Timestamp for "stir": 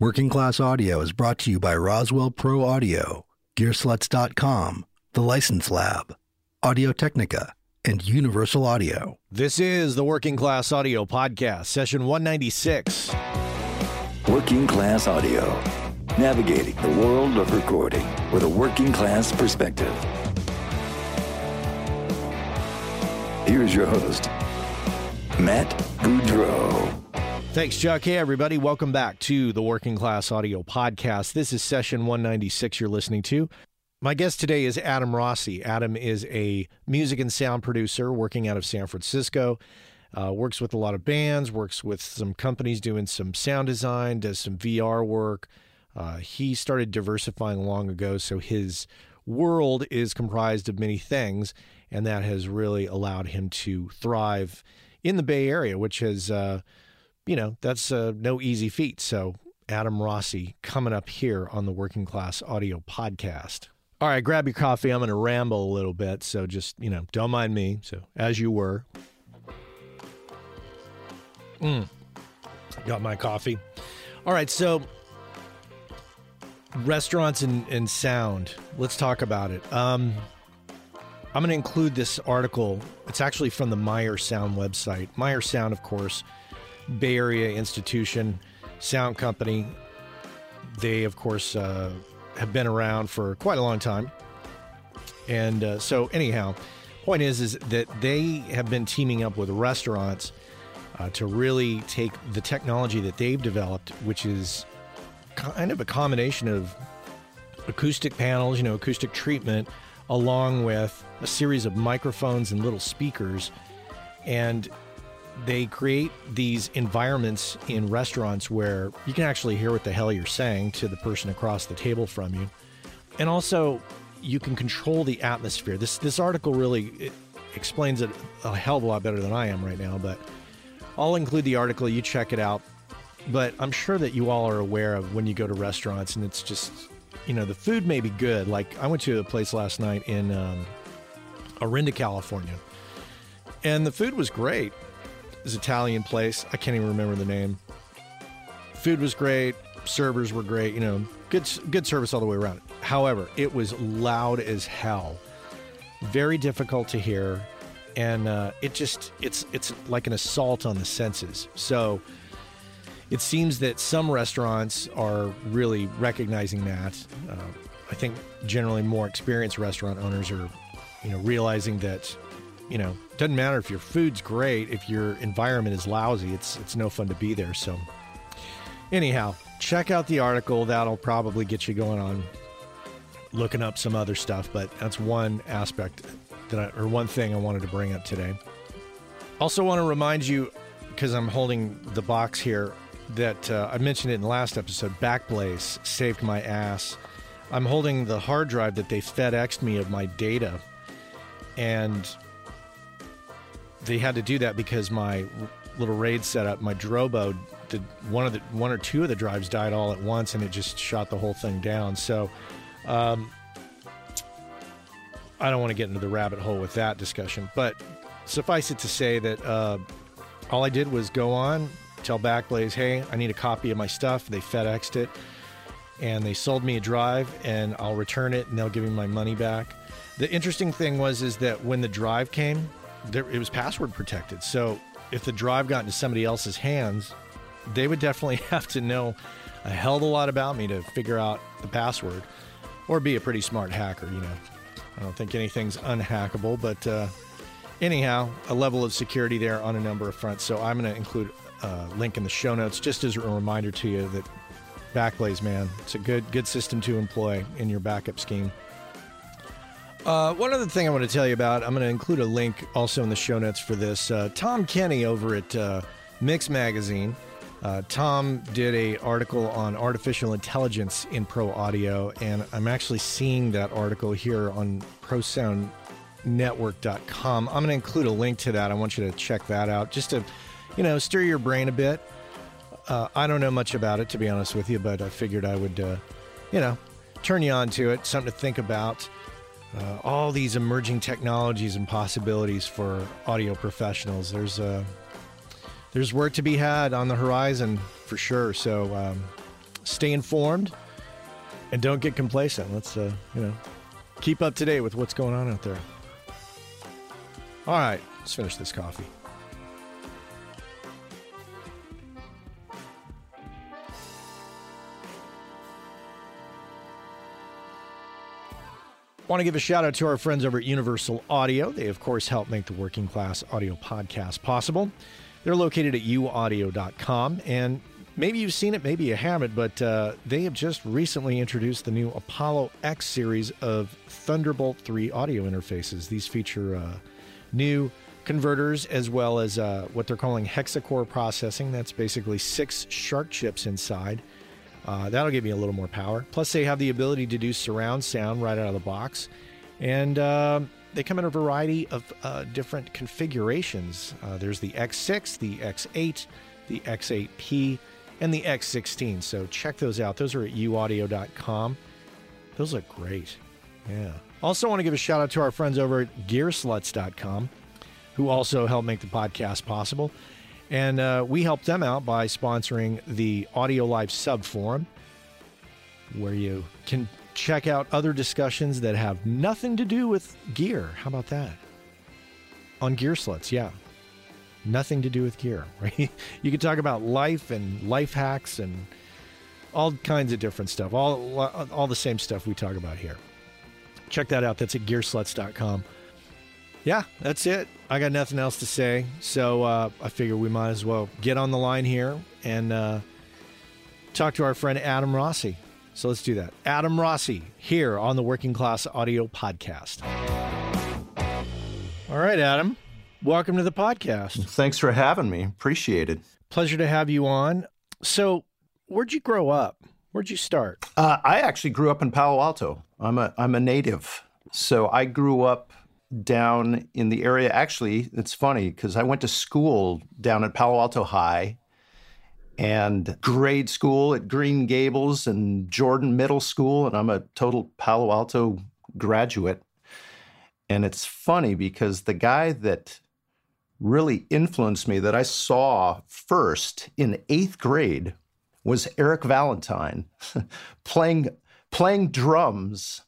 280.98-281.22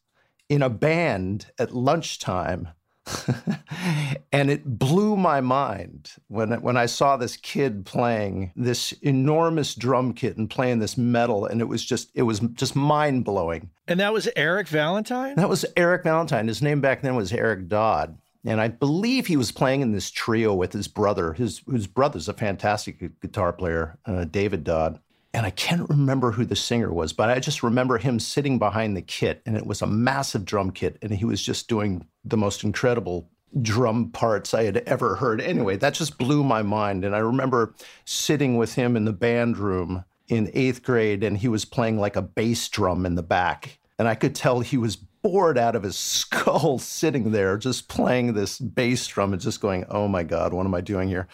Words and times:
in 0.48 0.60
a 0.60 0.68
band 0.68 1.46
at 1.58 1.74
lunchtime 1.74 2.68
and 4.32 4.50
it 4.50 4.78
blew 4.78 5.16
my 5.16 5.40
mind 5.40 6.12
when 6.28 6.60
when 6.60 6.76
I 6.76 6.86
saw 6.86 7.16
this 7.16 7.36
kid 7.36 7.86
playing 7.86 8.52
this 8.56 8.92
enormous 9.02 9.74
drum 9.74 10.12
kit 10.12 10.36
and 10.36 10.50
playing 10.50 10.80
this 10.80 10.96
metal, 10.96 11.46
and 11.46 11.60
it 11.60 11.66
was 11.66 11.84
just 11.84 12.10
it 12.14 12.22
was 12.22 12.40
just 12.40 12.74
mind 12.74 13.24
blowing. 13.24 13.70
And 13.86 14.00
that 14.00 14.12
was 14.12 14.28
Eric 14.34 14.68
Valentine. 14.68 15.36
That 15.36 15.48
was 15.48 15.64
Eric 15.76 16.02
Valentine. 16.02 16.48
His 16.48 16.62
name 16.62 16.80
back 16.80 17.02
then 17.02 17.14
was 17.14 17.32
Eric 17.32 17.68
Dodd, 17.68 18.18
and 18.44 18.60
I 18.60 18.68
believe 18.68 19.26
he 19.26 19.36
was 19.36 19.52
playing 19.52 19.82
in 19.82 19.92
this 19.92 20.10
trio 20.10 20.54
with 20.54 20.72
his 20.72 20.88
brother. 20.88 21.32
His 21.32 21.62
whose 21.66 21.86
brother's 21.86 22.28
a 22.28 22.34
fantastic 22.34 23.20
guitar 23.20 23.52
player, 23.52 23.98
uh, 24.06 24.24
David 24.24 24.64
Dodd 24.64 24.98
and 25.36 25.44
I 25.44 25.50
can't 25.50 25.86
remember 25.90 26.32
who 26.32 26.46
the 26.46 26.56
singer 26.56 26.90
was, 26.90 27.12
but 27.12 27.28
I 27.28 27.40
just 27.40 27.62
remember 27.62 27.98
him 27.98 28.18
sitting 28.18 28.58
behind 28.58 28.96
the 28.96 29.02
kit, 29.02 29.42
and 29.44 29.54
it 29.54 29.66
was 29.66 29.82
a 29.82 29.86
massive 29.86 30.46
drum 30.46 30.70
kit, 30.70 30.96
and 31.02 31.12
he 31.12 31.26
was 31.26 31.42
just 31.42 31.68
doing 31.68 32.06
the 32.24 32.38
most 32.38 32.64
incredible 32.64 33.28
drum 33.60 34.10
parts 34.12 34.54
I 34.54 34.62
had 34.62 34.78
ever 34.78 35.16
heard. 35.16 35.42
Anyway, 35.42 35.76
that 35.76 35.92
just 35.92 36.16
blew 36.16 36.42
my 36.42 36.62
mind. 36.62 37.04
And 37.04 37.14
I 37.14 37.18
remember 37.18 37.74
sitting 38.06 38.56
with 38.56 38.76
him 38.76 38.96
in 38.96 39.04
the 39.04 39.12
band 39.12 39.58
room 39.58 40.06
in 40.26 40.50
eighth 40.54 40.82
grade, 40.82 41.22
and 41.22 41.36
he 41.36 41.48
was 41.48 41.66
playing 41.66 41.98
like 41.98 42.16
a 42.16 42.22
bass 42.22 42.66
drum 42.70 43.04
in 43.04 43.14
the 43.14 43.22
back. 43.22 43.78
And 43.98 44.08
I 44.08 44.14
could 44.14 44.34
tell 44.34 44.60
he 44.60 44.78
was 44.78 44.96
bored 44.96 45.58
out 45.58 45.76
of 45.76 45.82
his 45.82 45.96
skull 45.98 46.78
sitting 46.78 47.32
there, 47.32 47.58
just 47.58 47.88
playing 47.88 48.32
this 48.32 48.58
bass 48.58 49.06
drum 49.06 49.34
and 49.34 49.42
just 49.42 49.60
going, 49.60 49.84
oh 49.90 50.08
my 50.08 50.22
God, 50.22 50.54
what 50.54 50.64
am 50.64 50.74
I 50.74 50.80
doing 50.80 51.08
here? 51.08 51.28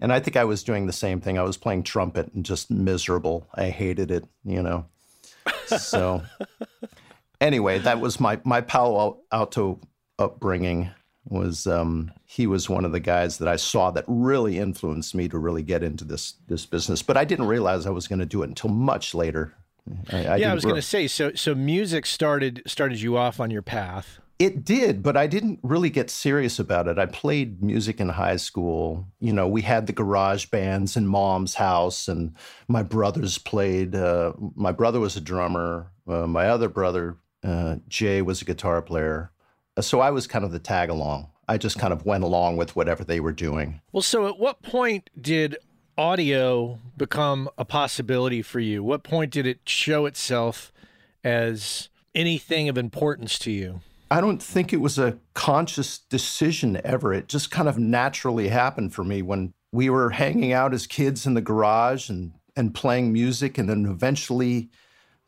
And 0.00 0.12
I 0.12 0.20
think 0.20 0.36
I 0.36 0.44
was 0.44 0.62
doing 0.62 0.86
the 0.86 0.92
same 0.92 1.20
thing. 1.20 1.38
I 1.38 1.42
was 1.42 1.56
playing 1.56 1.82
trumpet 1.82 2.32
and 2.32 2.44
just 2.44 2.70
miserable. 2.70 3.46
I 3.54 3.68
hated 3.68 4.10
it, 4.10 4.24
you 4.44 4.62
know. 4.62 4.86
So 5.66 6.22
anyway, 7.40 7.78
that 7.80 8.00
was 8.00 8.18
my 8.18 8.40
my 8.44 8.60
Palo 8.60 9.18
Alto 9.30 9.80
upbringing. 10.18 10.90
Was 11.28 11.66
um, 11.66 12.10
he 12.24 12.46
was 12.46 12.68
one 12.68 12.84
of 12.84 12.92
the 12.92 13.00
guys 13.00 13.38
that 13.38 13.48
I 13.48 13.56
saw 13.56 13.90
that 13.90 14.04
really 14.08 14.58
influenced 14.58 15.14
me 15.14 15.28
to 15.28 15.38
really 15.38 15.62
get 15.62 15.82
into 15.82 16.04
this 16.04 16.34
this 16.48 16.64
business. 16.64 17.02
But 17.02 17.16
I 17.16 17.24
didn't 17.24 17.46
realize 17.46 17.86
I 17.86 17.90
was 17.90 18.08
going 18.08 18.20
to 18.20 18.26
do 18.26 18.42
it 18.42 18.48
until 18.48 18.70
much 18.70 19.14
later. 19.14 19.54
I, 20.12 20.26
I 20.26 20.36
yeah, 20.36 20.50
I 20.50 20.54
was 20.54 20.64
going 20.64 20.76
to 20.76 20.82
say 20.82 21.06
so. 21.08 21.32
So 21.34 21.54
music 21.54 22.06
started 22.06 22.62
started 22.66 23.00
you 23.00 23.16
off 23.16 23.38
on 23.38 23.50
your 23.50 23.62
path. 23.62 24.19
It 24.40 24.64
did, 24.64 25.02
but 25.02 25.18
I 25.18 25.26
didn't 25.26 25.60
really 25.62 25.90
get 25.90 26.08
serious 26.08 26.58
about 26.58 26.88
it. 26.88 26.98
I 26.98 27.04
played 27.04 27.62
music 27.62 28.00
in 28.00 28.08
high 28.08 28.36
school. 28.36 29.06
You 29.20 29.34
know, 29.34 29.46
we 29.46 29.60
had 29.60 29.86
the 29.86 29.92
garage 29.92 30.46
bands 30.46 30.96
in 30.96 31.06
mom's 31.06 31.56
house, 31.56 32.08
and 32.08 32.34
my 32.66 32.82
brothers 32.82 33.36
played. 33.36 33.94
Uh, 33.94 34.32
my 34.54 34.72
brother 34.72 34.98
was 34.98 35.14
a 35.14 35.20
drummer. 35.20 35.92
Uh, 36.08 36.26
my 36.26 36.48
other 36.48 36.70
brother, 36.70 37.18
uh, 37.44 37.76
Jay, 37.86 38.22
was 38.22 38.40
a 38.40 38.46
guitar 38.46 38.80
player. 38.80 39.30
So 39.78 40.00
I 40.00 40.10
was 40.10 40.26
kind 40.26 40.42
of 40.42 40.52
the 40.52 40.58
tag 40.58 40.88
along. 40.88 41.28
I 41.46 41.58
just 41.58 41.78
kind 41.78 41.92
of 41.92 42.06
went 42.06 42.24
along 42.24 42.56
with 42.56 42.74
whatever 42.74 43.04
they 43.04 43.20
were 43.20 43.32
doing. 43.32 43.82
Well, 43.92 44.00
so 44.00 44.26
at 44.26 44.38
what 44.38 44.62
point 44.62 45.10
did 45.20 45.58
audio 45.98 46.78
become 46.96 47.50
a 47.58 47.66
possibility 47.66 48.40
for 48.40 48.58
you? 48.58 48.82
What 48.82 49.02
point 49.02 49.32
did 49.32 49.46
it 49.46 49.60
show 49.66 50.06
itself 50.06 50.72
as 51.22 51.90
anything 52.14 52.70
of 52.70 52.78
importance 52.78 53.38
to 53.40 53.50
you? 53.50 53.82
I 54.10 54.20
don't 54.20 54.42
think 54.42 54.72
it 54.72 54.80
was 54.80 54.98
a 54.98 55.18
conscious 55.34 55.98
decision 55.98 56.80
ever. 56.84 57.14
It 57.14 57.28
just 57.28 57.50
kind 57.52 57.68
of 57.68 57.78
naturally 57.78 58.48
happened 58.48 58.92
for 58.92 59.04
me 59.04 59.22
when 59.22 59.54
we 59.70 59.88
were 59.88 60.10
hanging 60.10 60.52
out 60.52 60.74
as 60.74 60.86
kids 60.86 61.26
in 61.26 61.34
the 61.34 61.40
garage 61.40 62.10
and, 62.10 62.32
and 62.56 62.74
playing 62.74 63.12
music. 63.12 63.56
And 63.56 63.68
then 63.68 63.86
eventually 63.86 64.68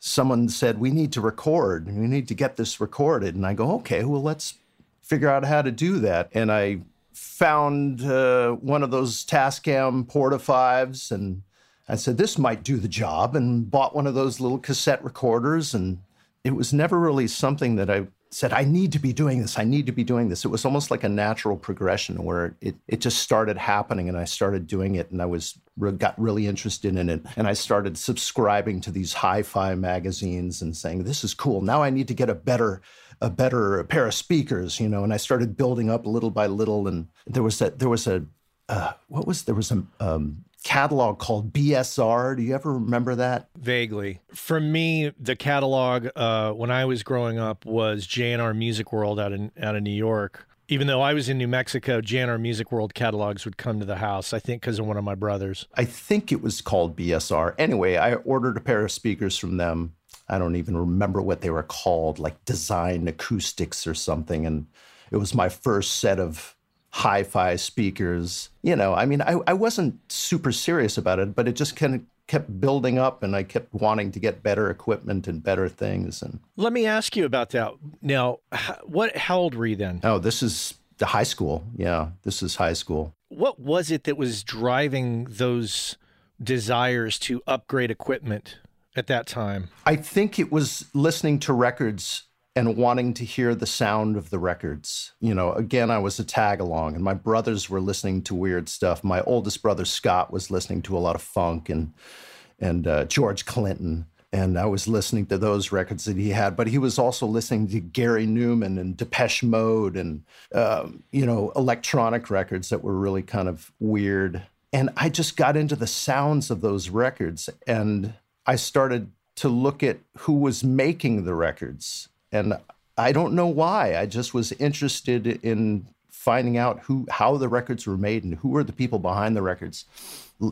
someone 0.00 0.48
said, 0.48 0.80
We 0.80 0.90
need 0.90 1.12
to 1.12 1.20
record. 1.20 1.86
We 1.86 2.08
need 2.08 2.26
to 2.28 2.34
get 2.34 2.56
this 2.56 2.80
recorded. 2.80 3.36
And 3.36 3.46
I 3.46 3.54
go, 3.54 3.70
Okay, 3.76 4.04
well, 4.04 4.22
let's 4.22 4.54
figure 5.00 5.30
out 5.30 5.44
how 5.44 5.62
to 5.62 5.70
do 5.70 6.00
that. 6.00 6.30
And 6.32 6.50
I 6.50 6.80
found 7.12 8.02
uh, 8.02 8.52
one 8.52 8.82
of 8.82 8.90
those 8.90 9.24
Tascam 9.24 10.08
Porta 10.08 10.38
5s 10.38 11.12
and 11.12 11.42
I 11.88 11.94
said, 11.94 12.18
This 12.18 12.36
might 12.36 12.64
do 12.64 12.78
the 12.78 12.88
job. 12.88 13.36
And 13.36 13.70
bought 13.70 13.94
one 13.94 14.08
of 14.08 14.14
those 14.14 14.40
little 14.40 14.58
cassette 14.58 15.04
recorders. 15.04 15.72
And 15.72 15.98
it 16.42 16.56
was 16.56 16.72
never 16.72 16.98
really 16.98 17.28
something 17.28 17.76
that 17.76 17.88
I 17.88 18.08
said, 18.34 18.52
I 18.52 18.64
need 18.64 18.92
to 18.92 18.98
be 18.98 19.12
doing 19.12 19.42
this. 19.42 19.58
I 19.58 19.64
need 19.64 19.86
to 19.86 19.92
be 19.92 20.04
doing 20.04 20.28
this. 20.28 20.44
It 20.44 20.48
was 20.48 20.64
almost 20.64 20.90
like 20.90 21.04
a 21.04 21.08
natural 21.08 21.56
progression 21.56 22.24
where 22.24 22.56
it, 22.60 22.76
it 22.88 23.00
just 23.00 23.18
started 23.18 23.58
happening 23.58 24.08
and 24.08 24.16
I 24.16 24.24
started 24.24 24.66
doing 24.66 24.94
it 24.94 25.10
and 25.10 25.20
I 25.20 25.26
was 25.26 25.58
got 25.98 26.18
really 26.18 26.46
interested 26.46 26.96
in 26.96 27.08
it. 27.08 27.22
And 27.36 27.46
I 27.46 27.52
started 27.52 27.98
subscribing 27.98 28.80
to 28.82 28.90
these 28.90 29.12
hi-fi 29.12 29.74
magazines 29.74 30.62
and 30.62 30.76
saying, 30.76 31.04
this 31.04 31.24
is 31.24 31.34
cool. 31.34 31.60
Now 31.60 31.82
I 31.82 31.90
need 31.90 32.08
to 32.08 32.14
get 32.14 32.30
a 32.30 32.34
better 32.34 32.80
a 33.20 33.30
better 33.30 33.84
pair 33.84 34.06
of 34.06 34.14
speakers, 34.14 34.80
you 34.80 34.88
know, 34.88 35.04
and 35.04 35.14
I 35.14 35.16
started 35.16 35.56
building 35.56 35.88
up 35.88 36.06
little 36.06 36.30
by 36.30 36.46
little. 36.46 36.88
And 36.88 37.08
there 37.26 37.44
was 37.44 37.60
a 37.60 37.70
there 37.70 37.88
was 37.88 38.06
a 38.06 38.24
uh, 38.68 38.92
what 39.08 39.26
was 39.26 39.44
there 39.44 39.54
was 39.54 39.70
a 39.70 39.84
um, 40.00 40.44
catalog 40.62 41.18
called 41.18 41.52
BSR. 41.52 42.36
Do 42.36 42.42
you 42.42 42.54
ever 42.54 42.74
remember 42.74 43.14
that? 43.16 43.48
Vaguely. 43.56 44.20
For 44.34 44.60
me, 44.60 45.12
the 45.18 45.36
catalog 45.36 46.08
uh, 46.16 46.52
when 46.52 46.70
I 46.70 46.84
was 46.84 47.02
growing 47.02 47.38
up 47.38 47.64
was 47.64 48.06
J&R 48.06 48.54
Music 48.54 48.92
World 48.92 49.18
out 49.20 49.32
in 49.32 49.50
out 49.60 49.76
of 49.76 49.82
New 49.82 49.90
York. 49.90 50.46
Even 50.68 50.86
though 50.86 51.02
I 51.02 51.12
was 51.12 51.28
in 51.28 51.36
New 51.36 51.48
Mexico, 51.48 52.00
J&R 52.00 52.38
Music 52.38 52.72
World 52.72 52.94
catalogs 52.94 53.44
would 53.44 53.58
come 53.58 53.78
to 53.80 53.84
the 53.84 53.96
house. 53.96 54.32
I 54.32 54.38
think 54.38 54.62
because 54.62 54.78
of 54.78 54.86
one 54.86 54.96
of 54.96 55.04
my 55.04 55.14
brothers. 55.14 55.66
I 55.74 55.84
think 55.84 56.32
it 56.32 56.40
was 56.40 56.60
called 56.60 56.96
BSR. 56.96 57.54
Anyway, 57.58 57.96
I 57.96 58.14
ordered 58.14 58.56
a 58.56 58.60
pair 58.60 58.84
of 58.84 58.92
speakers 58.92 59.36
from 59.36 59.58
them 59.58 59.94
I 60.28 60.38
don't 60.38 60.56
even 60.56 60.76
remember 60.76 61.20
what 61.20 61.42
they 61.42 61.50
were 61.50 61.62
called, 61.62 62.18
like 62.18 62.44
Design 62.46 63.06
Acoustics 63.06 63.86
or 63.86 63.94
something. 63.94 64.46
And 64.46 64.66
it 65.10 65.18
was 65.18 65.34
my 65.34 65.50
first 65.50 65.96
set 65.98 66.18
of 66.18 66.56
hi 66.92 67.22
fi 67.22 67.56
speakers. 67.56 68.50
You 68.62 68.76
know, 68.76 68.94
I 68.94 69.06
mean, 69.06 69.20
I, 69.20 69.38
I 69.46 69.52
wasn't 69.54 69.98
super 70.10 70.52
serious 70.52 70.96
about 70.96 71.18
it, 71.18 71.34
but 71.34 71.48
it 71.48 71.56
just 71.56 71.74
kind 71.74 71.94
of 71.94 72.02
kept 72.26 72.60
building 72.60 72.98
up 72.98 73.22
and 73.22 73.34
I 73.34 73.42
kept 73.42 73.74
wanting 73.74 74.12
to 74.12 74.20
get 74.20 74.42
better 74.42 74.70
equipment 74.70 75.26
and 75.26 75.42
better 75.42 75.68
things. 75.68 76.22
And 76.22 76.40
let 76.56 76.72
me 76.72 76.86
ask 76.86 77.16
you 77.16 77.24
about 77.24 77.50
that. 77.50 77.72
Now, 78.00 78.38
what, 78.84 79.16
how 79.16 79.38
old 79.38 79.54
were 79.54 79.66
you 79.66 79.76
then? 79.76 80.00
Oh, 80.04 80.18
this 80.18 80.42
is 80.42 80.74
the 80.98 81.06
high 81.06 81.24
school. 81.24 81.64
Yeah, 81.76 82.10
this 82.22 82.42
is 82.42 82.56
high 82.56 82.74
school. 82.74 83.14
What 83.28 83.58
was 83.58 83.90
it 83.90 84.04
that 84.04 84.16
was 84.16 84.44
driving 84.44 85.24
those 85.24 85.96
desires 86.42 87.18
to 87.20 87.42
upgrade 87.46 87.90
equipment? 87.90 88.58
at 88.94 89.06
that 89.06 89.26
time? 89.26 89.68
I 89.86 89.96
think 89.96 90.38
it 90.38 90.52
was 90.52 90.86
listening 90.94 91.38
to 91.40 91.52
records 91.52 92.24
and 92.54 92.76
wanting 92.76 93.14
to 93.14 93.24
hear 93.24 93.54
the 93.54 93.66
sound 93.66 94.16
of 94.16 94.30
the 94.30 94.38
records. 94.38 95.12
You 95.20 95.34
know, 95.34 95.52
again, 95.52 95.90
I 95.90 95.98
was 95.98 96.18
a 96.18 96.24
tag 96.24 96.60
along, 96.60 96.94
and 96.94 97.02
my 97.02 97.14
brothers 97.14 97.70
were 97.70 97.80
listening 97.80 98.22
to 98.22 98.34
weird 98.34 98.68
stuff. 98.68 99.02
My 99.02 99.22
oldest 99.22 99.62
brother 99.62 99.84
Scott 99.84 100.32
was 100.32 100.50
listening 100.50 100.82
to 100.82 100.96
a 100.96 101.00
lot 101.00 101.16
of 101.16 101.22
funk 101.22 101.68
and 101.68 101.92
and 102.60 102.86
uh, 102.86 103.04
George 103.06 103.44
Clinton, 103.44 104.06
and 104.32 104.58
I 104.58 104.66
was 104.66 104.86
listening 104.86 105.26
to 105.26 105.38
those 105.38 105.72
records 105.72 106.04
that 106.04 106.16
he 106.16 106.30
had. 106.30 106.56
But 106.56 106.68
he 106.68 106.78
was 106.78 106.98
also 106.98 107.26
listening 107.26 107.68
to 107.68 107.80
Gary 107.80 108.26
Numan 108.26 108.78
and 108.78 108.96
Depeche 108.96 109.42
Mode, 109.42 109.96
and 109.96 110.22
um, 110.54 111.02
you 111.10 111.26
know, 111.26 111.52
electronic 111.56 112.30
records 112.30 112.68
that 112.68 112.84
were 112.84 112.96
really 112.96 113.22
kind 113.22 113.48
of 113.48 113.72
weird. 113.80 114.42
And 114.74 114.90
I 114.96 115.08
just 115.08 115.36
got 115.36 115.56
into 115.56 115.76
the 115.76 115.86
sounds 115.86 116.50
of 116.50 116.60
those 116.60 116.88
records, 116.88 117.48
and 117.66 118.14
I 118.46 118.56
started 118.56 119.10
to 119.36 119.48
look 119.48 119.82
at 119.82 119.98
who 120.18 120.34
was 120.34 120.62
making 120.62 121.24
the 121.24 121.34
records. 121.34 122.08
And 122.32 122.54
I 122.96 123.12
don't 123.12 123.34
know 123.34 123.46
why. 123.46 123.96
I 123.96 124.06
just 124.06 124.34
was 124.34 124.52
interested 124.52 125.26
in 125.26 125.86
finding 126.10 126.56
out 126.56 126.80
who 126.80 127.06
how 127.10 127.36
the 127.36 127.48
records 127.48 127.86
were 127.86 127.96
made 127.96 128.24
and 128.24 128.34
who 128.34 128.48
were 128.48 128.64
the 128.64 128.72
people 128.72 128.98
behind 128.98 129.36
the 129.36 129.42
records. 129.42 129.84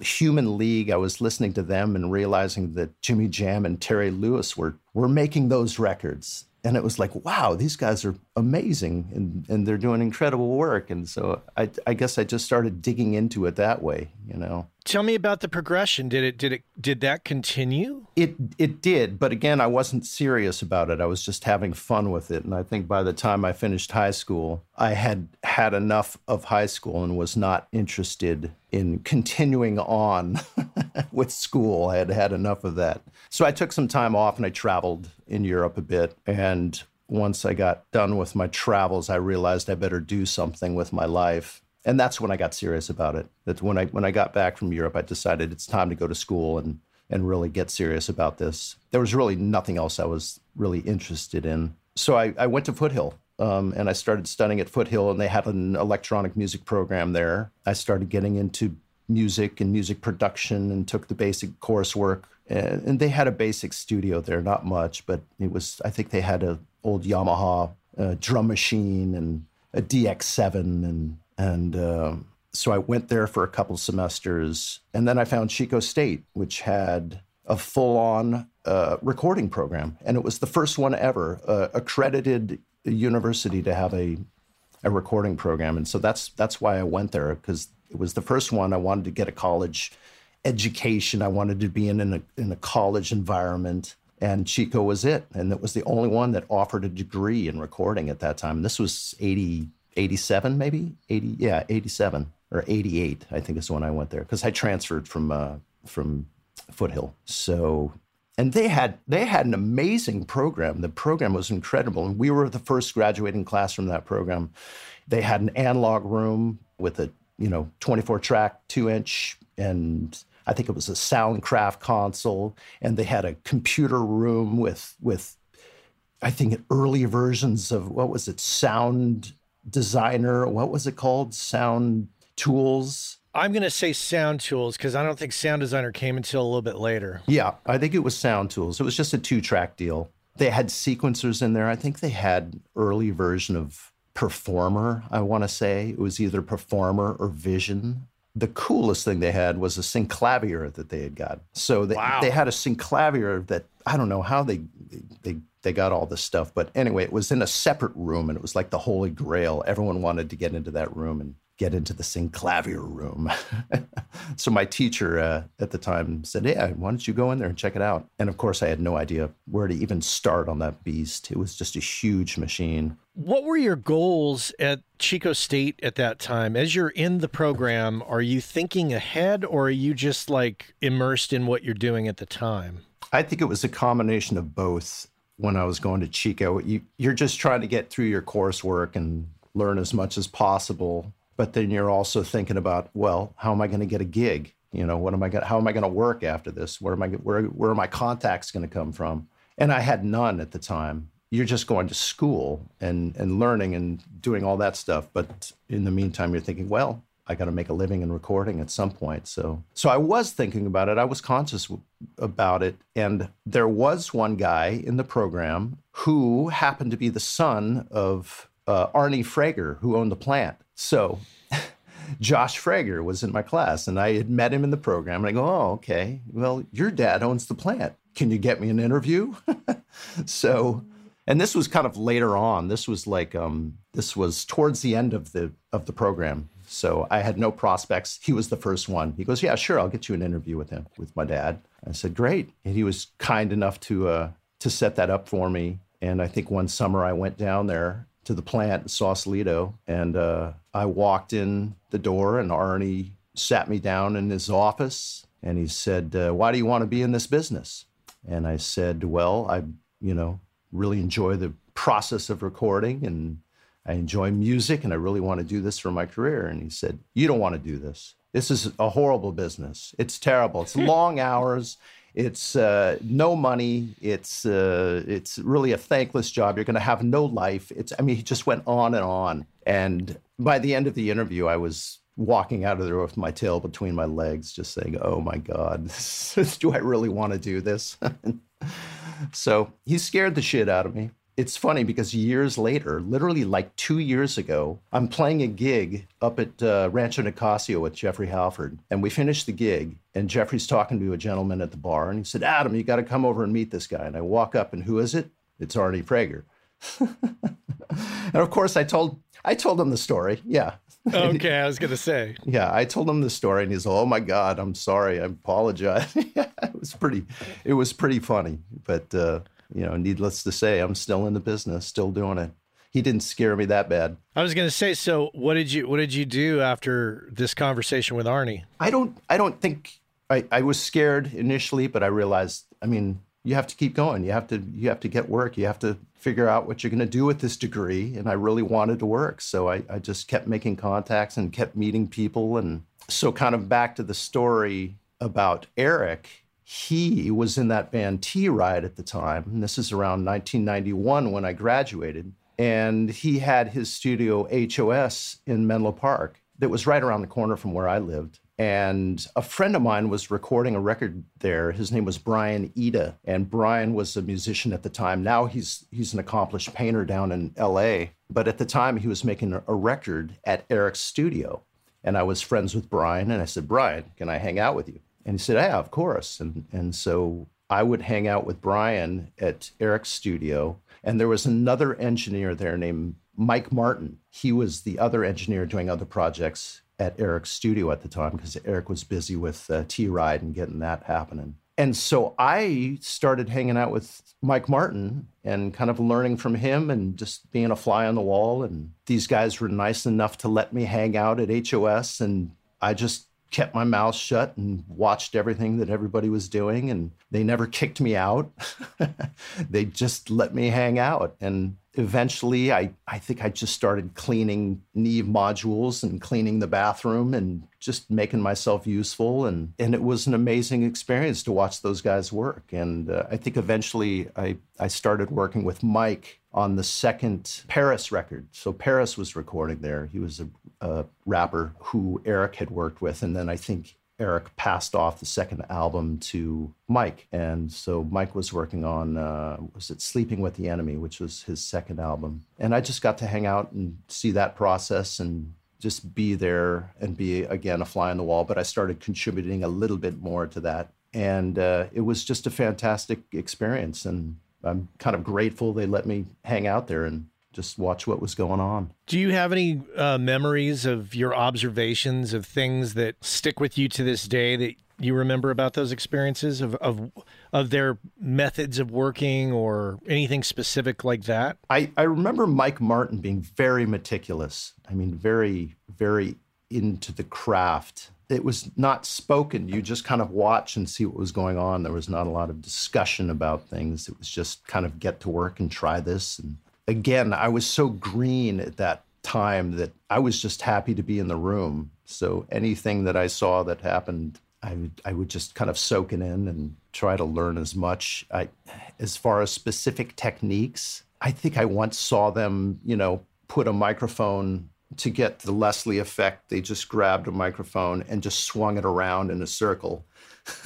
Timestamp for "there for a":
73.09-73.49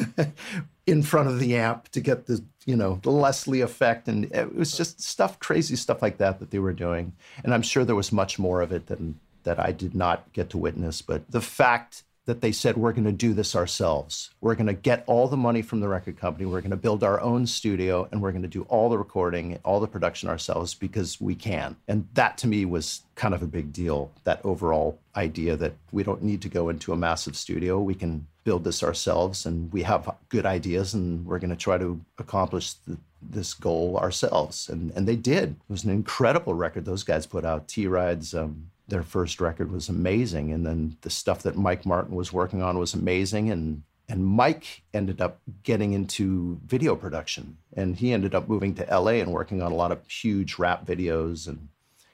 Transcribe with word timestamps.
in 0.87 1.03
front 1.03 1.29
of 1.29 1.39
the 1.39 1.57
amp 1.57 1.89
to 1.91 2.01
get 2.01 2.27
the, 2.27 2.43
you 2.65 2.77
know, 2.77 2.99
the 3.03 3.11
Leslie 3.11 3.61
effect. 3.61 4.09
And 4.09 4.25
it 4.33 4.55
was 4.55 4.77
just 4.77 5.03
stuff, 5.03 5.39
crazy 5.39 5.77
stuff 5.77 6.01
like 6.01 6.19
that 6.19 6.41
that 6.41 6.51
they 6.51 6.59
were 6.59 6.73
doing. 6.73 7.13
And 7.43 7.53
I'm 7.53 7.63
sure 7.63 7.85
there 7.85 7.95
was 7.95 8.13
much 8.13 8.39
more 8.39 8.63
of 8.63 8.73
it 8.73 8.87
than 8.87 9.21
that 9.43 9.61
I 9.61 9.73
did 9.73 9.95
not 9.95 10.33
get 10.33 10.51
to 10.51 10.59
witness. 10.59 11.03
But 11.03 11.31
the 11.31 11.41
fact 11.43 12.05
that 12.27 12.41
they 12.41 12.53
said, 12.53 12.77
we're 12.77 12.93
going 12.93 13.05
to 13.05 13.13
do 13.13 13.35
this 13.35 13.55
ourselves. 13.55 14.31
We're 14.41 14.55
going 14.55 14.67
to 14.67 14.73
get 14.73 15.05
all 15.07 15.29
the 15.29 15.37
money 15.37 15.61
from 15.61 15.81
the 15.81 15.89
record 15.89 16.19
company. 16.19 16.47
We're 16.47 16.63
going 16.63 16.71
to 16.71 16.77
build 16.77 17.05
our 17.05 17.21
own 17.21 17.47
studio 17.47 18.09
and 18.11 18.23
we're 18.23 18.33
going 18.33 18.43
to 18.43 18.49
do 18.49 18.63
all 18.63 18.89
the 18.89 18.99
recording, 18.99 19.59
all 19.65 19.81
the 19.81 19.87
production 19.87 20.29
ourselves 20.29 20.75
because 20.75 21.21
we 21.21 21.35
can. 21.35 21.77
And 21.87 22.09
that 22.15 22.39
to 22.39 22.47
me 22.47 22.65
was 22.65 23.03
kind 23.15 23.35
of 23.35 23.43
a 23.43 23.47
big 23.47 23.73
deal. 23.73 24.11
That 24.25 24.41
overall 24.45 24.99
idea 25.17 25.57
that 25.57 25.75
we 25.93 26.03
don't 26.03 26.23
need 26.23 26.41
to 26.43 26.49
go 26.49 26.71
into 26.71 26.93
a 26.93 26.97
massive 26.97 27.37
studio. 27.37 27.79
We 27.79 27.95
can 27.95 28.27
build 28.45 28.65
this 28.65 28.83
ourselves 28.83 29.47
and 29.47 29.73
we 29.73 29.83
have 29.83 30.11
good 30.29 30.47
ideas 30.47 30.95
and 30.95 31.27
we're 31.27 31.39
going 31.39 31.51
to 31.51 31.57
try 31.57 31.79
to 31.79 32.01
accomplish 32.19 32.75
the, 32.87 32.97
this 33.21 33.55
goal 33.55 33.99
ourselves. 33.99 34.69
And, 34.69 34.93
and 34.93 35.07
they 35.09 35.17
did. 35.17 35.51
It 35.51 35.73
was 35.73 35.85
an 35.85 35.91
incredible 35.91 36.55
record 36.55 36.85
those 36.85 37.05
guys 37.05 37.27
put 37.27 37.45
out. 37.45 37.69
T 37.69 37.87
Ride's 37.87 38.35
um, 38.35 38.71
their 38.89 39.03
first 39.03 39.41
record 39.41 39.71
was 39.71 39.89
amazing 39.89 40.53
and 40.53 40.67
then 40.67 40.97
the 41.03 41.11
stuff 41.11 41.43
that 41.43 41.57
mike 41.57 41.87
martin 41.87 42.15
was 42.15 42.33
working 42.33 42.63
on 42.63 42.79
was 42.79 42.95
amazing 42.95 43.51
and 43.51 43.83
and 44.09 44.25
mike 44.25 44.83
ended 44.93 45.21
up 45.21 45.41
getting 45.63 45.93
into 45.93 46.61
video 46.67 46.95
production 46.95 47.57
and 47.75 47.97
he 47.97 48.13
ended 48.13 48.35
up 48.35 48.49
moving 48.49 48.75
to 48.75 48.85
la 48.91 49.09
and 49.09 49.33
working 49.33 49.63
on 49.63 49.73
a 49.73 49.77
lot 49.77 49.93
of 49.93 50.07
huge 50.09 50.59
rap 50.59 50.87
videos 50.87 51.47
and 51.49 51.69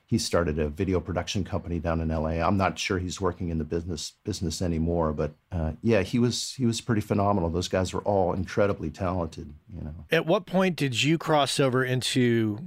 he 0.06 0.18
started 0.18 0.58
a 0.58 0.68
video 0.68 0.98
production 0.98 1.44
company 1.44 1.78
down 1.78 2.00
in 2.00 2.08
la 2.08 2.28
i'm 2.28 2.56
not 2.56 2.78
sure 2.78 2.98
he's 2.98 3.20
working 3.20 3.48
in 3.48 3.58
the 3.58 3.64
business 3.64 4.12
business 4.24 4.62
anymore 4.62 5.12
but 5.12 5.32
uh, 5.50 5.72
yeah 5.82 6.02
he 6.02 6.18
was 6.18 6.54
he 6.54 6.66
was 6.66 6.80
pretty 6.80 7.00
phenomenal. 7.00 7.50
Those 7.50 7.68
guys 7.68 7.92
were 7.92 8.02
all 8.02 8.32
incredibly 8.32 8.90
talented 8.90 9.52
you 9.72 9.82
know. 9.82 9.94
At 10.10 10.26
what 10.26 10.46
point 10.46 10.76
did 10.76 11.02
you 11.02 11.18
cross 11.18 11.58
over 11.58 11.84
into 11.84 12.58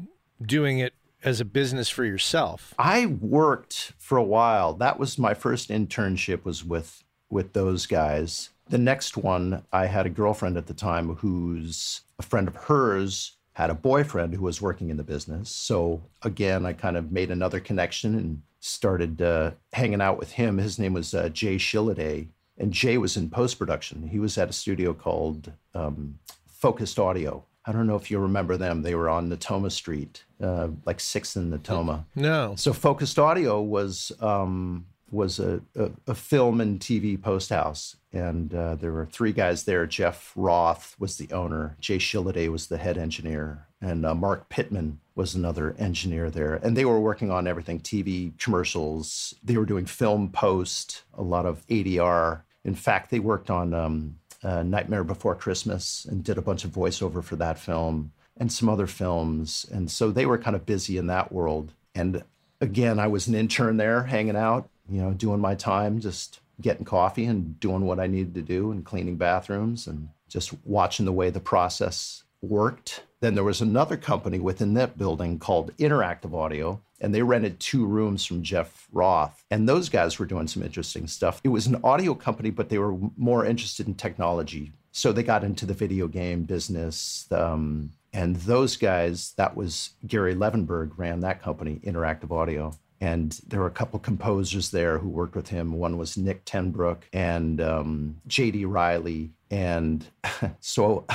doing 0.42 0.80
it 0.80 0.94
as 1.24 1.40
a 1.40 1.46
business 1.46 1.90
for 1.90 2.06
yourself? 2.06 2.74
I 2.78 3.06
worked 3.06 3.94
for 3.98 4.18
a 4.18 4.24
while. 4.24 4.74
That 4.74 5.00
was 5.00 5.18
my 5.18 5.34
first 5.34 5.70
internship 5.70 6.44
was 6.44 6.64
with 6.64 7.04
with 7.30 7.54
those 7.54 7.88
guys. 7.88 8.50
The 8.70 8.78
next 8.78 9.18
one, 9.18 9.64
I 9.74 9.88
had 9.88 10.06
a 10.06 10.10
girlfriend 10.10 10.56
at 10.56 10.68
the 10.68 10.74
time 10.74 11.16
who's 11.16 12.02
a 12.20 12.24
friend 12.24 12.48
of 12.48 12.56
hers 12.56 13.38
had 13.54 13.70
a 13.70 13.76
boyfriend 13.76 14.34
who 14.34 14.44
was 14.44 14.62
working 14.62 14.90
in 14.90 14.98
the 14.98 15.04
business. 15.04 15.50
So 15.50 16.04
again, 16.22 16.66
I 16.66 16.74
kind 16.74 16.98
of 16.98 17.12
made 17.12 17.32
another 17.32 17.60
connection 17.60 18.16
and 18.16 18.42
started 18.60 19.22
uh, 19.22 19.52
hanging 19.74 20.02
out 20.02 20.18
with 20.18 20.32
him. 20.34 20.58
His 20.58 20.80
name 20.80 20.94
was 20.94 21.14
uh, 21.14 21.30
Jay 21.30 21.58
Shilliday, 21.58 22.30
and 22.58 22.72
Jay 22.72 22.98
was 22.98 23.18
in 23.18 23.30
post 23.30 23.60
production. 23.60 24.08
He 24.08 24.20
was 24.20 24.38
at 24.38 24.50
a 24.50 24.54
studio 24.54 24.94
called 24.94 25.52
um, 25.74 26.18
Focused 26.48 26.98
Audio 26.98 27.46
I 27.66 27.72
don't 27.72 27.88
know 27.88 27.96
if 27.96 28.12
you 28.12 28.20
remember 28.20 28.58
them. 28.58 28.82
They 28.82 28.96
were 28.96 29.10
on 29.10 29.30
Natoma 29.30 29.72
Street, 29.72 30.24
uh, 30.42 30.70
like 30.86 31.00
Sixth 31.00 31.36
and 31.36 31.54
Natoma. 31.54 32.06
No. 32.16 32.56
So 32.58 32.74
Focused 32.74 33.18
Audio 33.18 33.62
was 33.62 34.12
um, 34.20 34.86
was 35.14 35.40
a, 35.40 35.62
a, 35.76 35.92
a, 36.08 36.16
film 36.16 36.60
and 36.60 36.80
TV 36.80 37.22
post 37.22 37.52
house, 37.52 37.96
and 38.12 38.54
uh, 38.54 38.76
there 38.76 38.92
were 38.92 39.06
three 39.06 39.32
guys 39.32 39.64
there. 39.64 39.86
Jeff 39.86 40.34
Roth 40.36 40.96
was 41.00 41.18
the 41.18 41.32
owner. 41.32 41.78
Jay 41.80 42.00
Shilliday 42.00 42.50
was 42.50 42.68
the 42.68 42.78
head 42.78 42.98
engineer, 42.98 43.68
and 43.80 44.06
uh, 44.06 44.16
Mark 44.16 44.50
Pittman 44.50 45.00
was 45.16 45.36
another 45.36 45.76
engineer 45.78 46.30
there. 46.30 46.56
And 46.56 46.76
they 46.76 46.86
were 46.86 47.00
working 47.00 47.32
on 47.32 47.48
everything: 47.48 47.80
TV 47.80 48.38
commercials. 48.40 49.36
They 49.44 49.58
were 49.58 49.66
doing 49.66 49.86
film 49.86 50.30
post, 50.30 51.04
a 51.14 51.24
lot 51.24 51.46
of 51.46 51.66
ADR. 51.68 52.42
In 52.66 52.76
fact, 52.76 53.12
they 53.12 53.20
worked 53.20 53.50
on 53.50 53.74
um, 53.74 54.20
uh, 54.44 54.64
Nightmare 54.64 55.04
Before 55.04 55.36
Christmas 55.36 56.06
and 56.06 56.24
did 56.24 56.38
a 56.38 56.42
bunch 56.42 56.66
of 56.66 56.72
voiceover 56.72 57.24
for 57.24 57.36
that 57.38 57.60
film 57.60 58.12
and 58.38 58.52
some 58.52 58.70
other 58.70 58.88
films. 58.88 59.66
And 59.72 59.90
so 59.90 60.12
they 60.12 60.26
were 60.26 60.38
kind 60.38 60.56
of 60.56 60.66
busy 60.66 60.98
in 60.98 61.08
that 61.08 61.32
world. 61.32 61.72
And 61.96 62.24
again, 62.62 63.00
I 63.00 63.08
was 63.08 63.28
an 63.28 63.36
intern 63.36 63.78
there 63.78 64.04
hanging 64.04 64.36
out, 64.36 64.70
you 64.90 65.02
know, 65.02 65.12
doing 65.12 65.40
my 65.40 65.56
time, 65.56 66.00
just 66.00 66.40
getting 66.62 66.86
coffee 66.86 67.26
and 67.26 67.60
doing 67.60 67.86
what 67.86 68.00
I 68.00 68.08
needed 68.08 68.36
to 68.36 68.42
do 68.42 68.72
and 68.72 68.86
cleaning 68.86 69.16
bathrooms 69.16 69.88
and 69.88 70.10
just 70.30 70.54
watching 70.66 71.06
the 71.06 71.12
way 71.12 71.30
the 71.30 71.40
process 71.40 72.24
worked. 72.42 73.04
Then 73.24 73.36
there 73.36 73.46
was 73.46 73.62
another 73.62 73.96
company 73.96 74.42
within 74.42 74.74
that 74.74 74.98
building 74.98 75.40
called 75.40 75.72
Interactive 75.78 76.38
Audio, 76.38 76.82
and 77.00 77.16
they 77.16 77.22
rented 77.22 77.58
two 77.58 77.86
rooms 77.86 78.26
from 78.26 78.44
Jeff 78.44 78.86
Roth. 78.92 79.46
And 79.50 79.66
those 79.66 79.88
guys 79.88 80.20
were 80.20 80.26
doing 80.26 80.46
some 80.46 80.62
interesting 80.62 81.08
stuff. 81.08 81.40
It 81.42 81.48
was 81.48 81.66
an 81.66 81.80
audio 81.86 82.16
company, 82.16 82.50
but 82.50 82.68
they 82.68 82.80
were 82.80 82.98
more 83.16 83.46
interested 83.46 83.88
in 83.88 83.96
technology. 83.96 84.74
So 84.92 85.14
they 85.14 85.24
got 85.24 85.46
into 85.46 85.66
the 85.66 85.74
video 85.74 86.10
game 86.10 86.44
business. 86.44 87.26
Um, 87.32 87.92
and 88.12 88.36
those 88.36 88.76
guys, 88.76 89.32
that 89.38 89.56
was 89.56 89.92
Gary 90.06 90.36
Levenberg 90.36 90.92
ran 90.98 91.22
that 91.22 91.42
company, 91.42 91.80
Interactive 91.86 92.32
Audio. 92.32 92.78
And 93.00 93.40
there 93.48 93.62
were 93.62 93.68
a 93.68 93.72
couple 93.72 94.00
composers 94.00 94.70
there 94.70 94.98
who 94.98 95.08
worked 95.08 95.36
with 95.36 95.48
him. 95.48 95.72
One 95.72 95.98
was 95.98 96.18
Nick 96.18 96.44
Tenbrook 96.44 97.04
and 97.14 97.62
um, 97.62 98.18
J.D. 98.28 98.66
Riley. 98.66 99.32
And 99.50 100.06
so 100.60 101.06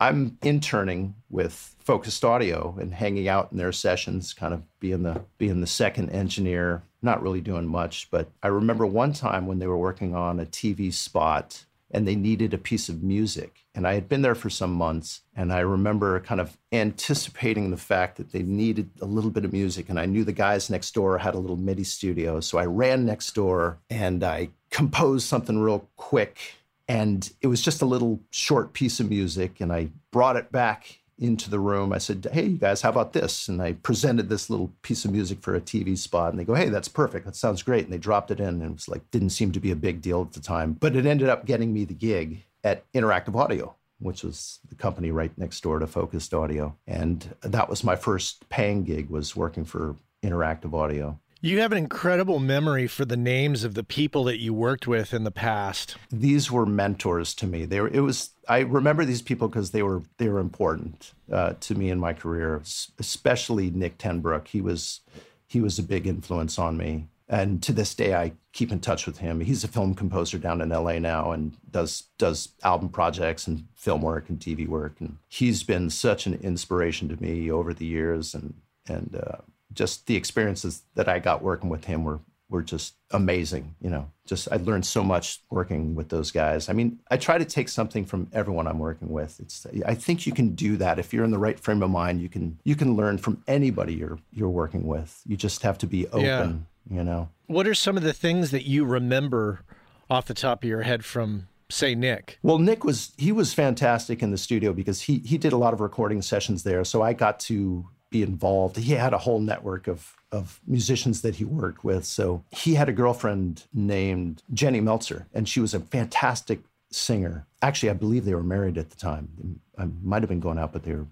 I'm 0.00 0.38
interning 0.42 1.14
with 1.28 1.74
Focused 1.80 2.24
Audio 2.24 2.76
and 2.80 2.94
hanging 2.94 3.28
out 3.28 3.48
in 3.50 3.58
their 3.58 3.72
sessions, 3.72 4.32
kind 4.32 4.54
of 4.54 4.62
being 4.78 5.02
the 5.02 5.22
being 5.38 5.60
the 5.60 5.66
second 5.66 6.10
engineer, 6.10 6.82
not 7.02 7.22
really 7.22 7.40
doing 7.40 7.66
much. 7.66 8.08
But 8.10 8.30
I 8.42 8.48
remember 8.48 8.86
one 8.86 9.12
time 9.12 9.46
when 9.46 9.58
they 9.58 9.66
were 9.66 9.78
working 9.78 10.14
on 10.14 10.38
a 10.38 10.46
TV 10.46 10.92
spot 10.92 11.64
and 11.90 12.06
they 12.06 12.14
needed 12.14 12.52
a 12.52 12.58
piece 12.58 12.88
of 12.88 13.02
music. 13.02 13.64
And 13.74 13.86
I 13.86 13.94
had 13.94 14.08
been 14.08 14.22
there 14.22 14.34
for 14.34 14.50
some 14.50 14.72
months, 14.72 15.22
and 15.34 15.52
I 15.52 15.60
remember 15.60 16.20
kind 16.20 16.40
of 16.40 16.56
anticipating 16.72 17.70
the 17.70 17.76
fact 17.76 18.16
that 18.16 18.32
they 18.32 18.42
needed 18.42 18.90
a 19.00 19.06
little 19.06 19.30
bit 19.30 19.44
of 19.44 19.52
music. 19.52 19.88
And 19.88 19.98
I 19.98 20.04
knew 20.04 20.24
the 20.24 20.32
guys 20.32 20.68
next 20.68 20.92
door 20.92 21.16
had 21.18 21.34
a 21.34 21.38
little 21.38 21.56
MIDI 21.56 21.84
studio. 21.84 22.40
So 22.40 22.58
I 22.58 22.66
ran 22.66 23.06
next 23.06 23.34
door 23.34 23.78
and 23.88 24.22
I 24.22 24.50
composed 24.70 25.26
something 25.26 25.58
real 25.58 25.88
quick 25.96 26.57
and 26.88 27.30
it 27.42 27.46
was 27.48 27.60
just 27.60 27.82
a 27.82 27.86
little 27.86 28.20
short 28.30 28.72
piece 28.72 28.98
of 28.98 29.10
music. 29.10 29.60
And 29.60 29.72
I 29.72 29.90
brought 30.10 30.36
it 30.36 30.50
back 30.50 31.00
into 31.18 31.50
the 31.50 31.58
room. 31.58 31.92
I 31.92 31.98
said, 31.98 32.26
Hey, 32.32 32.46
you 32.46 32.58
guys, 32.58 32.80
how 32.80 32.90
about 32.90 33.12
this? 33.12 33.48
And 33.48 33.60
I 33.60 33.74
presented 33.74 34.28
this 34.28 34.48
little 34.48 34.72
piece 34.82 35.04
of 35.04 35.12
music 35.12 35.42
for 35.42 35.54
a 35.54 35.60
TV 35.60 35.98
spot. 35.98 36.30
And 36.30 36.38
they 36.38 36.44
go, 36.44 36.54
Hey, 36.54 36.68
that's 36.68 36.88
perfect. 36.88 37.26
That 37.26 37.36
sounds 37.36 37.62
great. 37.62 37.84
And 37.84 37.92
they 37.92 37.98
dropped 37.98 38.30
it 38.30 38.40
in. 38.40 38.46
And 38.46 38.62
it 38.62 38.72
was 38.72 38.88
like, 38.88 39.10
didn't 39.10 39.30
seem 39.30 39.52
to 39.52 39.60
be 39.60 39.70
a 39.70 39.76
big 39.76 40.00
deal 40.00 40.22
at 40.22 40.32
the 40.32 40.40
time. 40.40 40.72
But 40.72 40.96
it 40.96 41.06
ended 41.06 41.28
up 41.28 41.44
getting 41.44 41.72
me 41.72 41.84
the 41.84 41.94
gig 41.94 42.44
at 42.64 42.90
Interactive 42.92 43.36
Audio, 43.36 43.74
which 43.98 44.22
was 44.22 44.60
the 44.68 44.74
company 44.74 45.10
right 45.10 45.36
next 45.36 45.60
door 45.62 45.78
to 45.78 45.86
Focused 45.86 46.32
Audio. 46.32 46.76
And 46.86 47.34
that 47.42 47.68
was 47.68 47.84
my 47.84 47.96
first 47.96 48.48
paying 48.48 48.84
gig 48.84 49.10
was 49.10 49.36
working 49.36 49.64
for 49.64 49.96
Interactive 50.22 50.72
Audio. 50.72 51.18
You 51.40 51.60
have 51.60 51.70
an 51.70 51.78
incredible 51.78 52.40
memory 52.40 52.88
for 52.88 53.04
the 53.04 53.16
names 53.16 53.62
of 53.62 53.74
the 53.74 53.84
people 53.84 54.24
that 54.24 54.40
you 54.40 54.52
worked 54.52 54.88
with 54.88 55.14
in 55.14 55.22
the 55.22 55.30
past. 55.30 55.96
These 56.10 56.50
were 56.50 56.66
mentors 56.66 57.32
to 57.34 57.46
me. 57.46 57.64
They 57.64 57.80
were. 57.80 57.88
It 57.88 58.00
was. 58.00 58.30
I 58.48 58.60
remember 58.60 59.04
these 59.04 59.22
people 59.22 59.46
because 59.46 59.70
they 59.70 59.84
were. 59.84 60.02
They 60.16 60.28
were 60.28 60.40
important 60.40 61.12
uh, 61.32 61.54
to 61.60 61.76
me 61.76 61.90
in 61.90 62.00
my 62.00 62.12
career. 62.12 62.60
Especially 62.98 63.70
Nick 63.70 63.98
Tenbrook. 63.98 64.48
He 64.48 64.60
was. 64.60 65.00
He 65.46 65.60
was 65.60 65.78
a 65.78 65.84
big 65.84 66.08
influence 66.08 66.58
on 66.58 66.76
me. 66.76 67.06
And 67.28 67.62
to 67.62 67.72
this 67.72 67.94
day, 67.94 68.14
I 68.14 68.32
keep 68.52 68.72
in 68.72 68.80
touch 68.80 69.06
with 69.06 69.18
him. 69.18 69.40
He's 69.40 69.62
a 69.62 69.68
film 69.68 69.94
composer 69.94 70.38
down 70.38 70.60
in 70.60 70.70
LA 70.70 70.98
now 70.98 71.30
and 71.30 71.56
does 71.70 72.04
does 72.18 72.48
album 72.64 72.88
projects 72.88 73.46
and 73.46 73.64
film 73.76 74.02
work 74.02 74.28
and 74.28 74.40
TV 74.40 74.66
work. 74.66 74.96
And 74.98 75.18
he's 75.28 75.62
been 75.62 75.88
such 75.88 76.26
an 76.26 76.34
inspiration 76.34 77.08
to 77.10 77.22
me 77.22 77.48
over 77.48 77.72
the 77.72 77.86
years. 77.86 78.34
And 78.34 78.54
and 78.88 79.14
uh, 79.14 79.42
just 79.72 80.06
the 80.06 80.16
experiences 80.16 80.82
that 80.94 81.08
I 81.08 81.18
got 81.18 81.42
working 81.42 81.68
with 81.70 81.84
him 81.84 82.04
were 82.04 82.20
were 82.50 82.62
just 82.62 82.94
amazing. 83.10 83.74
You 83.80 83.90
know, 83.90 84.10
just 84.26 84.48
I 84.50 84.56
learned 84.56 84.86
so 84.86 85.02
much 85.02 85.40
working 85.50 85.94
with 85.94 86.08
those 86.08 86.30
guys. 86.30 86.68
I 86.68 86.72
mean, 86.72 86.98
I 87.10 87.16
try 87.16 87.38
to 87.38 87.44
take 87.44 87.68
something 87.68 88.04
from 88.04 88.28
everyone 88.32 88.66
I'm 88.66 88.78
working 88.78 89.08
with. 89.10 89.38
It's 89.40 89.66
I 89.84 89.94
think 89.94 90.26
you 90.26 90.32
can 90.32 90.54
do 90.54 90.76
that 90.78 90.98
if 90.98 91.12
you're 91.12 91.24
in 91.24 91.30
the 91.30 91.38
right 91.38 91.58
frame 91.58 91.82
of 91.82 91.90
mind. 91.90 92.20
You 92.20 92.28
can 92.28 92.58
you 92.64 92.76
can 92.76 92.96
learn 92.96 93.18
from 93.18 93.42
anybody 93.46 93.94
you're 93.94 94.18
you're 94.32 94.48
working 94.48 94.86
with. 94.86 95.20
You 95.26 95.36
just 95.36 95.62
have 95.62 95.78
to 95.78 95.86
be 95.86 96.06
open. 96.08 96.66
Yeah. 96.90 96.96
You 96.96 97.04
know. 97.04 97.28
What 97.46 97.66
are 97.66 97.74
some 97.74 97.96
of 97.96 98.02
the 98.02 98.14
things 98.14 98.50
that 98.50 98.66
you 98.66 98.84
remember 98.84 99.60
off 100.08 100.26
the 100.26 100.34
top 100.34 100.62
of 100.62 100.68
your 100.68 100.82
head 100.82 101.04
from 101.04 101.48
say 101.70 101.94
Nick? 101.94 102.38
Well, 102.42 102.58
Nick 102.58 102.84
was 102.84 103.12
he 103.18 103.32
was 103.32 103.52
fantastic 103.52 104.22
in 104.22 104.30
the 104.30 104.38
studio 104.38 104.72
because 104.72 105.02
he 105.02 105.18
he 105.18 105.36
did 105.36 105.52
a 105.52 105.58
lot 105.58 105.74
of 105.74 105.80
recording 105.80 106.22
sessions 106.22 106.62
there. 106.62 106.84
So 106.84 107.02
I 107.02 107.12
got 107.12 107.40
to 107.40 107.86
be 108.10 108.22
involved. 108.22 108.76
He 108.76 108.92
had 108.92 109.12
a 109.12 109.18
whole 109.18 109.40
network 109.40 109.88
of 109.88 110.14
of 110.30 110.60
musicians 110.66 111.22
that 111.22 111.36
he 111.36 111.44
worked 111.44 111.84
with. 111.84 112.04
So 112.04 112.44
he 112.50 112.74
had 112.74 112.88
a 112.88 112.92
girlfriend 112.92 113.64
named 113.72 114.42
Jenny 114.52 114.80
Meltzer, 114.80 115.26
and 115.32 115.48
she 115.48 115.58
was 115.60 115.72
a 115.72 115.80
fantastic 115.80 116.60
singer. 116.90 117.46
Actually, 117.62 117.90
I 117.90 117.94
believe 117.94 118.24
they 118.24 118.34
were 118.34 118.42
married 118.42 118.76
at 118.76 118.90
the 118.90 118.96
time. 118.96 119.60
I 119.78 119.88
might 120.02 120.22
have 120.22 120.28
been 120.28 120.40
going 120.40 120.58
out, 120.58 120.72
but 120.72 120.82
they 120.82 120.92
were 120.92 121.06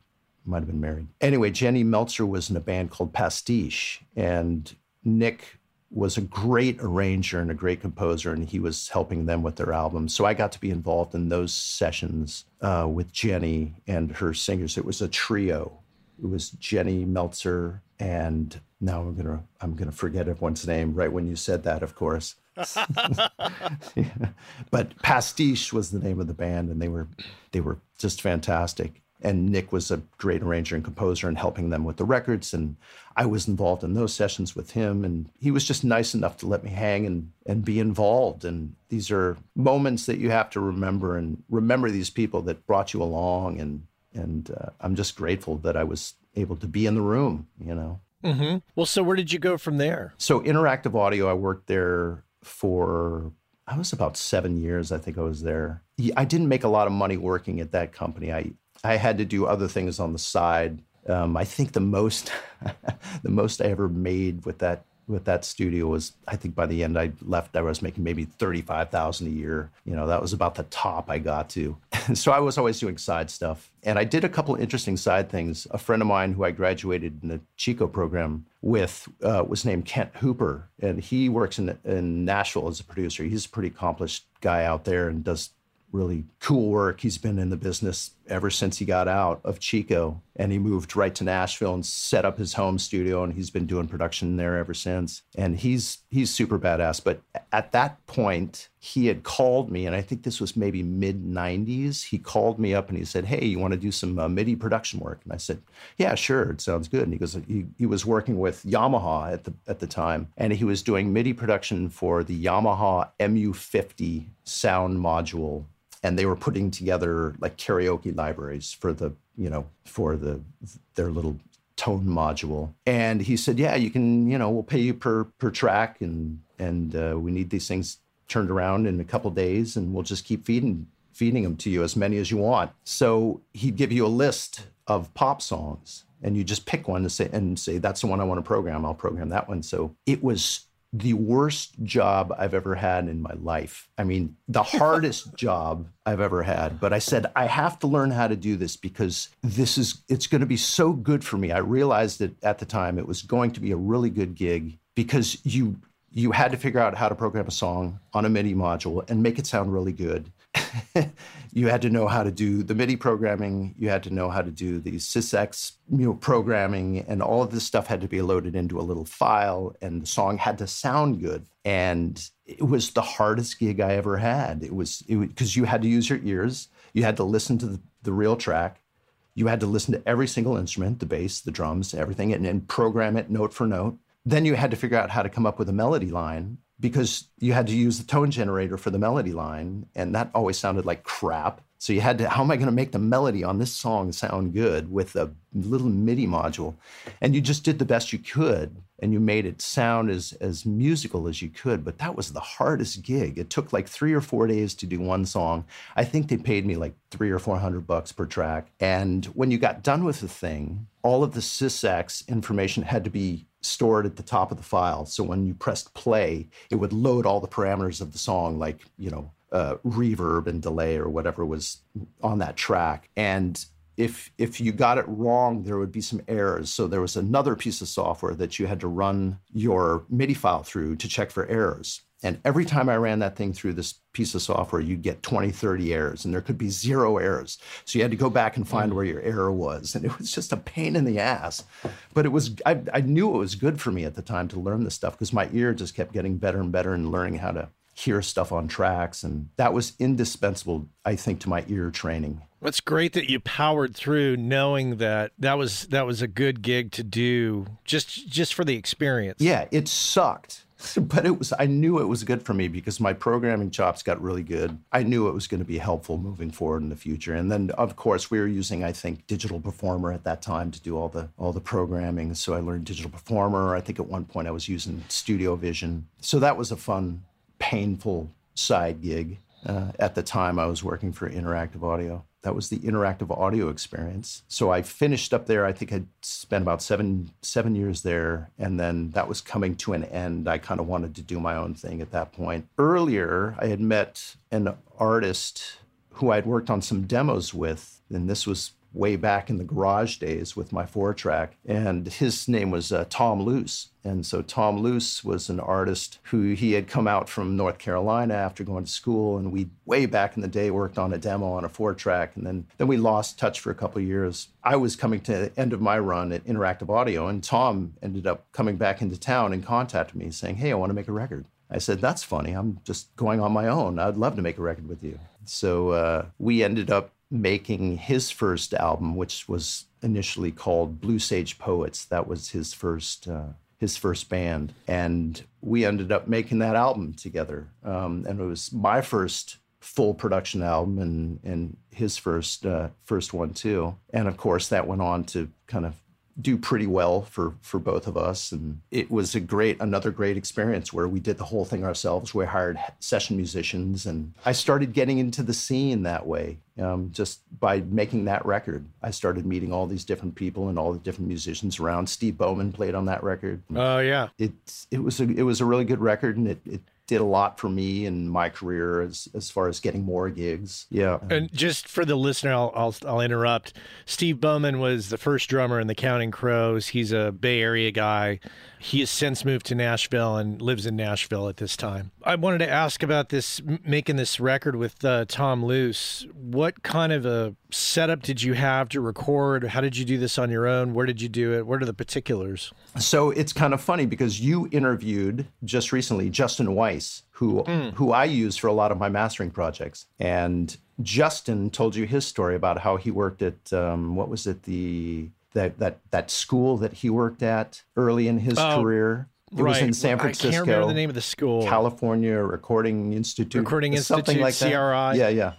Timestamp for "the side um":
60.12-61.37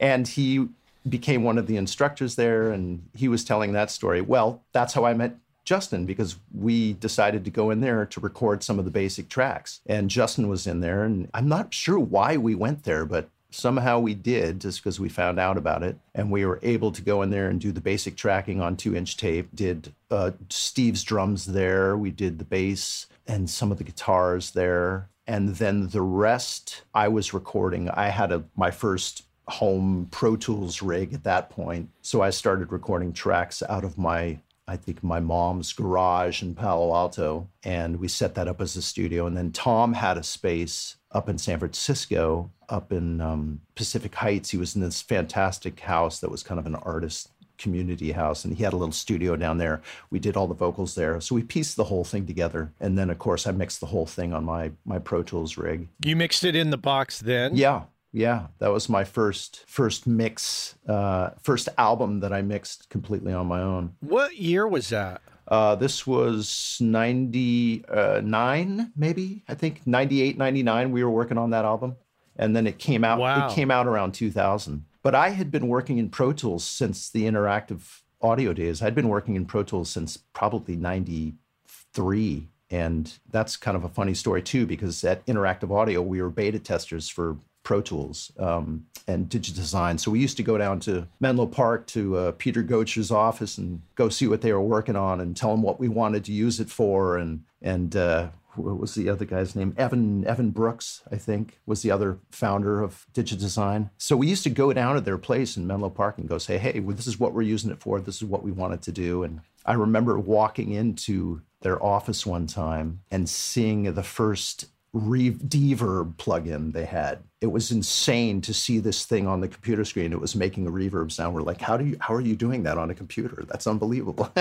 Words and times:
And 0.00 0.26
he 0.26 0.68
became 1.08 1.44
one 1.44 1.56
of 1.56 1.66
the 1.66 1.76
instructors 1.76 2.34
there, 2.34 2.70
and 2.70 3.08
he 3.14 3.28
was 3.28 3.44
telling 3.44 3.72
that 3.72 3.90
story. 3.90 4.20
Well, 4.20 4.62
that's 4.72 4.92
how 4.92 5.04
I 5.04 5.14
met 5.14 5.36
Justin 5.64 6.04
because 6.04 6.36
we 6.52 6.94
decided 6.94 7.44
to 7.44 7.50
go 7.50 7.70
in 7.70 7.80
there 7.80 8.04
to 8.06 8.20
record 8.20 8.62
some 8.62 8.78
of 8.78 8.84
the 8.84 8.90
basic 8.90 9.28
tracks. 9.28 9.80
And 9.86 10.10
Justin 10.10 10.48
was 10.48 10.66
in 10.66 10.80
there, 10.80 11.04
and 11.04 11.30
I'm 11.32 11.48
not 11.48 11.72
sure 11.72 11.98
why 11.98 12.36
we 12.36 12.54
went 12.54 12.82
there, 12.84 13.06
but 13.06 13.28
somehow 13.50 13.98
we 13.98 14.14
did 14.14 14.60
just 14.60 14.82
because 14.82 15.00
we 15.00 15.08
found 15.08 15.38
out 15.38 15.56
about 15.56 15.82
it 15.82 15.96
and 16.14 16.30
we 16.30 16.44
were 16.44 16.60
able 16.62 16.92
to 16.92 17.02
go 17.02 17.22
in 17.22 17.30
there 17.30 17.48
and 17.48 17.60
do 17.60 17.72
the 17.72 17.80
basic 17.80 18.16
tracking 18.16 18.60
on 18.60 18.76
two 18.76 18.94
inch 18.94 19.16
tape 19.16 19.48
did 19.54 19.94
uh, 20.10 20.30
steve's 20.50 21.02
drums 21.02 21.46
there 21.46 21.96
we 21.96 22.10
did 22.10 22.38
the 22.38 22.44
bass 22.44 23.06
and 23.26 23.48
some 23.48 23.72
of 23.72 23.78
the 23.78 23.84
guitars 23.84 24.50
there 24.50 25.08
and 25.26 25.56
then 25.56 25.88
the 25.88 26.02
rest 26.02 26.82
i 26.94 27.08
was 27.08 27.34
recording. 27.34 27.88
I 27.90 28.08
had 28.08 28.32
a 28.32 28.44
my 28.56 28.70
first 28.70 29.24
home 29.46 30.08
pro 30.10 30.36
tools 30.36 30.82
rig 30.82 31.14
at 31.14 31.24
that 31.24 31.48
point 31.48 31.88
so 32.02 32.20
i 32.20 32.28
started 32.28 32.70
recording 32.70 33.14
tracks 33.14 33.62
out 33.66 33.82
of 33.82 33.96
my 33.96 34.38
I 34.68 34.76
think 34.76 35.02
my 35.02 35.18
mom's 35.18 35.72
garage 35.72 36.42
in 36.42 36.54
Palo 36.54 36.94
Alto, 36.94 37.48
and 37.64 37.98
we 37.98 38.06
set 38.06 38.34
that 38.34 38.48
up 38.48 38.60
as 38.60 38.76
a 38.76 38.82
studio. 38.82 39.26
And 39.26 39.36
then 39.36 39.50
Tom 39.50 39.94
had 39.94 40.18
a 40.18 40.22
space 40.22 40.96
up 41.10 41.28
in 41.28 41.38
San 41.38 41.58
Francisco, 41.58 42.50
up 42.68 42.92
in 42.92 43.20
um, 43.20 43.60
Pacific 43.74 44.14
Heights. 44.14 44.50
He 44.50 44.58
was 44.58 44.76
in 44.76 44.82
this 44.82 45.00
fantastic 45.00 45.80
house 45.80 46.20
that 46.20 46.30
was 46.30 46.42
kind 46.42 46.60
of 46.60 46.66
an 46.66 46.74
artist 46.76 47.30
community 47.56 48.12
house, 48.12 48.44
and 48.44 48.56
he 48.56 48.62
had 48.62 48.72
a 48.72 48.76
little 48.76 48.92
studio 48.92 49.36
down 49.36 49.58
there. 49.58 49.82
We 50.10 50.18
did 50.18 50.36
all 50.36 50.46
the 50.46 50.54
vocals 50.54 50.94
there, 50.94 51.20
so 51.20 51.34
we 51.34 51.42
pieced 51.42 51.76
the 51.76 51.84
whole 51.84 52.04
thing 52.04 52.26
together. 52.26 52.72
And 52.80 52.96
then, 52.96 53.10
of 53.10 53.18
course, 53.18 53.46
I 53.46 53.52
mixed 53.52 53.80
the 53.80 53.86
whole 53.86 54.06
thing 54.06 54.32
on 54.32 54.44
my 54.44 54.70
my 54.84 54.98
Pro 54.98 55.22
Tools 55.22 55.56
rig. 55.56 55.88
You 56.04 56.14
mixed 56.14 56.44
it 56.44 56.54
in 56.54 56.70
the 56.70 56.78
box 56.78 57.20
then? 57.20 57.56
Yeah, 57.56 57.84
yeah, 58.12 58.46
that 58.58 58.68
was 58.68 58.88
my 58.88 59.04
first 59.04 59.64
first 59.66 60.06
mix, 60.06 60.74
uh, 60.88 61.30
first 61.42 61.68
album 61.76 62.20
that 62.20 62.32
I 62.32 62.42
mixed 62.42 62.88
completely 62.88 63.32
on 63.32 63.46
my 63.46 63.60
own. 63.60 63.94
What 64.00 64.36
year 64.36 64.66
was 64.66 64.88
that? 64.88 65.20
Uh, 65.46 65.74
this 65.74 66.06
was 66.06 66.78
99, 66.80 68.92
maybe, 68.94 69.44
I 69.48 69.54
think 69.54 69.86
98, 69.86 70.36
99. 70.36 70.92
We 70.92 71.02
were 71.02 71.10
working 71.10 71.38
on 71.38 71.50
that 71.50 71.64
album. 71.64 71.96
And 72.36 72.54
then 72.54 72.66
it 72.66 72.78
came 72.78 73.02
out, 73.02 73.18
wow. 73.18 73.48
it 73.48 73.54
came 73.54 73.70
out 73.70 73.86
around 73.86 74.12
2000. 74.12 74.84
But 75.02 75.14
I 75.14 75.30
had 75.30 75.50
been 75.50 75.68
working 75.68 75.98
in 75.98 76.10
Pro 76.10 76.32
Tools 76.32 76.64
since 76.64 77.10
the 77.10 77.24
interactive 77.24 78.02
audio 78.20 78.52
days. 78.52 78.82
I'd 78.82 78.94
been 78.94 79.08
working 79.08 79.36
in 79.36 79.46
Pro 79.46 79.62
Tools 79.62 79.90
since 79.90 80.16
probably 80.16 80.76
93. 80.76 82.48
And 82.70 83.18
that's 83.30 83.56
kind 83.56 83.76
of 83.76 83.84
a 83.84 83.88
funny 83.88 84.14
story 84.14 84.42
too, 84.42 84.66
because 84.66 85.02
at 85.02 85.24
Interactive 85.26 85.74
Audio, 85.74 86.02
we 86.02 86.20
were 86.20 86.28
beta 86.28 86.58
testers 86.58 87.08
for 87.08 87.38
Pro 87.68 87.82
Tools 87.82 88.32
um, 88.38 88.86
and 89.06 89.28
Digidesign. 89.28 90.00
So 90.00 90.10
we 90.10 90.20
used 90.20 90.38
to 90.38 90.42
go 90.42 90.56
down 90.56 90.80
to 90.80 91.06
Menlo 91.20 91.44
Park 91.44 91.86
to 91.88 92.16
uh, 92.16 92.32
Peter 92.32 92.62
Gotcher's 92.62 93.10
office 93.10 93.58
and 93.58 93.82
go 93.94 94.08
see 94.08 94.26
what 94.26 94.40
they 94.40 94.54
were 94.54 94.62
working 94.62 94.96
on 94.96 95.20
and 95.20 95.36
tell 95.36 95.50
them 95.50 95.60
what 95.60 95.78
we 95.78 95.86
wanted 95.86 96.24
to 96.24 96.32
use 96.32 96.60
it 96.60 96.70
for. 96.70 97.18
And 97.18 97.44
and 97.60 97.94
uh, 97.94 98.30
what 98.54 98.78
was 98.78 98.94
the 98.94 99.10
other 99.10 99.26
guy's 99.26 99.54
name? 99.54 99.74
Evan 99.76 100.26
Evan 100.26 100.48
Brooks, 100.48 101.02
I 101.12 101.16
think, 101.16 101.60
was 101.66 101.82
the 101.82 101.90
other 101.90 102.18
founder 102.30 102.80
of 102.80 103.04
Digidesign. 103.12 103.90
So 103.98 104.16
we 104.16 104.28
used 104.28 104.44
to 104.44 104.50
go 104.50 104.72
down 104.72 104.94
to 104.94 105.02
their 105.02 105.18
place 105.18 105.58
in 105.58 105.66
Menlo 105.66 105.90
Park 105.90 106.16
and 106.16 106.26
go 106.26 106.38
say, 106.38 106.56
"Hey, 106.56 106.80
well, 106.80 106.96
this 106.96 107.06
is 107.06 107.20
what 107.20 107.34
we're 107.34 107.42
using 107.42 107.70
it 107.70 107.82
for. 107.82 108.00
This 108.00 108.16
is 108.16 108.24
what 108.24 108.42
we 108.42 108.50
wanted 108.50 108.80
to 108.80 108.92
do." 108.92 109.24
And 109.24 109.42
I 109.66 109.74
remember 109.74 110.18
walking 110.18 110.72
into 110.72 111.42
their 111.60 111.84
office 111.84 112.24
one 112.24 112.46
time 112.46 113.00
and 113.10 113.28
seeing 113.28 113.82
the 113.92 114.02
first 114.02 114.68
re- 114.92 115.32
reverb 115.32 116.14
plugin 116.16 116.72
they 116.72 116.84
had. 116.84 117.18
It 117.40 117.48
was 117.48 117.70
insane 117.70 118.40
to 118.42 118.52
see 118.52 118.78
this 118.80 119.04
thing 119.04 119.26
on 119.28 119.40
the 119.40 119.48
computer 119.48 119.84
screen. 119.84 120.12
It 120.12 120.20
was 120.20 120.34
making 120.34 120.66
a 120.66 120.70
reverb 120.70 121.12
sound. 121.12 121.34
We're 121.34 121.42
like, 121.42 121.60
how 121.60 121.76
do 121.76 121.84
you 121.84 121.96
how 122.00 122.14
are 122.14 122.20
you 122.20 122.34
doing 122.34 122.64
that 122.64 122.78
on 122.78 122.90
a 122.90 122.94
computer? 122.94 123.44
That's 123.46 123.66
unbelievable. 123.66 124.30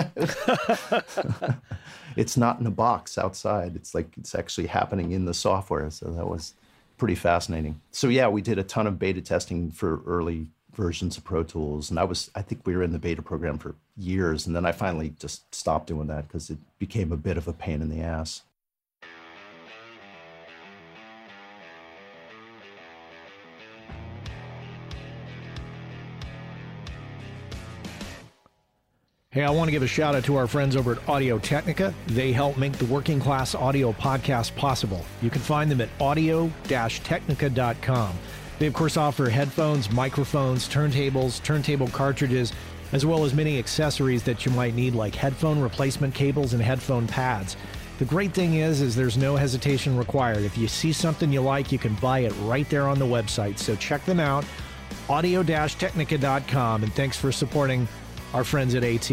it's 2.15 2.37
not 2.37 2.59
in 2.59 2.65
a 2.65 2.71
box 2.71 3.17
outside. 3.17 3.75
It's 3.75 3.93
like 3.93 4.17
it's 4.17 4.33
actually 4.33 4.67
happening 4.67 5.11
in 5.11 5.25
the 5.25 5.33
software. 5.33 5.91
So 5.91 6.11
that 6.11 6.27
was 6.27 6.53
pretty 6.97 7.15
fascinating. 7.15 7.79
So 7.91 8.07
yeah, 8.07 8.27
we 8.27 8.41
did 8.41 8.57
a 8.57 8.63
ton 8.63 8.87
of 8.87 8.97
beta 8.97 9.21
testing 9.21 9.71
for 9.71 10.01
early 10.05 10.47
versions 10.73 11.17
of 11.17 11.23
Pro 11.23 11.43
Tools, 11.43 11.89
and 11.89 11.99
I 11.99 12.03
was 12.03 12.31
I 12.35 12.41
think 12.41 12.61
we 12.65 12.75
were 12.75 12.83
in 12.83 12.93
the 12.93 12.99
beta 12.99 13.21
program 13.21 13.57
for 13.57 13.75
years, 13.95 14.47
and 14.47 14.55
then 14.55 14.65
I 14.65 14.71
finally 14.71 15.13
just 15.19 15.53
stopped 15.53 15.87
doing 15.87 16.07
that 16.07 16.27
because 16.27 16.49
it 16.49 16.57
became 16.79 17.11
a 17.11 17.17
bit 17.17 17.37
of 17.37 17.47
a 17.47 17.53
pain 17.53 17.81
in 17.81 17.89
the 17.89 18.01
ass. 18.01 18.43
Hey, 29.37 29.43
I 29.43 29.51
want 29.51 29.67
to 29.67 29.71
give 29.71 29.83
a 29.83 29.87
shout 29.87 30.15
out 30.15 30.23
to 30.23 30.35
our 30.35 30.47
friends 30.47 30.75
over 30.75 30.93
at 30.93 31.07
Audio 31.07 31.37
Technica. 31.37 31.93
They 32.07 32.31
help 32.31 32.57
make 32.57 32.73
the 32.73 32.85
working 32.85 33.19
class 33.19 33.53
audio 33.53 33.91
podcast 33.91 34.55
possible. 34.55 35.05
You 35.21 35.29
can 35.29 35.41
find 35.41 35.69
them 35.69 35.79
at 35.79 35.89
audio 36.01 36.51
technica.com. 36.63 38.17
They, 38.57 38.65
of 38.65 38.73
course, 38.73 38.97
offer 38.97 39.29
headphones, 39.29 39.91
microphones, 39.91 40.67
turntables, 40.67 41.43
turntable 41.43 41.87
cartridges, 41.89 42.51
as 42.93 43.05
well 43.05 43.25
as 43.25 43.35
many 43.35 43.59
accessories 43.59 44.23
that 44.23 44.43
you 44.43 44.51
might 44.53 44.73
need, 44.73 44.95
like 44.95 45.13
headphone 45.13 45.61
replacement 45.61 46.15
cables 46.15 46.53
and 46.53 46.63
headphone 46.63 47.05
pads. 47.05 47.57
The 47.99 48.05
great 48.05 48.33
thing 48.33 48.55
is, 48.55 48.81
is 48.81 48.95
there's 48.95 49.17
no 49.19 49.35
hesitation 49.35 49.95
required. 49.95 50.45
If 50.45 50.57
you 50.57 50.67
see 50.67 50.91
something 50.91 51.31
you 51.31 51.41
like, 51.41 51.71
you 51.71 51.77
can 51.77 51.93
buy 51.97 52.21
it 52.21 52.33
right 52.45 52.67
there 52.71 52.87
on 52.87 52.97
the 52.97 53.05
website. 53.05 53.59
So 53.59 53.75
check 53.75 54.03
them 54.03 54.19
out, 54.19 54.45
audio-technica.com, 55.07 56.81
and 56.81 56.93
thanks 56.93 57.17
for 57.17 57.31
supporting 57.31 57.87
our 58.37 58.43
friends 58.43 58.75
at 58.75 58.83
AT. 58.83 59.09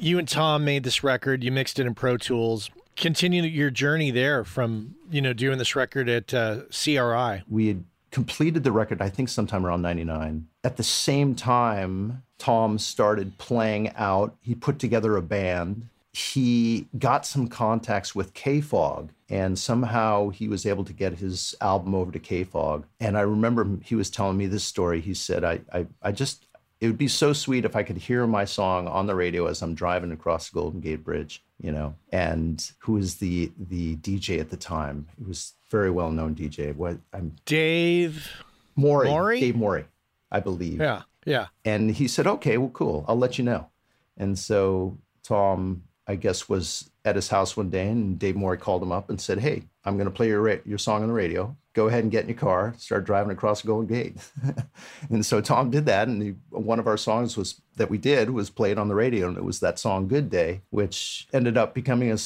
You 0.00 0.18
and 0.18 0.26
Tom 0.26 0.64
made 0.64 0.82
this 0.82 1.04
record. 1.04 1.44
You 1.44 1.52
mixed 1.52 1.78
it 1.78 1.86
in 1.86 1.94
Pro 1.94 2.16
Tools. 2.16 2.68
Continue 2.96 3.44
your 3.44 3.70
journey 3.70 4.10
there 4.10 4.42
from 4.42 4.96
you 5.08 5.22
know 5.22 5.32
doing 5.32 5.58
this 5.58 5.76
record 5.76 6.08
at 6.08 6.34
uh, 6.34 6.62
CRI. 6.72 7.44
We 7.48 7.68
had 7.68 7.84
completed 8.10 8.64
the 8.64 8.72
record, 8.72 9.00
I 9.00 9.08
think, 9.08 9.28
sometime 9.28 9.64
around 9.64 9.82
'99. 9.82 10.48
At 10.64 10.76
the 10.76 10.82
same 10.82 11.36
time, 11.36 12.24
Tom 12.38 12.76
started 12.76 13.38
playing 13.38 13.92
out. 13.94 14.34
He 14.40 14.56
put 14.56 14.80
together 14.80 15.16
a 15.16 15.22
band. 15.22 15.88
He 16.12 16.88
got 16.98 17.24
some 17.24 17.46
contacts 17.46 18.16
with 18.16 18.34
KFOG, 18.34 19.10
and 19.28 19.58
somehow 19.58 20.30
he 20.30 20.48
was 20.48 20.64
able 20.64 20.84
to 20.84 20.92
get 20.92 21.18
his 21.18 21.54
album 21.60 21.94
over 21.94 22.10
to 22.10 22.18
KFOG. 22.18 22.84
And 23.00 23.18
I 23.18 23.22
remember 23.22 23.68
he 23.82 23.94
was 23.94 24.10
telling 24.10 24.38
me 24.38 24.46
this 24.46 24.64
story. 24.64 25.00
He 25.00 25.14
said, 25.14 25.44
I, 25.44 25.60
I, 25.72 25.86
I 26.02 26.12
just, 26.12 26.46
it 26.80 26.86
would 26.86 26.98
be 26.98 27.08
so 27.08 27.32
sweet 27.32 27.64
if 27.64 27.76
I 27.76 27.82
could 27.82 27.98
hear 27.98 28.26
my 28.26 28.44
song 28.44 28.88
on 28.88 29.06
the 29.06 29.14
radio 29.14 29.46
as 29.46 29.60
I'm 29.62 29.74
driving 29.74 30.12
across 30.12 30.48
the 30.48 30.54
Golden 30.54 30.80
Gate 30.80 31.04
Bridge, 31.04 31.42
you 31.60 31.72
know. 31.72 31.94
And 32.10 32.70
who 32.78 32.92
was 32.92 33.16
the 33.16 33.50
the 33.58 33.96
DJ 33.96 34.40
at 34.40 34.50
the 34.50 34.56
time? 34.56 35.08
He 35.18 35.24
was 35.24 35.54
very 35.70 35.90
well 35.90 36.10
known 36.10 36.34
DJ. 36.34 36.74
What 36.74 36.98
I'm 37.12 37.34
Dave 37.44 38.30
Morey, 38.76 39.08
Morey? 39.08 39.40
Dave 39.40 39.56
Morey, 39.56 39.86
I 40.30 40.38
believe. 40.40 40.80
Yeah, 40.80 41.02
yeah. 41.26 41.46
And 41.64 41.90
he 41.90 42.06
said, 42.06 42.28
"Okay, 42.28 42.56
well, 42.58 42.70
cool. 42.70 43.04
I'll 43.08 43.18
let 43.18 43.38
you 43.38 43.44
know." 43.44 43.68
And 44.16 44.38
so 44.38 44.98
Tom, 45.24 45.82
I 46.08 46.16
guess, 46.16 46.48
was 46.48 46.90
at 47.04 47.16
his 47.16 47.28
house 47.28 47.56
one 47.56 47.68
day, 47.68 47.86
and 47.88 48.18
Dave 48.18 48.34
Morey 48.34 48.56
called 48.56 48.82
him 48.82 48.90
up 48.92 49.10
and 49.10 49.20
said, 49.20 49.38
"Hey, 49.38 49.64
I'm 49.84 49.96
going 49.96 50.06
to 50.06 50.14
play 50.14 50.28
your 50.28 50.40
ra- 50.40 50.64
your 50.64 50.78
song 50.78 51.02
on 51.02 51.08
the 51.08 51.14
radio. 51.14 51.54
Go 51.74 51.86
ahead 51.86 52.02
and 52.02 52.10
get 52.10 52.22
in 52.22 52.30
your 52.30 52.38
car, 52.38 52.74
start 52.78 53.04
driving 53.04 53.30
across 53.30 53.60
the 53.60 53.68
Golden 53.68 53.86
Gate." 53.86 54.16
and 55.10 55.24
so 55.24 55.42
Tom 55.42 55.70
did 55.70 55.84
that, 55.84 56.08
and 56.08 56.22
he, 56.22 56.34
one 56.48 56.78
of 56.78 56.86
our 56.86 56.96
songs 56.96 57.36
was 57.36 57.60
that 57.76 57.90
we 57.90 57.98
did 57.98 58.30
was 58.30 58.48
played 58.48 58.78
on 58.78 58.88
the 58.88 58.94
radio, 58.94 59.28
and 59.28 59.36
it 59.36 59.44
was 59.44 59.60
that 59.60 59.78
song 59.78 60.08
"Good 60.08 60.30
Day," 60.30 60.62
which 60.70 61.28
ended 61.34 61.58
up 61.58 61.74
becoming 61.74 62.10
a 62.10 62.18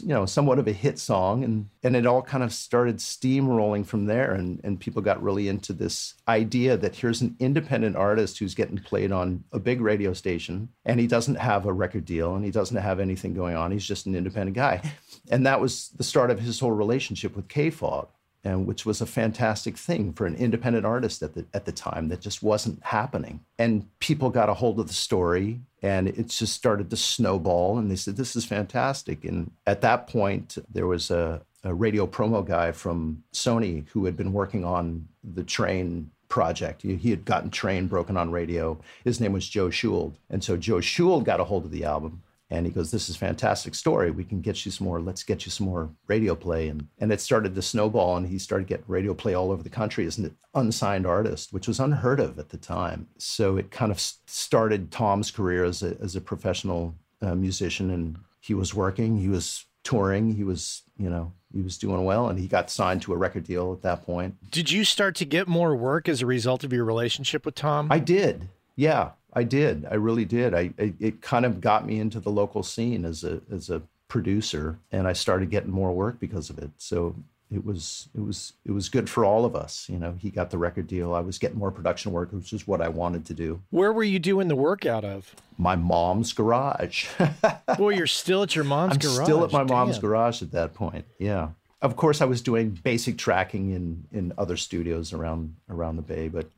you 0.00 0.08
know 0.08 0.26
somewhat 0.26 0.58
of 0.58 0.66
a 0.66 0.72
hit 0.72 0.98
song, 0.98 1.44
and 1.44 1.68
and 1.82 1.96
it 1.96 2.06
all 2.06 2.22
kind 2.22 2.42
of 2.42 2.52
started 2.52 2.98
steamrolling 2.98 3.86
from 3.86 4.06
there, 4.06 4.32
and 4.32 4.60
and 4.64 4.80
people 4.80 5.02
got 5.02 5.22
really 5.22 5.48
into 5.48 5.72
this 5.72 6.14
idea 6.26 6.76
that 6.76 6.96
here's 6.96 7.20
an 7.20 7.36
independent 7.38 7.96
artist 7.96 8.38
who's 8.38 8.54
getting 8.54 8.78
played 8.78 9.12
on 9.12 9.44
a 9.52 9.58
big 9.58 9.80
radio 9.80 10.12
station, 10.12 10.68
and 10.84 11.00
he 11.00 11.06
doesn't 11.06 11.36
have 11.36 11.66
a 11.66 11.72
record 11.72 12.04
deal, 12.04 12.34
and 12.34 12.44
he 12.44 12.50
doesn't 12.50 12.76
have 12.76 13.00
anything 13.00 13.34
going 13.34 13.56
on. 13.56 13.70
He's 13.70 13.86
just 13.86 14.06
an 14.06 14.14
independent 14.14 14.56
guy, 14.56 14.82
and 15.30 15.46
that 15.46 15.60
was 15.60 15.90
the 15.90 16.04
start 16.04 16.30
of 16.30 16.40
his 16.40 16.60
whole 16.60 16.72
relationship 16.72 17.36
with 17.36 17.48
KFOG 17.48 18.08
and 18.44 18.66
which 18.66 18.86
was 18.86 19.00
a 19.00 19.06
fantastic 19.06 19.76
thing 19.76 20.12
for 20.12 20.26
an 20.26 20.36
independent 20.36 20.86
artist 20.86 21.22
at 21.22 21.34
the 21.34 21.44
at 21.52 21.64
the 21.64 21.72
time 21.72 22.08
that 22.08 22.20
just 22.20 22.42
wasn't 22.42 22.82
happening. 22.84 23.40
And 23.58 23.86
people 23.98 24.30
got 24.30 24.48
a 24.48 24.54
hold 24.54 24.78
of 24.78 24.86
the 24.86 24.94
story 24.94 25.60
and 25.82 26.08
it 26.08 26.28
just 26.28 26.54
started 26.54 26.90
to 26.90 26.96
snowball 26.96 27.78
and 27.78 27.90
they 27.90 27.96
said 27.96 28.16
this 28.16 28.36
is 28.36 28.44
fantastic 28.44 29.24
and 29.24 29.50
at 29.66 29.80
that 29.80 30.06
point 30.06 30.58
there 30.70 30.86
was 30.86 31.10
a, 31.10 31.40
a 31.64 31.72
radio 31.74 32.06
promo 32.06 32.44
guy 32.44 32.72
from 32.72 33.22
Sony 33.32 33.86
who 33.88 34.04
had 34.04 34.16
been 34.16 34.32
working 34.32 34.64
on 34.64 35.08
the 35.22 35.44
train 35.44 36.10
project. 36.28 36.82
He, 36.82 36.96
he 36.96 37.10
had 37.10 37.24
gotten 37.24 37.50
train 37.50 37.86
broken 37.86 38.16
on 38.16 38.30
radio. 38.30 38.78
His 39.04 39.20
name 39.20 39.32
was 39.32 39.48
Joe 39.48 39.70
Schuld. 39.70 40.16
And 40.30 40.44
so 40.44 40.56
Joe 40.56 40.80
Schuld 40.80 41.24
got 41.24 41.40
a 41.40 41.44
hold 41.44 41.64
of 41.64 41.70
the 41.70 41.84
album 41.84 42.22
and 42.50 42.64
he 42.64 42.72
goes, 42.72 42.90
"This 42.90 43.08
is 43.08 43.16
a 43.16 43.18
fantastic 43.18 43.74
story. 43.74 44.10
We 44.10 44.24
can 44.24 44.40
get 44.40 44.64
you 44.64 44.72
some 44.72 44.86
more. 44.86 45.00
Let's 45.00 45.22
get 45.22 45.44
you 45.44 45.50
some 45.50 45.66
more 45.66 45.90
radio 46.06 46.34
play." 46.34 46.68
And 46.68 46.88
and 46.98 47.12
it 47.12 47.20
started 47.20 47.54
to 47.54 47.62
snowball, 47.62 48.16
and 48.16 48.26
he 48.26 48.38
started 48.38 48.68
getting 48.68 48.84
radio 48.88 49.14
play 49.14 49.34
all 49.34 49.50
over 49.50 49.62
the 49.62 49.68
country 49.70 50.06
as 50.06 50.18
an 50.18 50.34
unsigned 50.54 51.06
artist, 51.06 51.52
which 51.52 51.68
was 51.68 51.80
unheard 51.80 52.20
of 52.20 52.38
at 52.38 52.48
the 52.48 52.56
time. 52.56 53.08
So 53.18 53.56
it 53.56 53.70
kind 53.70 53.92
of 53.92 54.00
started 54.00 54.90
Tom's 54.90 55.30
career 55.30 55.64
as 55.64 55.82
a 55.82 55.96
as 56.00 56.16
a 56.16 56.20
professional 56.20 56.94
uh, 57.20 57.34
musician, 57.34 57.90
and 57.90 58.18
he 58.40 58.54
was 58.54 58.74
working, 58.74 59.18
he 59.18 59.28
was 59.28 59.66
touring, 59.84 60.34
he 60.34 60.44
was 60.44 60.82
you 60.96 61.10
know 61.10 61.32
he 61.52 61.62
was 61.62 61.78
doing 61.78 62.04
well, 62.04 62.28
and 62.28 62.38
he 62.38 62.46
got 62.46 62.70
signed 62.70 63.02
to 63.02 63.12
a 63.12 63.16
record 63.16 63.44
deal 63.44 63.72
at 63.72 63.82
that 63.82 64.04
point. 64.04 64.36
Did 64.50 64.70
you 64.70 64.84
start 64.84 65.14
to 65.16 65.24
get 65.24 65.48
more 65.48 65.74
work 65.74 66.08
as 66.08 66.22
a 66.22 66.26
result 66.26 66.64
of 66.64 66.72
your 66.72 66.84
relationship 66.84 67.44
with 67.46 67.54
Tom? 67.54 67.88
I 67.90 67.98
did. 67.98 68.48
Yeah, 68.78 69.10
I 69.32 69.42
did. 69.42 69.86
I 69.90 69.94
really 69.96 70.24
did. 70.24 70.54
I, 70.54 70.70
I, 70.78 70.94
it 71.00 71.20
kind 71.20 71.44
of 71.44 71.60
got 71.60 71.84
me 71.84 71.98
into 71.98 72.20
the 72.20 72.30
local 72.30 72.62
scene 72.62 73.04
as 73.04 73.24
a 73.24 73.40
as 73.52 73.70
a 73.70 73.82
producer, 74.06 74.78
and 74.92 75.08
I 75.08 75.14
started 75.14 75.50
getting 75.50 75.72
more 75.72 75.92
work 75.92 76.20
because 76.20 76.48
of 76.48 76.58
it. 76.58 76.70
So 76.78 77.16
it 77.52 77.64
was 77.64 78.08
it 78.14 78.20
was 78.20 78.52
it 78.64 78.70
was 78.70 78.88
good 78.88 79.10
for 79.10 79.24
all 79.24 79.44
of 79.44 79.56
us. 79.56 79.88
You 79.88 79.98
know, 79.98 80.14
he 80.20 80.30
got 80.30 80.50
the 80.50 80.58
record 80.58 80.86
deal. 80.86 81.12
I 81.12 81.20
was 81.20 81.38
getting 81.38 81.58
more 81.58 81.72
production 81.72 82.12
work, 82.12 82.32
which 82.32 82.52
is 82.52 82.68
what 82.68 82.80
I 82.80 82.88
wanted 82.88 83.24
to 83.26 83.34
do. 83.34 83.60
Where 83.70 83.92
were 83.92 84.04
you 84.04 84.20
doing 84.20 84.46
the 84.46 84.54
work 84.56 84.86
out 84.86 85.04
of? 85.04 85.34
My 85.58 85.74
mom's 85.74 86.32
garage. 86.32 87.08
Boy, 87.76 87.94
you're 87.94 88.06
still 88.06 88.44
at 88.44 88.54
your 88.54 88.64
mom's 88.64 88.92
I'm 88.92 88.98
garage. 89.00 89.24
still 89.24 89.42
at 89.42 89.50
my 89.50 89.64
mom's 89.64 89.98
garage 89.98 90.40
at 90.40 90.52
that 90.52 90.74
point. 90.74 91.04
Yeah. 91.18 91.48
Of 91.82 91.96
course, 91.96 92.20
I 92.20 92.26
was 92.26 92.42
doing 92.42 92.70
basic 92.70 93.18
tracking 93.18 93.70
in 93.70 94.04
in 94.12 94.32
other 94.38 94.56
studios 94.56 95.12
around 95.12 95.56
around 95.68 95.96
the 95.96 96.02
bay, 96.02 96.28
but 96.28 96.48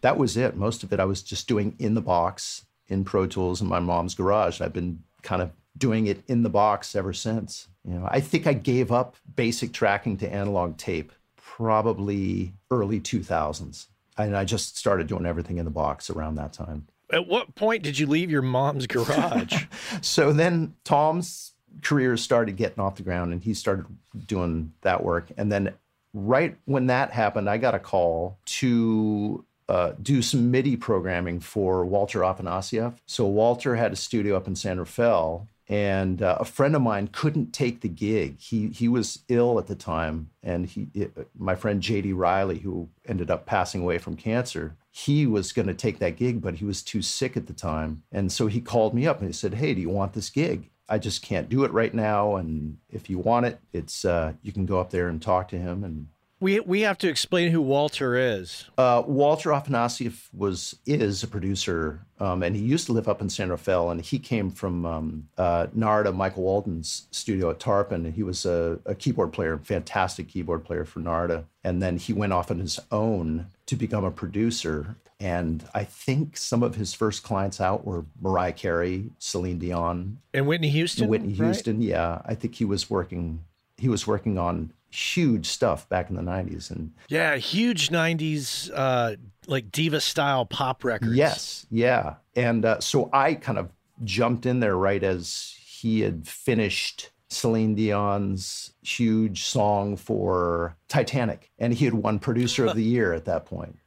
that 0.00 0.16
was 0.16 0.36
it. 0.36 0.56
Most 0.56 0.82
of 0.82 0.92
it 0.92 1.00
I 1.00 1.04
was 1.04 1.22
just 1.22 1.48
doing 1.48 1.74
in 1.78 1.94
the 1.94 2.00
box 2.00 2.64
in 2.88 3.04
Pro 3.04 3.26
Tools 3.26 3.60
in 3.60 3.68
my 3.68 3.80
mom's 3.80 4.14
garage. 4.14 4.60
I've 4.60 4.72
been 4.72 5.02
kind 5.22 5.42
of 5.42 5.52
doing 5.76 6.06
it 6.06 6.22
in 6.26 6.42
the 6.42 6.50
box 6.50 6.94
ever 6.96 7.12
since. 7.12 7.68
You 7.86 7.94
know, 7.94 8.08
I 8.10 8.20
think 8.20 8.46
I 8.46 8.52
gave 8.52 8.92
up 8.92 9.16
basic 9.36 9.72
tracking 9.72 10.16
to 10.18 10.32
analog 10.32 10.76
tape 10.76 11.12
probably 11.36 12.54
early 12.70 13.00
2000s. 13.00 13.86
And 14.18 14.36
I 14.36 14.44
just 14.44 14.76
started 14.76 15.06
doing 15.06 15.24
everything 15.24 15.58
in 15.58 15.64
the 15.64 15.70
box 15.70 16.10
around 16.10 16.34
that 16.34 16.52
time. 16.52 16.86
At 17.12 17.26
what 17.26 17.54
point 17.54 17.82
did 17.82 17.98
you 17.98 18.06
leave 18.06 18.30
your 18.30 18.42
mom's 18.42 18.86
garage? 18.86 19.64
So 20.02 20.32
then 20.32 20.74
Tom's 20.84 21.52
career 21.82 22.16
started 22.16 22.56
getting 22.56 22.80
off 22.80 22.96
the 22.96 23.02
ground 23.02 23.32
and 23.32 23.42
he 23.42 23.54
started 23.54 23.86
doing 24.26 24.72
that 24.82 25.02
work. 25.02 25.30
And 25.36 25.50
then 25.50 25.74
right 26.12 26.56
when 26.64 26.86
that 26.86 27.12
happened, 27.12 27.48
I 27.48 27.58
got 27.58 27.74
a 27.74 27.78
call 27.78 28.38
to 28.46 29.44
uh, 29.70 29.94
do 30.02 30.20
some 30.20 30.50
MIDI 30.50 30.76
programming 30.76 31.38
for 31.38 31.84
Walter 31.84 32.20
Afanasieff. 32.20 32.94
So 33.06 33.24
Walter 33.24 33.76
had 33.76 33.92
a 33.92 33.96
studio 33.96 34.36
up 34.36 34.48
in 34.48 34.56
San 34.56 34.80
Rafael, 34.80 35.46
and 35.68 36.20
uh, 36.20 36.38
a 36.40 36.44
friend 36.44 36.74
of 36.74 36.82
mine 36.82 37.08
couldn't 37.12 37.52
take 37.52 37.80
the 37.80 37.88
gig. 37.88 38.40
He 38.40 38.70
he 38.70 38.88
was 38.88 39.20
ill 39.28 39.60
at 39.60 39.68
the 39.68 39.76
time, 39.76 40.30
and 40.42 40.66
he 40.66 40.88
it, 40.92 41.12
my 41.38 41.54
friend 41.54 41.80
J.D. 41.80 42.12
Riley, 42.12 42.58
who 42.58 42.88
ended 43.06 43.30
up 43.30 43.46
passing 43.46 43.80
away 43.80 43.98
from 43.98 44.16
cancer, 44.16 44.74
he 44.90 45.24
was 45.24 45.52
going 45.52 45.68
to 45.68 45.74
take 45.74 46.00
that 46.00 46.16
gig, 46.16 46.40
but 46.40 46.56
he 46.56 46.64
was 46.64 46.82
too 46.82 47.00
sick 47.00 47.36
at 47.36 47.46
the 47.46 47.52
time, 47.52 48.02
and 48.10 48.32
so 48.32 48.48
he 48.48 48.60
called 48.60 48.92
me 48.92 49.06
up 49.06 49.20
and 49.20 49.28
he 49.28 49.32
said, 49.32 49.54
"Hey, 49.54 49.72
do 49.72 49.80
you 49.80 49.90
want 49.90 50.14
this 50.14 50.30
gig?" 50.30 50.68
I 50.88 50.98
just 50.98 51.22
can't 51.22 51.48
do 51.48 51.62
it 51.62 51.72
right 51.72 51.94
now, 51.94 52.34
and 52.34 52.78
if 52.90 53.08
you 53.08 53.20
want 53.20 53.46
it, 53.46 53.60
it's 53.72 54.04
uh, 54.04 54.32
you 54.42 54.50
can 54.50 54.66
go 54.66 54.80
up 54.80 54.90
there 54.90 55.06
and 55.06 55.22
talk 55.22 55.46
to 55.50 55.58
him 55.58 55.84
and 55.84 56.08
we 56.40 56.58
we 56.60 56.80
have 56.80 56.98
to 56.98 57.08
explain 57.08 57.52
who 57.52 57.60
Walter 57.60 58.16
is. 58.16 58.68
uh, 58.78 59.02
Walter 59.06 59.50
Afanasieff 59.50 60.28
was 60.34 60.76
is 60.86 61.22
a 61.22 61.28
producer, 61.28 62.00
um, 62.18 62.42
and 62.42 62.56
he 62.56 62.62
used 62.62 62.86
to 62.86 62.92
live 62.92 63.08
up 63.08 63.20
in 63.20 63.28
San 63.28 63.50
Rafael. 63.50 63.90
And 63.90 64.00
he 64.00 64.18
came 64.18 64.50
from 64.50 64.86
um, 64.86 65.28
uh, 65.38 65.66
Narada, 65.74 66.12
Michael 66.12 66.42
Walden's 66.42 67.06
studio 67.10 67.50
at 67.50 67.58
Tarpan. 67.58 68.06
And 68.06 68.14
he 68.14 68.22
was 68.22 68.46
a, 68.46 68.78
a 68.86 68.94
keyboard 68.94 69.32
player, 69.32 69.58
fantastic 69.58 70.28
keyboard 70.28 70.64
player 70.64 70.84
for 70.84 71.00
Narada. 71.00 71.44
And 71.62 71.82
then 71.82 71.98
he 71.98 72.12
went 72.12 72.32
off 72.32 72.50
on 72.50 72.58
his 72.58 72.80
own 72.90 73.46
to 73.66 73.76
become 73.76 74.04
a 74.04 74.10
producer. 74.10 74.96
And 75.18 75.68
I 75.74 75.84
think 75.84 76.38
some 76.38 76.62
of 76.62 76.76
his 76.76 76.94
first 76.94 77.22
clients 77.22 77.60
out 77.60 77.84
were 77.84 78.06
Mariah 78.20 78.52
Carey, 78.54 79.10
Celine 79.18 79.58
Dion, 79.58 80.18
And 80.32 80.46
Whitney 80.46 80.70
Houston. 80.70 81.08
Whitney 81.08 81.34
right? 81.34 81.44
Houston. 81.44 81.82
Yeah, 81.82 82.22
I 82.24 82.34
think 82.34 82.54
he 82.54 82.64
was 82.64 82.88
working. 82.88 83.44
He 83.76 83.90
was 83.90 84.06
working 84.06 84.38
on 84.38 84.72
huge 84.90 85.46
stuff 85.46 85.88
back 85.88 86.10
in 86.10 86.16
the 86.16 86.22
'90s, 86.22 86.70
and 86.70 86.92
Yeah, 87.08 87.36
huge 87.36 87.88
'90s 87.88 88.70
uh, 88.74 89.16
like 89.46 89.70
diva 89.70 90.00
style 90.00 90.44
pop 90.46 90.84
records. 90.84 91.14
Yes, 91.14 91.66
yeah. 91.70 92.14
And 92.36 92.64
uh, 92.64 92.80
so 92.80 93.10
I 93.12 93.34
kind 93.34 93.58
of 93.58 93.70
jumped 94.04 94.46
in 94.46 94.60
there 94.60 94.76
right 94.76 95.02
as 95.02 95.54
he 95.66 96.00
had 96.00 96.26
finished 96.26 97.10
Celine 97.28 97.74
Dion's 97.74 98.72
huge 98.82 99.44
song 99.44 99.96
for 99.96 100.76
Titanic, 100.88 101.50
and 101.58 101.72
he 101.72 101.84
had 101.84 101.94
won 101.94 102.18
Producer 102.18 102.66
of 102.66 102.76
the 102.76 102.82
Year 102.96 103.12
at 103.12 103.24
that 103.26 103.46
point. 103.46 103.78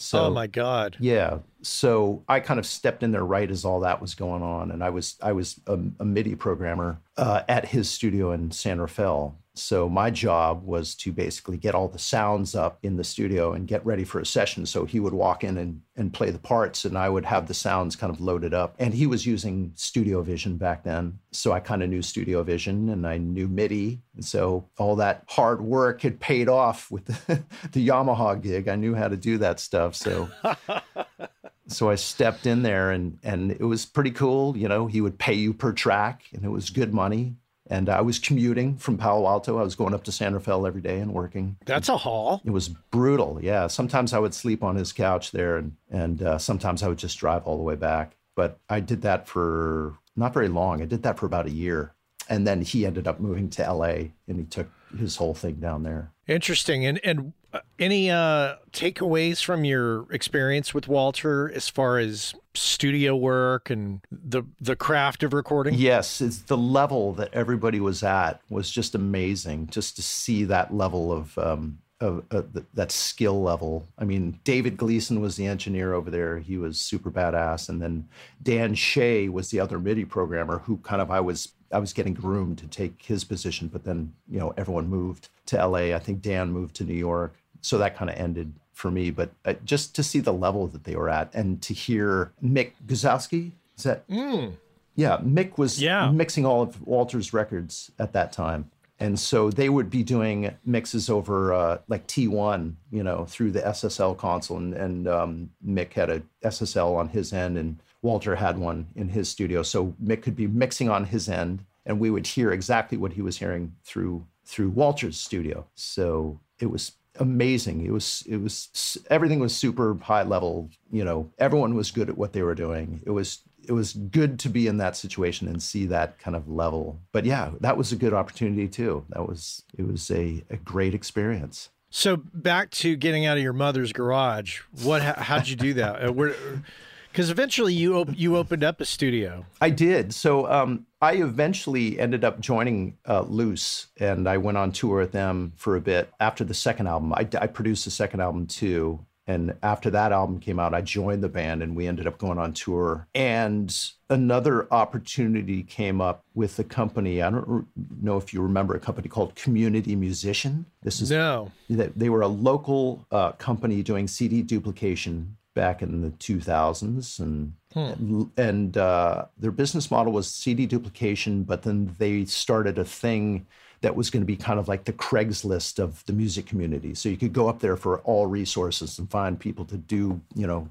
So, 0.00 0.26
oh 0.26 0.30
my 0.30 0.46
God. 0.46 0.96
Yeah. 0.98 1.40
So 1.60 2.24
I 2.26 2.40
kind 2.40 2.58
of 2.58 2.64
stepped 2.64 3.02
in 3.02 3.12
there 3.12 3.24
right 3.24 3.50
as 3.50 3.66
all 3.66 3.80
that 3.80 4.00
was 4.00 4.14
going 4.14 4.42
on, 4.42 4.70
and 4.70 4.82
I 4.82 4.88
was 4.88 5.16
I 5.22 5.32
was 5.32 5.60
a, 5.66 5.78
a 6.00 6.04
MIDI 6.04 6.34
programmer 6.34 7.00
uh, 7.18 7.42
at 7.48 7.66
his 7.66 7.90
studio 7.90 8.32
in 8.32 8.50
San 8.50 8.80
Rafael. 8.80 9.36
So 9.60 9.88
my 9.88 10.10
job 10.10 10.64
was 10.64 10.94
to 10.96 11.12
basically 11.12 11.56
get 11.56 11.74
all 11.74 11.88
the 11.88 11.98
sounds 11.98 12.54
up 12.54 12.78
in 12.82 12.96
the 12.96 13.04
studio 13.04 13.52
and 13.52 13.68
get 13.68 13.84
ready 13.84 14.04
for 14.04 14.20
a 14.20 14.26
session. 14.26 14.64
So 14.66 14.84
he 14.84 15.00
would 15.00 15.12
walk 15.12 15.44
in 15.44 15.58
and, 15.58 15.82
and 15.96 16.12
play 16.12 16.30
the 16.30 16.38
parts, 16.38 16.84
and 16.84 16.96
I 16.96 17.08
would 17.08 17.24
have 17.24 17.46
the 17.46 17.54
sounds 17.54 17.96
kind 17.96 18.12
of 18.12 18.20
loaded 18.20 18.54
up. 18.54 18.74
And 18.78 18.94
he 18.94 19.06
was 19.06 19.26
using 19.26 19.72
Studio 19.74 20.22
Vision 20.22 20.56
back 20.56 20.82
then. 20.82 21.18
So 21.32 21.52
I 21.52 21.60
kind 21.60 21.82
of 21.82 21.90
knew 21.90 22.02
Studio 22.02 22.42
Vision 22.42 22.88
and 22.88 23.06
I 23.06 23.18
knew 23.18 23.48
MIDI. 23.48 24.00
And 24.14 24.24
so 24.24 24.68
all 24.78 24.96
that 24.96 25.24
hard 25.28 25.60
work 25.60 26.02
had 26.02 26.18
paid 26.18 26.48
off 26.48 26.90
with 26.90 27.04
the, 27.04 27.42
the 27.72 27.86
Yamaha 27.86 28.40
gig. 28.40 28.68
I 28.68 28.76
knew 28.76 28.94
how 28.94 29.08
to 29.08 29.16
do 29.16 29.38
that 29.38 29.60
stuff. 29.60 29.94
So. 29.94 30.28
so 31.66 31.88
I 31.88 31.94
stepped 31.94 32.46
in 32.46 32.62
there 32.62 32.90
and 32.90 33.18
and 33.22 33.52
it 33.52 33.60
was 33.60 33.86
pretty 33.86 34.10
cool. 34.10 34.56
You 34.56 34.68
know, 34.68 34.86
he 34.86 35.00
would 35.00 35.18
pay 35.18 35.34
you 35.34 35.54
per 35.54 35.72
track 35.72 36.24
and 36.32 36.44
it 36.44 36.48
was 36.48 36.70
good 36.70 36.92
money. 36.92 37.36
And 37.70 37.88
I 37.88 38.00
was 38.00 38.18
commuting 38.18 38.76
from 38.76 38.98
Palo 38.98 39.28
Alto. 39.28 39.58
I 39.58 39.62
was 39.62 39.76
going 39.76 39.94
up 39.94 40.02
to 40.04 40.12
San 40.12 40.34
Rafael 40.34 40.66
every 40.66 40.80
day 40.80 40.98
and 40.98 41.14
working. 41.14 41.56
That's 41.64 41.88
a 41.88 41.96
haul. 41.96 42.42
It 42.44 42.50
was 42.50 42.68
brutal. 42.68 43.38
Yeah. 43.40 43.68
Sometimes 43.68 44.12
I 44.12 44.18
would 44.18 44.34
sleep 44.34 44.64
on 44.64 44.74
his 44.74 44.92
couch 44.92 45.30
there, 45.30 45.56
and 45.56 45.76
and 45.88 46.22
uh, 46.22 46.38
sometimes 46.38 46.82
I 46.82 46.88
would 46.88 46.98
just 46.98 47.18
drive 47.18 47.44
all 47.44 47.56
the 47.56 47.62
way 47.62 47.76
back. 47.76 48.16
But 48.34 48.58
I 48.68 48.80
did 48.80 49.02
that 49.02 49.28
for 49.28 49.94
not 50.16 50.34
very 50.34 50.48
long. 50.48 50.82
I 50.82 50.86
did 50.86 51.04
that 51.04 51.18
for 51.18 51.26
about 51.26 51.46
a 51.46 51.50
year, 51.50 51.94
and 52.28 52.44
then 52.44 52.62
he 52.62 52.84
ended 52.84 53.06
up 53.06 53.20
moving 53.20 53.48
to 53.50 53.64
L.A. 53.64 54.12
and 54.26 54.38
he 54.38 54.44
took 54.44 54.68
his 54.98 55.16
whole 55.16 55.34
thing 55.34 55.54
down 55.54 55.84
there. 55.84 56.10
Interesting. 56.26 56.84
And 56.84 57.00
and 57.04 57.32
uh, 57.52 57.60
any 57.78 58.10
uh, 58.10 58.56
takeaways 58.72 59.42
from 59.42 59.64
your 59.64 60.10
experience 60.12 60.72
with 60.72 60.88
Walter 60.88 61.50
as 61.52 61.68
far 61.68 61.98
as 61.98 62.34
studio 62.54 63.16
work 63.16 63.70
and 63.70 64.00
the 64.10 64.42
the 64.60 64.76
craft 64.76 65.22
of 65.22 65.32
recording? 65.32 65.74
Yes, 65.74 66.20
it's 66.20 66.38
the 66.38 66.56
level 66.56 67.12
that 67.14 67.32
everybody 67.32 67.80
was 67.80 68.02
at 68.02 68.40
was 68.48 68.70
just 68.70 68.94
amazing. 68.94 69.68
Just 69.68 69.96
to 69.96 70.02
see 70.02 70.44
that 70.44 70.74
level 70.74 71.12
of 71.12 71.36
um, 71.38 71.78
of 72.00 72.24
uh, 72.30 72.42
th- 72.52 72.66
that 72.74 72.92
skill 72.92 73.42
level. 73.42 73.86
I 73.98 74.04
mean, 74.04 74.40
David 74.44 74.76
Gleason 74.76 75.20
was 75.20 75.36
the 75.36 75.46
engineer 75.46 75.92
over 75.92 76.10
there. 76.10 76.38
He 76.38 76.56
was 76.56 76.80
super 76.80 77.10
badass, 77.10 77.68
and 77.68 77.80
then 77.80 78.08
Dan 78.42 78.74
Shea 78.74 79.28
was 79.28 79.50
the 79.50 79.60
other 79.60 79.78
MIDI 79.78 80.04
programmer 80.04 80.58
who 80.58 80.78
kind 80.78 81.02
of 81.02 81.10
I 81.10 81.20
was 81.20 81.52
I 81.72 81.78
was 81.78 81.92
getting 81.92 82.14
groomed 82.14 82.58
to 82.58 82.66
take 82.66 83.02
his 83.02 83.24
position, 83.24 83.68
but 83.68 83.84
then 83.84 84.12
you 84.28 84.38
know 84.38 84.54
everyone 84.56 84.88
moved 84.88 85.28
to 85.46 85.64
LA. 85.64 85.94
I 85.94 85.98
think 85.98 86.22
Dan 86.22 86.52
moved 86.52 86.76
to 86.76 86.84
New 86.84 86.94
York, 86.94 87.34
so 87.60 87.78
that 87.78 87.96
kind 87.96 88.10
of 88.10 88.16
ended 88.16 88.52
for 88.72 88.90
me. 88.90 89.10
But 89.10 89.30
uh, 89.44 89.54
just 89.64 89.94
to 89.96 90.02
see 90.02 90.20
the 90.20 90.32
level 90.32 90.66
that 90.68 90.84
they 90.84 90.96
were 90.96 91.08
at, 91.10 91.34
and 91.34 91.60
to 91.62 91.74
hear 91.74 92.32
Mick 92.42 92.72
Guzauski, 92.86 93.52
is 93.76 93.84
that? 93.84 94.06
Mm. 94.08 94.54
Yeah, 94.96 95.18
Mick 95.18 95.56
was 95.58 95.80
Yeah. 95.80 96.10
mixing 96.10 96.44
all 96.44 96.62
of 96.62 96.86
Walter's 96.86 97.32
records 97.32 97.90
at 97.98 98.12
that 98.12 98.32
time. 98.32 98.70
And 98.98 99.18
so 99.18 99.50
they 99.50 99.70
would 99.70 99.88
be 99.88 100.02
doing 100.02 100.54
mixes 100.66 101.08
over 101.08 101.54
uh, 101.54 101.78
like 101.88 102.06
T1, 102.06 102.74
you 102.90 103.02
know, 103.02 103.24
through 103.24 103.52
the 103.52 103.60
SSL 103.62 104.18
console. 104.18 104.58
And, 104.58 104.74
and 104.74 105.08
um, 105.08 105.50
Mick 105.66 105.94
had 105.94 106.10
a 106.10 106.22
SSL 106.44 106.96
on 106.96 107.08
his 107.08 107.32
end, 107.32 107.56
and 107.56 107.80
Walter 108.02 108.36
had 108.36 108.58
one 108.58 108.88
in 108.94 109.08
his 109.08 109.30
studio. 109.30 109.62
So 109.62 109.94
Mick 110.04 110.20
could 110.20 110.36
be 110.36 110.46
mixing 110.46 110.90
on 110.90 111.06
his 111.06 111.30
end, 111.30 111.64
and 111.86 111.98
we 111.98 112.10
would 112.10 112.26
hear 112.26 112.52
exactly 112.52 112.98
what 112.98 113.14
he 113.14 113.22
was 113.22 113.38
hearing 113.38 113.74
through 113.84 114.26
through 114.44 114.68
Walter's 114.70 115.18
studio. 115.18 115.64
So 115.76 116.38
it 116.58 116.66
was 116.70 116.92
amazing. 117.18 117.84
It 117.84 117.92
was 117.92 118.24
it 118.26 118.38
was 118.38 118.98
everything 119.10 119.40
was 119.40 119.54
super 119.54 119.96
high 120.02 120.22
level. 120.22 120.70
You 120.90 121.04
know, 121.04 121.30
everyone 121.38 121.74
was 121.74 121.90
good 121.90 122.08
at 122.08 122.18
what 122.18 122.32
they 122.32 122.42
were 122.42 122.54
doing. 122.54 123.00
It 123.04 123.10
was 123.10 123.40
it 123.66 123.72
was 123.72 123.92
good 123.92 124.38
to 124.40 124.48
be 124.48 124.66
in 124.66 124.78
that 124.78 124.96
situation 124.96 125.46
and 125.48 125.62
see 125.62 125.86
that 125.86 126.18
kind 126.18 126.36
of 126.36 126.48
level. 126.48 127.00
But 127.12 127.24
yeah, 127.24 127.50
that 127.60 127.76
was 127.76 127.92
a 127.92 127.96
good 127.96 128.14
opportunity 128.14 128.68
too. 128.68 129.04
That 129.10 129.28
was 129.28 129.62
it 129.76 129.86
was 129.86 130.10
a, 130.10 130.42
a 130.50 130.56
great 130.56 130.94
experience. 130.94 131.70
So 131.90 132.16
back 132.16 132.70
to 132.70 132.96
getting 132.96 133.26
out 133.26 133.36
of 133.36 133.42
your 133.42 133.52
mother's 133.52 133.92
garage. 133.92 134.60
What? 134.82 135.02
How, 135.02 135.14
how'd 135.14 135.48
you 135.48 135.56
do 135.56 135.74
that? 135.74 136.02
Uh, 136.08 136.12
where? 136.12 136.34
Because 137.10 137.30
eventually 137.30 137.74
you 137.74 137.96
op- 137.96 138.16
you 138.16 138.36
opened 138.36 138.62
up 138.62 138.80
a 138.80 138.84
studio. 138.84 139.44
I 139.60 139.70
did. 139.70 140.14
So 140.14 140.48
um, 140.48 140.86
I 141.02 141.14
eventually 141.14 141.98
ended 141.98 142.24
up 142.24 142.40
joining 142.40 142.98
uh, 143.08 143.22
Luce, 143.22 143.86
and 143.98 144.28
I 144.28 144.36
went 144.36 144.58
on 144.58 144.70
tour 144.70 144.98
with 145.00 145.12
them 145.12 145.52
for 145.56 145.76
a 145.76 145.80
bit 145.80 146.12
after 146.20 146.44
the 146.44 146.54
second 146.54 146.88
album. 146.88 147.14
I, 147.14 147.26
I 147.40 147.46
produced 147.46 147.84
the 147.86 147.90
second 147.90 148.20
album 148.20 148.46
too. 148.46 149.04
And 149.26 149.54
after 149.62 149.90
that 149.90 150.10
album 150.10 150.40
came 150.40 150.58
out, 150.58 150.74
I 150.74 150.80
joined 150.80 151.22
the 151.22 151.28
band 151.28 151.62
and 151.62 151.76
we 151.76 151.86
ended 151.86 152.08
up 152.08 152.18
going 152.18 152.38
on 152.38 152.52
tour. 152.52 153.06
And 153.14 153.72
another 154.08 154.66
opportunity 154.72 155.62
came 155.62 156.00
up 156.00 156.24
with 156.34 156.58
a 156.58 156.64
company. 156.64 157.22
I 157.22 157.30
don't 157.30 157.68
know 158.02 158.16
if 158.16 158.34
you 158.34 158.42
remember 158.42 158.74
a 158.74 158.80
company 158.80 159.08
called 159.08 159.36
Community 159.36 159.94
Musician. 159.94 160.66
This 160.82 161.00
is 161.00 161.12
No. 161.12 161.52
they 161.68 161.86
they 161.94 162.08
were 162.08 162.22
a 162.22 162.28
local 162.28 163.06
uh, 163.12 163.32
company 163.32 163.84
doing 163.84 164.08
CD 164.08 164.42
duplication 164.42 165.36
back 165.54 165.80
in 165.80 166.00
the 166.00 166.10
2000s 166.10 167.20
and 167.20 167.52
and 167.74 168.76
uh, 168.76 169.24
their 169.38 169.50
business 169.50 169.90
model 169.90 170.12
was 170.12 170.28
CD 170.28 170.66
duplication 170.66 171.42
but 171.42 171.62
then 171.62 171.94
they 171.98 172.24
started 172.24 172.78
a 172.78 172.84
thing 172.84 173.46
that 173.82 173.96
was 173.96 174.10
going 174.10 174.20
to 174.20 174.26
be 174.26 174.36
kind 174.36 174.58
of 174.58 174.68
like 174.68 174.84
the 174.84 174.92
Craigslist 174.92 175.78
of 175.78 176.04
the 176.06 176.12
music 176.12 176.46
community 176.46 176.94
so 176.94 177.08
you 177.08 177.16
could 177.16 177.32
go 177.32 177.48
up 177.48 177.60
there 177.60 177.76
for 177.76 178.00
all 178.00 178.26
resources 178.26 178.98
and 178.98 179.10
find 179.10 179.38
people 179.38 179.64
to 179.66 179.76
do 179.76 180.20
you 180.34 180.46
know 180.46 180.68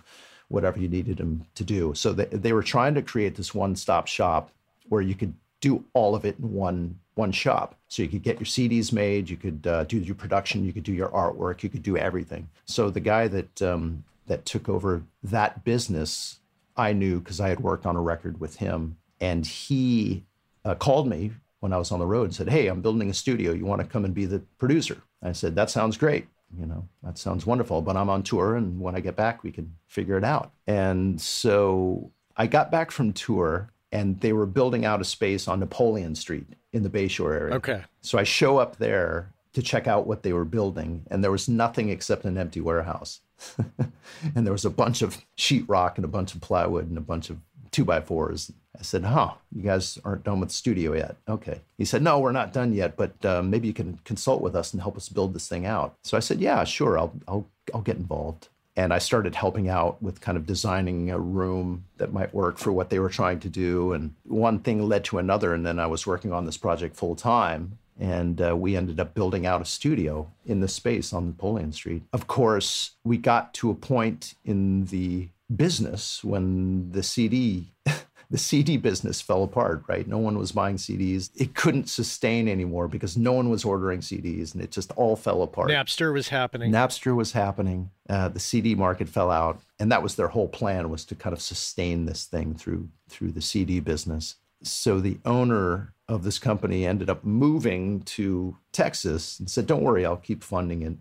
whatever 0.50 0.80
you 0.80 0.88
needed 0.88 1.18
them 1.18 1.45
to 1.56 1.64
do 1.64 1.93
so 1.93 2.12
they, 2.12 2.26
they 2.26 2.54
were 2.54 2.64
trying 2.64 2.93
to 2.95 3.02
create 3.02 3.36
this 3.36 3.54
one-stop 3.54 4.08
shop 4.08 4.52
where 4.89 5.02
you 5.02 5.16
could 5.16 5.34
do 5.62 5.84
all 5.93 6.16
of 6.16 6.26
it 6.26 6.38
in 6.39 6.54
one 6.54 7.00
one 7.20 7.32
shop. 7.32 7.76
So 7.89 8.02
you 8.02 8.10
could 8.10 8.24
get 8.24 8.39
your 8.39 8.45
CDs 8.45 8.91
made, 8.91 9.30
you 9.30 9.38
could 9.38 9.68
uh, 9.68 9.84
do 9.84 9.97
your 9.97 10.16
production, 10.16 10.64
you 10.64 10.74
could 10.74 10.84
do 10.84 10.93
your 10.93 11.10
artwork, 11.10 11.62
you 11.62 11.70
could 11.70 11.84
do 11.84 11.97
everything. 11.97 12.47
So 12.66 12.89
the 12.89 13.02
guy 13.02 13.28
that 13.28 13.62
um, 13.62 14.04
that 14.28 14.45
took 14.45 14.70
over 14.70 15.04
that 15.24 15.64
business, 15.64 16.38
I 16.80 16.93
knew 16.93 17.19
because 17.19 17.39
I 17.41 17.49
had 17.49 17.59
worked 17.59 17.86
on 17.86 17.95
a 17.97 18.01
record 18.01 18.39
with 18.39 18.55
him, 18.55 18.97
and 19.19 19.45
he 19.45 20.23
uh, 20.63 20.75
called 20.75 21.07
me 21.07 21.32
when 21.59 21.73
I 21.73 21.77
was 21.77 21.91
on 21.91 21.99
the 21.99 22.05
road 22.05 22.23
and 22.23 22.36
said, 22.36 22.49
"Hey, 22.49 22.67
I'm 22.67 22.82
building 22.82 23.09
a 23.09 23.13
studio. 23.13 23.51
You 23.51 23.65
want 23.65 23.82
to 23.82 23.88
come 23.88 24.05
and 24.05 24.13
be 24.13 24.25
the 24.25 24.39
producer?" 24.57 24.97
I 25.21 25.34
said, 25.34 25.55
"That 25.55 25.69
sounds 25.69 25.97
great." 25.97 26.27
You 26.57 26.65
know, 26.65 26.88
that 27.03 27.17
sounds 27.17 27.45
wonderful, 27.45 27.82
but 27.82 27.95
I'm 27.95 28.09
on 28.09 28.23
tour, 28.23 28.55
and 28.55 28.80
when 28.80 28.95
I 28.95 29.01
get 29.01 29.15
back, 29.15 29.43
we 29.43 29.51
can 29.51 29.75
figure 29.88 30.17
it 30.17 30.23
out. 30.23 30.51
And 30.65 31.19
so 31.21 32.11
I 32.38 32.47
got 32.47 32.71
back 32.71 32.91
from 32.91 33.13
tour, 33.13 33.69
and 33.91 34.19
they 34.21 34.34
were 34.34 34.45
building 34.45 34.86
out 34.86 35.01
a 35.01 35.05
space 35.05 35.47
on 35.47 35.59
Napoleon 35.59 36.15
Street 36.15 36.47
in 36.71 36.84
the 36.84 36.89
Bayshore 36.89 37.36
area. 37.36 37.55
Okay. 37.55 37.82
So 38.01 38.17
I 38.17 38.23
show 38.23 38.57
up 38.57 38.77
there 38.77 39.34
to 39.53 39.61
check 39.61 39.88
out 39.88 40.07
what 40.07 40.23
they 40.23 40.34
were 40.34 40.45
building, 40.45 41.03
and 41.11 41.23
there 41.23 41.32
was 41.32 41.49
nothing 41.49 41.89
except 41.89 42.25
an 42.25 42.38
empty 42.38 42.61
warehouse. 42.61 43.19
and 44.35 44.45
there 44.45 44.53
was 44.53 44.65
a 44.65 44.69
bunch 44.69 45.01
of 45.01 45.17
sheetrock 45.37 45.95
and 45.95 46.05
a 46.05 46.09
bunch 46.09 46.33
of 46.33 46.41
plywood 46.41 46.89
and 46.89 46.97
a 46.97 47.01
bunch 47.01 47.29
of 47.29 47.37
two 47.71 47.85
by 47.85 48.01
fours. 48.01 48.51
I 48.77 48.81
said, 48.81 49.03
"Huh, 49.03 49.33
you 49.53 49.61
guys 49.63 49.99
aren't 50.03 50.23
done 50.23 50.39
with 50.39 50.49
the 50.49 50.55
studio 50.55 50.93
yet?" 50.93 51.17
Okay. 51.27 51.61
He 51.77 51.85
said, 51.85 52.01
"No, 52.01 52.19
we're 52.19 52.31
not 52.31 52.53
done 52.53 52.73
yet, 52.73 52.95
but 52.95 53.13
uh, 53.25 53.41
maybe 53.41 53.67
you 53.67 53.73
can 53.73 53.99
consult 54.05 54.41
with 54.41 54.55
us 54.55 54.73
and 54.73 54.81
help 54.81 54.97
us 54.97 55.09
build 55.09 55.33
this 55.33 55.47
thing 55.47 55.65
out." 55.65 55.95
So 56.03 56.17
I 56.17 56.21
said, 56.21 56.39
"Yeah, 56.39 56.63
sure. 56.63 56.97
I'll 56.97 57.13
I'll 57.27 57.47
I'll 57.73 57.81
get 57.81 57.97
involved." 57.97 58.49
And 58.75 58.93
I 58.93 58.99
started 58.99 59.35
helping 59.35 59.67
out 59.67 60.01
with 60.01 60.21
kind 60.21 60.37
of 60.37 60.45
designing 60.45 61.11
a 61.11 61.19
room 61.19 61.83
that 61.97 62.13
might 62.13 62.33
work 62.33 62.57
for 62.57 62.71
what 62.71 62.89
they 62.89 62.99
were 62.99 63.09
trying 63.09 63.41
to 63.41 63.49
do. 63.49 63.91
And 63.91 64.15
one 64.23 64.59
thing 64.59 64.87
led 64.87 65.03
to 65.05 65.17
another, 65.17 65.53
and 65.53 65.65
then 65.65 65.79
I 65.79 65.87
was 65.87 66.07
working 66.07 66.31
on 66.31 66.45
this 66.45 66.55
project 66.55 66.95
full 66.95 67.15
time. 67.15 67.77
And 68.00 68.41
uh, 68.41 68.56
we 68.56 68.78
ended 68.78 69.00
up 69.00 69.14
building 69.14 69.45
out 69.45 69.62
a 69.62 69.66
studio 69.66 70.32
in 70.45 70.62
the 70.62 70.68
space 70.68 71.12
on 71.12 71.28
Napoleon 71.28 71.74
Street. 71.74 72.04
Of 72.14 72.28
course, 72.28 72.91
we 73.04 73.18
got 73.18 73.54
to 73.56 73.70
a 73.70 73.76
point 73.76 74.36
in 74.45 74.86
the 74.86 75.28
business 75.54 76.24
when 76.24 76.91
the 76.91 77.04
CD 77.04 77.68
the 78.30 78.38
CD 78.38 78.78
business 78.78 79.22
fell 79.22 79.43
apart, 79.43 79.84
right? 79.88 80.08
No 80.08 80.20
one 80.20 80.38
was 80.38 80.52
buying 80.52 80.76
CDs. 80.76 81.32
It 81.36 81.56
couldn't 81.56 81.89
sustain 81.89 82.47
anymore 82.47 82.88
because 82.88 83.18
no 83.18 83.34
one 83.34 83.50
was 83.50 83.66
ordering 83.66 84.02
CDs 84.02 84.54
and 84.54 84.64
it 84.64 84.72
just 84.72 84.91
all 84.95 85.16
fell 85.16 85.41
apart. 85.41 85.70
Napster 85.70 86.14
was 86.14 86.30
happening. 86.30 86.72
Napster 86.72 87.16
was 87.16 87.32
happening. 87.32 87.89
Uh, 88.08 88.28
the 88.30 88.39
CD 88.39 88.76
market 88.76 89.10
fell 89.10 89.32
out, 89.32 89.60
and 89.80 89.91
that 89.91 90.04
was 90.04 90.16
their 90.16 90.28
whole 90.28 90.47
plan 90.47 90.89
was 90.89 91.06
to 91.06 91.16
kind 91.16 91.34
of 91.34 91.41
sustain 91.41 92.06
this 92.06 92.26
thing 92.26 92.54
through 92.54 92.89
through 93.08 93.32
the 93.32 93.41
CD 93.41 93.80
business. 93.80 94.36
So 94.62 95.00
the 95.00 95.18
owner 95.26 95.93
of 96.10 96.24
this 96.24 96.39
company 96.39 96.86
ended 96.86 97.10
up 97.10 97.24
moving 97.24 98.01
to 98.01 98.57
Texas 98.72 99.39
and 99.39 99.49
said, 99.49 99.68
"Don't 99.68 99.84
worry, 99.84 100.05
I'll 100.05 100.18
keep 100.18 100.43
funding 100.43 100.99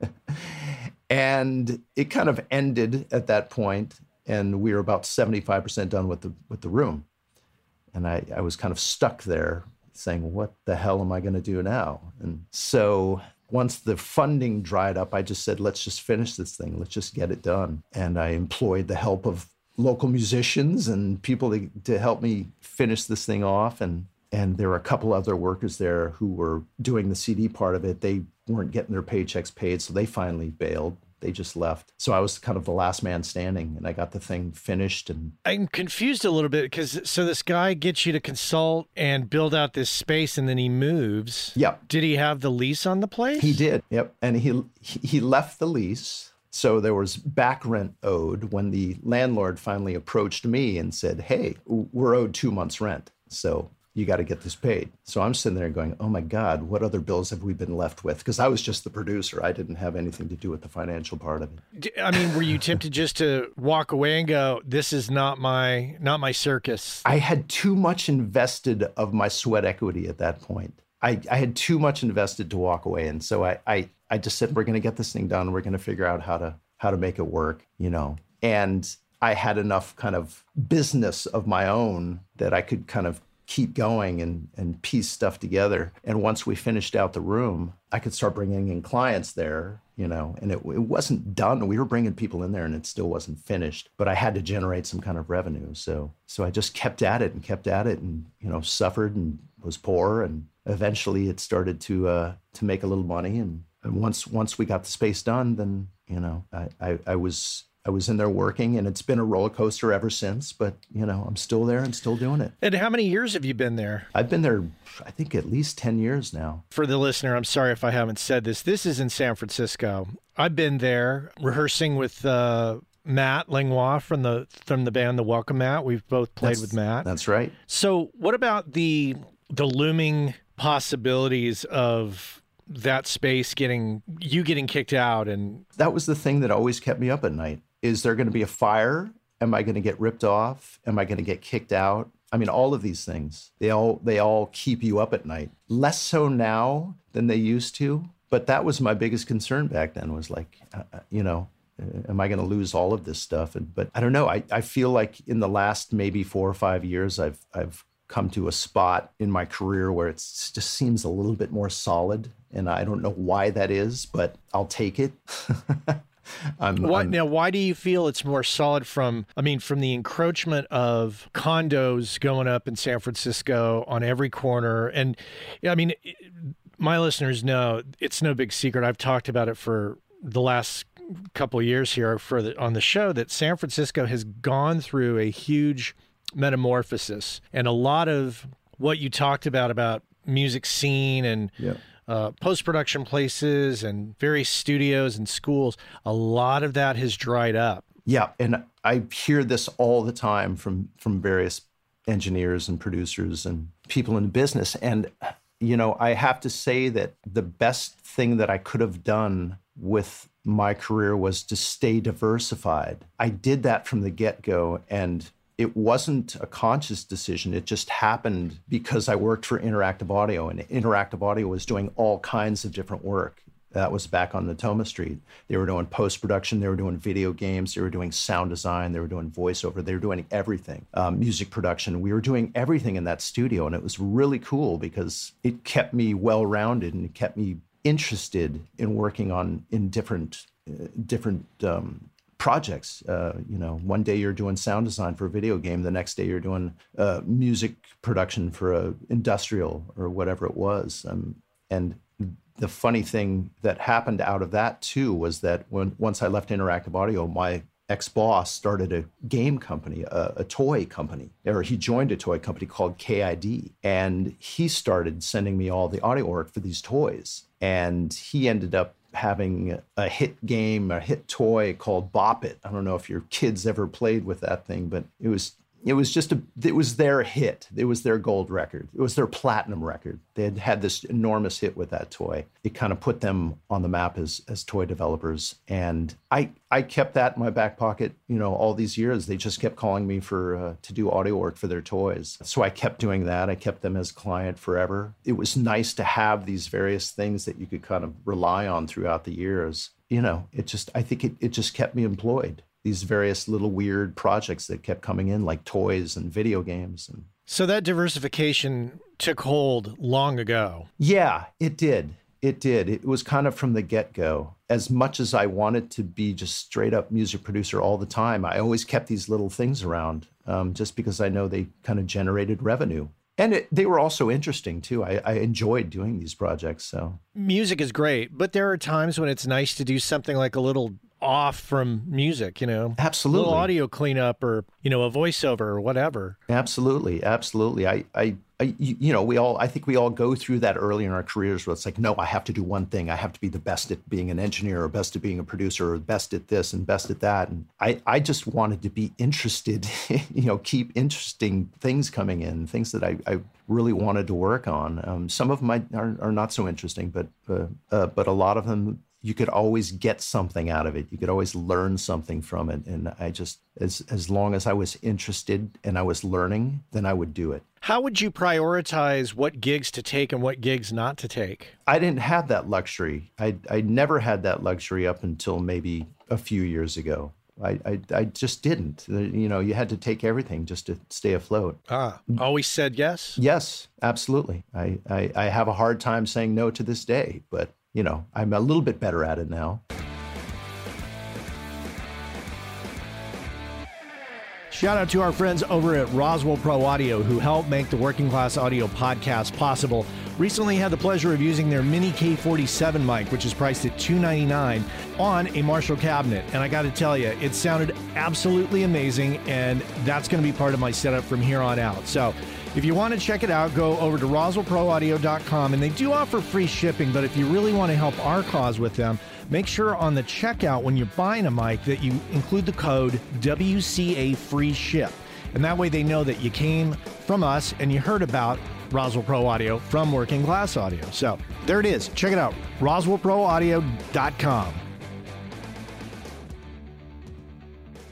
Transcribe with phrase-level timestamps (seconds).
[0.00, 0.10] it."
[1.10, 5.90] and it kind of ended at that point, and we were about seventy five percent
[5.90, 7.04] done with the with the room,
[7.92, 11.34] and I, I was kind of stuck there saying, "What the hell am I going
[11.34, 13.20] to do now?" And so
[13.50, 16.78] once the funding dried up, I just said, let's just finish this thing.
[16.78, 17.82] Let's just get it done.
[17.92, 19.46] And I employed the help of
[19.76, 23.82] local musicians and people to, to help me finish this thing off.
[23.82, 27.74] And and there were a couple other workers there who were doing the CD part
[27.74, 28.00] of it.
[28.00, 31.92] They weren't getting their paychecks paid, so they finally bailed they just left.
[31.96, 35.08] So I was kind of the last man standing and I got the thing finished
[35.08, 39.30] and I'm confused a little bit because so this guy gets you to consult and
[39.30, 41.52] build out this space and then he moves.
[41.54, 41.88] Yep.
[41.88, 43.40] Did he have the lease on the place?
[43.40, 43.82] He did.
[43.88, 44.14] Yep.
[44.20, 46.32] And he he left the lease.
[46.50, 51.56] So there was back rent owed when the landlord finally approached me and said, "Hey,
[51.64, 54.90] we're owed 2 months rent." So you got to get this paid.
[55.04, 58.04] So I'm sitting there going, oh my God, what other bills have we been left
[58.04, 58.18] with?
[58.18, 59.44] Because I was just the producer.
[59.44, 61.92] I didn't have anything to do with the financial part of it.
[62.00, 65.96] I mean, were you tempted just to walk away and go, this is not my
[66.00, 67.02] not my circus?
[67.04, 70.80] I had too much invested of my sweat equity at that point.
[71.02, 73.08] I, I had too much invested to walk away.
[73.08, 75.52] And so I, I, I just said, we're going to get this thing done.
[75.52, 78.16] We're going to figure out how to how to make it work, you know.
[78.42, 83.20] And I had enough kind of business of my own that I could kind of
[83.46, 85.92] keep going and, and piece stuff together.
[86.04, 90.08] And once we finished out the room, I could start bringing in clients there, you
[90.08, 91.66] know, and it, it wasn't done.
[91.66, 94.42] We were bringing people in there and it still wasn't finished, but I had to
[94.42, 95.74] generate some kind of revenue.
[95.74, 99.16] So, so I just kept at it and kept at it and, you know, suffered
[99.16, 100.22] and was poor.
[100.22, 103.38] And eventually it started to, uh, to make a little money.
[103.38, 107.16] And, and once, once we got the space done, then, you know, I, I, I
[107.16, 110.52] was I was in there working, and it's been a roller coaster ever since.
[110.52, 112.52] But you know, I'm still there and still doing it.
[112.62, 114.06] And how many years have you been there?
[114.14, 114.64] I've been there,
[115.04, 116.62] I think, at least ten years now.
[116.70, 118.62] For the listener, I'm sorry if I haven't said this.
[118.62, 120.08] This is in San Francisco.
[120.36, 122.24] I've been there rehearsing with.
[122.24, 125.84] Uh, Matt Langlois from the from the band The Welcome Mat.
[125.84, 127.04] We've both played that's, with Matt.
[127.04, 127.52] That's right.
[127.66, 129.16] So, what about the
[129.50, 136.14] the looming possibilities of that space getting you getting kicked out and that was the
[136.14, 139.10] thing that always kept me up at night is there going to be a fire?
[139.40, 140.80] Am I going to get ripped off?
[140.86, 142.10] Am I going to get kicked out?
[142.32, 145.50] I mean, all of these things, they all they all keep you up at night.
[145.68, 150.14] Less so now than they used to, but that was my biggest concern back then.
[150.14, 151.48] Was like, uh, uh you know,
[151.80, 153.54] uh, am I going to lose all of this stuff?
[153.54, 154.28] And but I don't know.
[154.28, 158.30] I, I feel like in the last maybe four or five years, I've I've come
[158.30, 162.30] to a spot in my career where it just seems a little bit more solid,
[162.50, 165.12] and I don't know why that is, but I'll take it.
[166.44, 169.58] Um, I'm, what, I'm, now, why do you feel it's more solid from, I mean,
[169.58, 174.88] from the encroachment of condos going up in San Francisco on every corner?
[174.88, 175.16] And
[175.66, 175.92] I mean,
[176.78, 178.84] my listeners know it's no big secret.
[178.84, 180.86] I've talked about it for the last
[181.34, 185.30] couple years here for the, on the show that San Francisco has gone through a
[185.30, 185.94] huge
[186.34, 188.46] metamorphosis and a lot of
[188.78, 191.50] what you talked about about music scene and
[192.08, 197.56] uh, post production places and various studios and schools, a lot of that has dried
[197.56, 197.84] up.
[198.04, 201.62] Yeah, and I hear this all the time from from various
[202.08, 204.74] engineers and producers and people in business.
[204.76, 205.10] And
[205.60, 209.58] you know, I have to say that the best thing that I could have done
[209.76, 213.04] with my career was to stay diversified.
[213.18, 217.54] I did that from the get go, and it wasn't a conscious decision.
[217.54, 222.18] It just happened because I worked for Interactive Audio, and Interactive Audio was doing all
[222.20, 223.42] kinds of different work.
[223.72, 225.18] That was back on the Natoma Street.
[225.48, 228.92] They were doing post production, they were doing video games, they were doing sound design,
[228.92, 232.02] they were doing voiceover, they were doing everything, um, music production.
[232.02, 235.94] We were doing everything in that studio, and it was really cool because it kept
[235.94, 241.46] me well rounded and it kept me interested in working on in different uh, different
[241.64, 242.08] um,
[242.42, 243.02] projects.
[243.02, 246.16] Uh, you know, one day you're doing sound design for a video game, the next
[246.16, 251.06] day you're doing uh, music production for a industrial or whatever it was.
[251.08, 251.36] Um,
[251.70, 251.94] and
[252.58, 256.48] the funny thing that happened out of that too was that when once I left
[256.48, 261.76] Interactive Audio, my ex boss started a game company, a, a, toy company, or he
[261.76, 263.70] joined a toy company called KID.
[263.84, 267.44] And he started sending me all the audio work for these toys.
[267.60, 272.58] And he ended up having a hit game, a hit toy called Bop It.
[272.64, 275.94] I don't know if your kids ever played with that thing, but it was it
[275.94, 277.68] was just a it was their hit.
[277.74, 278.88] It was their gold record.
[278.94, 280.20] It was their platinum record.
[280.34, 282.46] They had had this enormous hit with that toy.
[282.62, 285.56] It kind of put them on the map as as toy developers.
[285.68, 289.26] And i i kept that in my back pocket you know all these years.
[289.26, 292.38] They just kept calling me for uh, to do audio work for their toys.
[292.42, 293.50] So i kept doing that.
[293.50, 295.14] I kept them as client forever.
[295.24, 298.86] It was nice to have these various things that you could kind of rely on
[298.86, 299.90] throughout the years.
[300.08, 303.70] You know it just i think it, it just kept me employed these various little
[303.70, 307.08] weird projects that kept coming in, like toys and video games.
[307.08, 310.88] And so that diversification took hold long ago.
[310.98, 312.14] Yeah, it did.
[312.40, 312.88] It did.
[312.88, 314.54] It was kind of from the get go.
[314.68, 318.44] As much as I wanted to be just straight up music producer all the time,
[318.44, 322.06] I always kept these little things around um, just because I know they kind of
[322.06, 323.08] generated revenue.
[323.38, 325.04] And it, they were also interesting too.
[325.04, 326.84] I, I enjoyed doing these projects.
[326.84, 330.56] So music is great, but there are times when it's nice to do something like
[330.56, 332.94] a little off from music, you know.
[332.98, 333.38] Absolutely.
[333.38, 336.36] A little audio cleanup or, you know, a voiceover or whatever.
[336.48, 337.22] Absolutely.
[337.22, 337.86] Absolutely.
[337.86, 341.04] I, I, I, you know, we all, I think we all go through that early
[341.04, 343.10] in our careers where it's like, no, I have to do one thing.
[343.10, 345.44] I have to be the best at being an engineer or best at being a
[345.44, 347.48] producer or best at this and best at that.
[347.48, 352.66] And I, I just wanted to be interested, you know, keep interesting things coming in,
[352.66, 355.00] things that I, I really wanted to work on.
[355.08, 358.56] Um, some of them are, are not so interesting, but, uh, uh, but a lot
[358.56, 361.06] of them you could always get something out of it.
[361.10, 362.84] You could always learn something from it.
[362.86, 367.06] And I just, as as long as I was interested and I was learning, then
[367.06, 367.62] I would do it.
[367.80, 371.68] How would you prioritize what gigs to take and what gigs not to take?
[371.86, 373.32] I didn't have that luxury.
[373.38, 377.32] I I never had that luxury up until maybe a few years ago.
[377.62, 379.04] I, I, I just didn't.
[379.08, 381.78] You know, you had to take everything just to stay afloat.
[381.90, 383.38] Ah, always said yes?
[383.40, 384.64] Yes, absolutely.
[384.74, 388.24] I, I, I have a hard time saying no to this day, but you know,
[388.34, 389.82] I'm a little bit better at it now.
[394.70, 398.28] Shout out to our friends over at Roswell Pro Audio who help make the Working
[398.28, 400.04] Class Audio podcast possible.
[400.38, 404.82] Recently had the pleasure of using their Mini K47 mic, which is priced at 299
[405.20, 406.44] on a Marshall cabinet.
[406.52, 410.56] And I got to tell you, it sounded absolutely amazing, and that's going to be
[410.56, 412.08] part of my setup from here on out.
[412.08, 412.34] So
[412.74, 416.40] if you want to check it out, go over to roswellproaudio.com and they do offer
[416.40, 419.18] free shipping, but if you really want to help our cause with them,
[419.50, 423.20] make sure on the checkout when you're buying a mic that you include the code
[423.40, 425.12] WCA free ship.
[425.54, 426.94] And that way they know that you came
[427.26, 428.58] from us and you heard about
[428.90, 431.04] Roswell Pro Audio from Working Class Audio.
[431.10, 432.08] So there it is.
[432.08, 432.54] Check it out.
[432.80, 434.74] RoswellProAudio.com.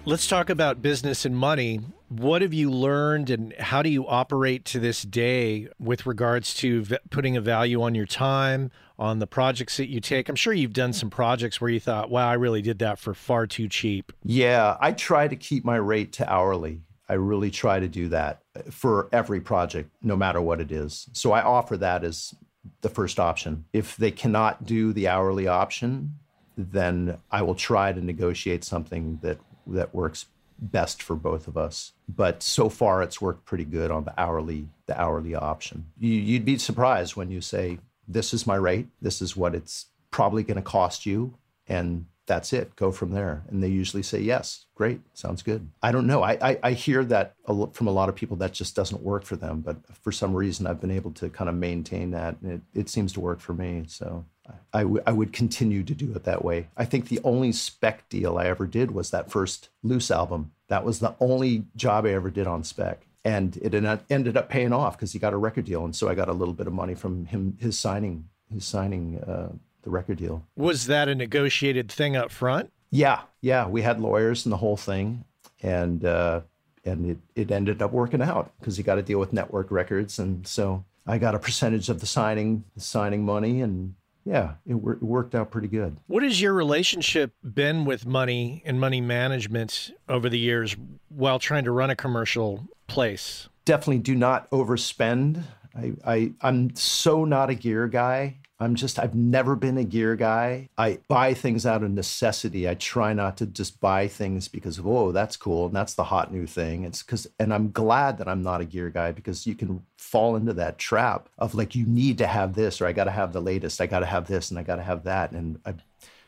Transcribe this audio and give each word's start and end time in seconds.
Let's 0.06 0.26
talk 0.26 0.50
about 0.50 0.82
business 0.82 1.24
and 1.24 1.36
money. 1.36 1.80
What 2.10 2.42
have 2.42 2.52
you 2.52 2.72
learned 2.72 3.30
and 3.30 3.52
how 3.52 3.82
do 3.82 3.88
you 3.88 4.04
operate 4.04 4.64
to 4.64 4.80
this 4.80 5.04
day 5.04 5.68
with 5.78 6.06
regards 6.06 6.54
to 6.54 6.82
v- 6.82 6.98
putting 7.10 7.36
a 7.36 7.40
value 7.40 7.80
on 7.82 7.94
your 7.94 8.04
time, 8.04 8.72
on 8.98 9.20
the 9.20 9.28
projects 9.28 9.76
that 9.76 9.88
you 9.88 10.00
take? 10.00 10.28
I'm 10.28 10.34
sure 10.34 10.52
you've 10.52 10.72
done 10.72 10.92
some 10.92 11.08
projects 11.08 11.60
where 11.60 11.70
you 11.70 11.78
thought, 11.78 12.10
wow, 12.10 12.28
I 12.28 12.32
really 12.32 12.62
did 12.62 12.80
that 12.80 12.98
for 12.98 13.14
far 13.14 13.46
too 13.46 13.68
cheap. 13.68 14.10
Yeah, 14.24 14.76
I 14.80 14.90
try 14.90 15.28
to 15.28 15.36
keep 15.36 15.64
my 15.64 15.76
rate 15.76 16.12
to 16.14 16.28
hourly. 16.28 16.80
I 17.08 17.12
really 17.12 17.48
try 17.48 17.78
to 17.78 17.86
do 17.86 18.08
that 18.08 18.42
uh, 18.56 18.62
for 18.72 19.08
every 19.12 19.40
project, 19.40 19.88
no 20.02 20.16
matter 20.16 20.40
what 20.40 20.60
it 20.60 20.72
is. 20.72 21.08
So 21.12 21.30
I 21.30 21.42
offer 21.42 21.76
that 21.76 22.02
as 22.02 22.34
the 22.80 22.88
first 22.88 23.20
option. 23.20 23.66
If 23.72 23.96
they 23.96 24.10
cannot 24.10 24.66
do 24.66 24.92
the 24.92 25.06
hourly 25.06 25.46
option, 25.46 26.18
then 26.56 27.18
I 27.30 27.42
will 27.42 27.54
try 27.54 27.92
to 27.92 28.04
negotiate 28.04 28.64
something 28.64 29.20
that 29.22 29.38
that 29.68 29.94
works 29.94 30.26
best 30.60 31.02
for 31.02 31.16
both 31.16 31.48
of 31.48 31.56
us. 31.56 31.92
But 32.08 32.42
so 32.42 32.68
far, 32.68 33.02
it's 33.02 33.20
worked 33.20 33.44
pretty 33.44 33.64
good 33.64 33.90
on 33.90 34.04
the 34.04 34.14
hourly 34.20 34.68
the 34.86 35.00
hourly 35.00 35.34
option. 35.34 35.86
You, 35.98 36.12
you'd 36.12 36.44
be 36.44 36.58
surprised 36.58 37.16
when 37.16 37.30
you 37.30 37.40
say, 37.40 37.78
"This 38.06 38.34
is 38.34 38.46
my 38.46 38.56
rate. 38.56 38.88
This 39.00 39.22
is 39.22 39.36
what 39.36 39.54
it's 39.54 39.86
probably 40.10 40.42
going 40.42 40.56
to 40.56 40.62
cost 40.62 41.06
you," 41.06 41.34
and 41.66 42.06
that's 42.26 42.52
it. 42.52 42.76
Go 42.76 42.92
from 42.92 43.10
there. 43.10 43.42
And 43.48 43.62
they 43.62 43.68
usually 43.68 44.02
say, 44.02 44.20
"Yes, 44.20 44.66
great, 44.74 45.00
sounds 45.14 45.42
good." 45.42 45.68
I 45.82 45.92
don't 45.92 46.06
know. 46.06 46.22
I 46.22 46.38
I, 46.40 46.58
I 46.62 46.72
hear 46.72 47.04
that 47.04 47.34
from 47.72 47.86
a 47.86 47.92
lot 47.92 48.08
of 48.08 48.14
people 48.14 48.36
that 48.38 48.52
just 48.52 48.76
doesn't 48.76 49.02
work 49.02 49.24
for 49.24 49.36
them. 49.36 49.60
But 49.60 49.76
for 50.02 50.12
some 50.12 50.34
reason, 50.34 50.66
I've 50.66 50.80
been 50.80 50.90
able 50.90 51.12
to 51.12 51.28
kind 51.30 51.48
of 51.48 51.54
maintain 51.56 52.10
that, 52.10 52.36
and 52.42 52.52
it, 52.52 52.80
it 52.80 52.88
seems 52.88 53.12
to 53.14 53.20
work 53.20 53.40
for 53.40 53.54
me. 53.54 53.84
So 53.88 54.24
I, 54.72 54.82
w- 54.82 55.02
I 55.06 55.12
would 55.12 55.32
continue 55.32 55.82
to 55.82 55.94
do 55.94 56.12
it 56.14 56.24
that 56.24 56.44
way. 56.44 56.68
I 56.76 56.84
think 56.84 57.08
the 57.08 57.20
only 57.24 57.52
spec 57.52 58.08
deal 58.08 58.38
I 58.38 58.46
ever 58.46 58.66
did 58.66 58.90
was 58.90 59.10
that 59.10 59.30
first 59.30 59.68
Luce 59.82 60.10
album. 60.10 60.52
That 60.68 60.84
was 60.84 61.00
the 61.00 61.14
only 61.20 61.64
job 61.76 62.06
I 62.06 62.10
ever 62.10 62.30
did 62.30 62.46
on 62.46 62.64
spec. 62.64 63.06
And 63.24 63.56
it 63.58 63.74
ended 64.08 64.36
up 64.36 64.48
paying 64.48 64.72
off 64.72 64.96
because 64.96 65.12
he 65.12 65.18
got 65.18 65.34
a 65.34 65.36
record 65.36 65.66
deal. 65.66 65.84
And 65.84 65.94
so 65.94 66.08
I 66.08 66.14
got 66.14 66.28
a 66.28 66.32
little 66.32 66.54
bit 66.54 66.66
of 66.66 66.72
money 66.72 66.94
from 66.94 67.26
him, 67.26 67.58
his 67.60 67.78
signing, 67.78 68.28
his 68.50 68.64
signing 68.64 69.18
uh, 69.20 69.50
the 69.82 69.90
record 69.90 70.18
deal. 70.18 70.46
Was 70.56 70.86
that 70.86 71.08
a 71.08 71.14
negotiated 71.14 71.92
thing 71.92 72.16
up 72.16 72.30
front? 72.30 72.72
Yeah. 72.90 73.22
Yeah. 73.42 73.68
We 73.68 73.82
had 73.82 74.00
lawyers 74.00 74.46
and 74.46 74.52
the 74.52 74.56
whole 74.56 74.76
thing. 74.76 75.24
And, 75.62 76.04
uh, 76.04 76.40
and 76.84 77.10
it, 77.10 77.18
it 77.34 77.50
ended 77.50 77.82
up 77.82 77.92
working 77.92 78.22
out 78.22 78.52
because 78.58 78.78
he 78.78 78.82
got 78.82 78.96
a 78.96 79.02
deal 79.02 79.18
with 79.18 79.32
Nettwerk 79.32 79.70
Records. 79.70 80.18
And 80.18 80.46
so 80.46 80.84
I 81.06 81.18
got 81.18 81.34
a 81.34 81.38
percentage 81.38 81.90
of 81.90 82.00
the 82.00 82.06
signing, 82.06 82.64
the 82.74 82.80
signing 82.80 83.24
money 83.24 83.60
and 83.60 83.96
yeah, 84.30 84.52
it, 84.64 84.74
it, 84.74 85.02
worked 85.02 85.34
out 85.34 85.50
pretty 85.50 85.66
good. 85.66 85.96
What 86.06 86.22
has 86.22 86.40
your 86.40 86.52
relationship 86.52 87.32
been 87.42 87.84
with 87.84 88.06
money 88.06 88.62
and 88.64 88.78
money 88.78 89.00
management 89.00 89.90
over 90.08 90.28
the 90.28 90.38
years 90.38 90.76
while 91.08 91.40
trying 91.40 91.64
to 91.64 91.72
run 91.72 91.90
a 91.90 91.96
commercial 91.96 92.68
place? 92.86 93.48
Definitely 93.64 93.98
do 93.98 94.14
not 94.14 94.48
overspend. 94.50 95.42
I, 95.74 95.92
I 96.06 96.32
I'm 96.42 96.76
so 96.76 97.24
not 97.24 97.50
a 97.50 97.56
gear 97.56 97.88
guy. 97.88 98.38
I'm 98.60 98.74
just, 98.74 98.98
I've 98.98 99.14
never 99.14 99.56
been 99.56 99.78
a 99.78 99.84
gear 99.84 100.16
guy. 100.16 100.68
I 100.76 100.98
buy 101.08 101.32
things 101.32 101.64
out 101.64 101.82
of 101.82 101.90
necessity. 101.90 102.68
I 102.68 102.74
try 102.74 103.14
not 103.14 103.38
to 103.38 103.46
just 103.46 103.80
buy 103.80 104.06
things 104.06 104.48
because, 104.48 104.78
oh, 104.84 105.12
that's 105.12 105.36
cool. 105.36 105.66
And 105.66 105.74
that's 105.74 105.94
the 105.94 106.04
hot 106.04 106.30
new 106.30 106.46
thing. 106.46 106.84
It's 106.84 107.02
because, 107.02 107.26
and 107.38 107.54
I'm 107.54 107.70
glad 107.70 108.18
that 108.18 108.28
I'm 108.28 108.42
not 108.42 108.60
a 108.60 108.66
gear 108.66 108.90
guy 108.90 109.12
because 109.12 109.46
you 109.46 109.54
can 109.54 109.86
fall 109.96 110.36
into 110.36 110.52
that 110.52 110.76
trap 110.76 111.30
of 111.38 111.54
like, 111.54 111.74
you 111.74 111.86
need 111.86 112.18
to 112.18 112.26
have 112.26 112.54
this, 112.54 112.82
or 112.82 112.86
I 112.86 112.92
got 112.92 113.04
to 113.04 113.10
have 113.10 113.32
the 113.32 113.40
latest. 113.40 113.80
I 113.80 113.86
got 113.86 114.00
to 114.00 114.06
have 114.06 114.26
this 114.26 114.50
and 114.50 114.58
I 114.58 114.62
got 114.62 114.76
to 114.76 114.82
have 114.82 115.04
that. 115.04 115.32
And 115.32 115.58
I'm 115.64 115.80